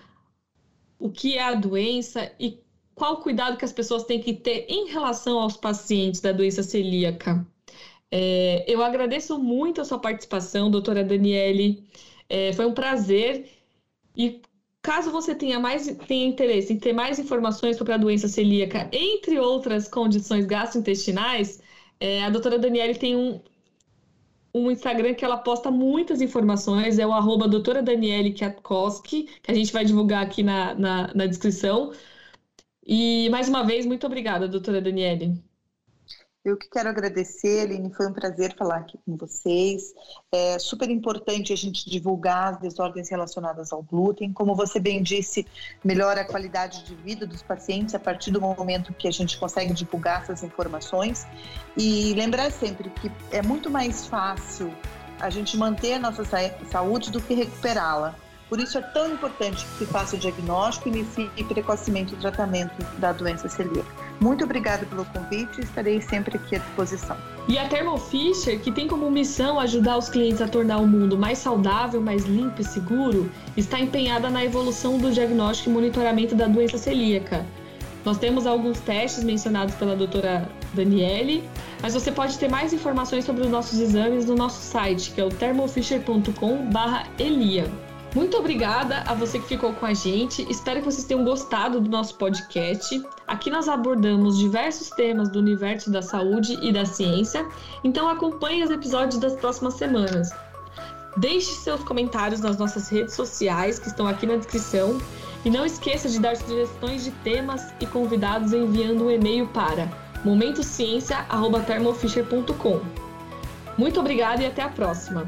o 0.99 1.09
que 1.09 1.37
é 1.37 1.43
a 1.43 1.55
doença 1.55 2.31
e 2.39 2.59
qual 2.99 3.13
o 3.13 3.17
cuidado 3.17 3.57
que 3.57 3.65
as 3.65 3.71
pessoas 3.71 4.03
têm 4.03 4.19
que 4.19 4.33
ter 4.33 4.65
em 4.69 4.89
relação 4.89 5.39
aos 5.39 5.55
pacientes 5.57 6.19
da 6.19 6.33
doença 6.33 6.61
celíaca. 6.61 7.47
É, 8.11 8.65
eu 8.67 8.83
agradeço 8.83 9.39
muito 9.39 9.79
a 9.81 9.85
sua 9.85 9.99
participação, 9.99 10.69
doutora 10.69 11.03
Daniele. 11.03 11.83
É, 12.27 12.53
foi 12.53 12.65
um 12.65 12.73
prazer. 12.73 13.49
E 14.15 14.41
caso 14.81 15.11
você 15.11 15.33
tenha 15.33 15.59
mais 15.59 15.87
tenha 16.07 16.27
interesse 16.27 16.73
em 16.73 16.77
ter 16.77 16.93
mais 16.93 17.19
informações 17.19 17.77
sobre 17.77 17.93
a 17.93 17.97
doença 17.97 18.27
celíaca, 18.27 18.89
entre 18.91 19.39
outras 19.39 19.87
condições 19.87 20.45
gastrointestinais, 20.45 21.61
é, 21.99 22.23
a 22.23 22.29
doutora 22.29 22.57
Daniele 22.59 22.95
tem 22.95 23.15
um, 23.15 23.41
um 24.53 24.71
Instagram 24.71 25.13
que 25.13 25.23
ela 25.23 25.37
posta 25.37 25.69
muitas 25.69 26.21
informações, 26.21 26.97
é 26.97 27.05
o 27.05 27.13
arroba 27.13 27.47
doutora 27.47 27.83
Daniele 27.83 28.33
Kwiatkowski, 28.33 29.27
que 29.41 29.51
a 29.51 29.53
gente 29.53 29.71
vai 29.71 29.85
divulgar 29.85 30.23
aqui 30.23 30.43
na, 30.43 30.73
na, 30.75 31.13
na 31.13 31.25
descrição. 31.25 31.91
E 32.91 33.29
mais 33.29 33.47
uma 33.47 33.63
vez, 33.63 33.85
muito 33.85 34.07
obrigada, 34.07 34.47
doutora 34.47 34.81
Daniele. 34.81 35.39
Eu 36.43 36.57
que 36.57 36.67
quero 36.67 36.89
agradecer, 36.89 37.59
Aline, 37.59 37.93
foi 37.93 38.07
um 38.07 38.13
prazer 38.13 38.55
falar 38.55 38.77
aqui 38.77 38.97
com 39.05 39.15
vocês. 39.15 39.93
É 40.31 40.57
super 40.57 40.89
importante 40.89 41.53
a 41.53 41.55
gente 41.55 41.87
divulgar 41.87 42.53
as 42.53 42.59
desordens 42.59 43.07
relacionadas 43.07 43.71
ao 43.71 43.83
glúten. 43.83 44.33
Como 44.33 44.55
você 44.55 44.79
bem 44.79 45.03
disse, 45.03 45.45
melhora 45.85 46.21
a 46.21 46.25
qualidade 46.25 46.83
de 46.83 46.95
vida 46.95 47.27
dos 47.27 47.43
pacientes 47.43 47.93
a 47.93 47.99
partir 47.99 48.31
do 48.31 48.41
momento 48.41 48.91
que 48.91 49.07
a 49.07 49.11
gente 49.11 49.37
consegue 49.37 49.71
divulgar 49.71 50.23
essas 50.23 50.41
informações. 50.41 51.27
E 51.77 52.15
lembrar 52.15 52.51
sempre 52.51 52.89
que 52.89 53.11
é 53.31 53.43
muito 53.43 53.69
mais 53.69 54.07
fácil 54.07 54.73
a 55.19 55.29
gente 55.29 55.55
manter 55.57 55.93
a 55.93 55.99
nossa 55.99 56.23
saúde 56.71 57.11
do 57.11 57.21
que 57.21 57.35
recuperá-la. 57.35 58.15
Por 58.49 58.59
isso 58.59 58.79
é 58.79 58.81
tão 58.81 59.13
importante 59.13 59.63
que 59.77 59.85
faça 59.85 60.15
o 60.15 60.19
diagnóstico 60.19 60.89
e 60.89 60.91
inicie 60.91 61.29
precocemente 61.47 62.15
o 62.15 62.17
tratamento 62.17 62.83
da 62.97 63.11
doença 63.11 63.47
celíaca. 63.47 63.87
Muito 64.19 64.43
obrigada 64.43 64.87
pelo 64.87 65.05
convite 65.05 65.61
estarei 65.61 66.01
sempre 66.01 66.35
aqui 66.35 66.55
à 66.55 66.59
disposição. 66.59 67.15
E 67.47 67.59
a 67.59 67.69
Thermo 67.69 67.97
Fisher, 67.97 68.59
que 68.59 68.71
tem 68.71 68.87
como 68.87 69.11
missão 69.11 69.59
ajudar 69.59 69.97
os 69.97 70.09
clientes 70.09 70.41
a 70.41 70.47
tornar 70.47 70.77
o 70.77 70.87
mundo 70.87 71.15
mais 71.17 71.37
saudável, 71.37 72.01
mais 72.01 72.25
limpo 72.25 72.59
e 72.59 72.63
seguro, 72.63 73.31
está 73.55 73.79
empenhada 73.79 74.27
na 74.29 74.43
evolução 74.43 74.97
do 74.97 75.11
diagnóstico 75.11 75.69
e 75.69 75.73
monitoramento 75.73 76.35
da 76.35 76.47
doença 76.47 76.77
celíaca. 76.77 77.45
Nós 78.03 78.17
temos 78.17 78.47
alguns 78.47 78.79
testes 78.79 79.23
mencionados 79.23 79.75
pela 79.75 79.95
doutora 79.95 80.49
Daniele, 80.73 81.47
mas 81.81 81.93
você 81.93 82.11
pode 82.11 82.37
ter 82.37 82.49
mais 82.49 82.73
informações 82.73 83.23
sobre 83.25 83.43
os 83.43 83.49
nossos 83.49 83.79
exames 83.79 84.25
no 84.25 84.35
nosso 84.35 84.61
site, 84.61 85.11
que 85.11 85.21
é 85.21 85.23
o 85.23 85.29
thermofisher.com/elia. 85.29 87.88
Muito 88.15 88.37
obrigada 88.37 89.03
a 89.05 89.13
você 89.13 89.37
que 89.37 89.47
ficou 89.47 89.71
com 89.73 89.85
a 89.85 89.93
gente. 89.93 90.43
Espero 90.49 90.79
que 90.79 90.85
vocês 90.85 91.05
tenham 91.05 91.23
gostado 91.23 91.79
do 91.79 91.87
nosso 91.87 92.15
podcast. 92.15 92.99
Aqui 93.27 93.51
nós 93.51 93.69
abordamos 93.69 94.39
diversos 94.39 94.89
temas 94.89 95.29
do 95.29 95.37
universo 95.37 95.91
da 95.91 96.01
saúde 96.01 96.57
e 96.59 96.71
da 96.71 96.85
ciência, 96.85 97.47
então 97.83 98.09
acompanhe 98.09 98.63
os 98.63 98.71
episódios 98.71 99.19
das 99.19 99.35
próximas 99.35 99.75
semanas. 99.75 100.31
Deixe 101.17 101.51
seus 101.51 101.83
comentários 101.83 102.39
nas 102.39 102.57
nossas 102.57 102.89
redes 102.89 103.13
sociais 103.13 103.77
que 103.77 103.89
estão 103.89 104.07
aqui 104.07 104.25
na 104.25 104.37
descrição 104.37 104.99
e 105.45 105.51
não 105.51 105.63
esqueça 105.63 106.09
de 106.09 106.19
dar 106.19 106.35
sugestões 106.35 107.03
de 107.03 107.11
temas 107.11 107.71
e 107.79 107.85
convidados 107.85 108.53
enviando 108.53 109.05
um 109.05 109.11
e-mail 109.11 109.45
para 109.47 109.87
momentociencia@thermofisher.com. 110.25 112.81
Muito 113.77 113.99
obrigada 113.99 114.41
e 114.41 114.47
até 114.47 114.63
a 114.63 114.69
próxima. 114.69 115.27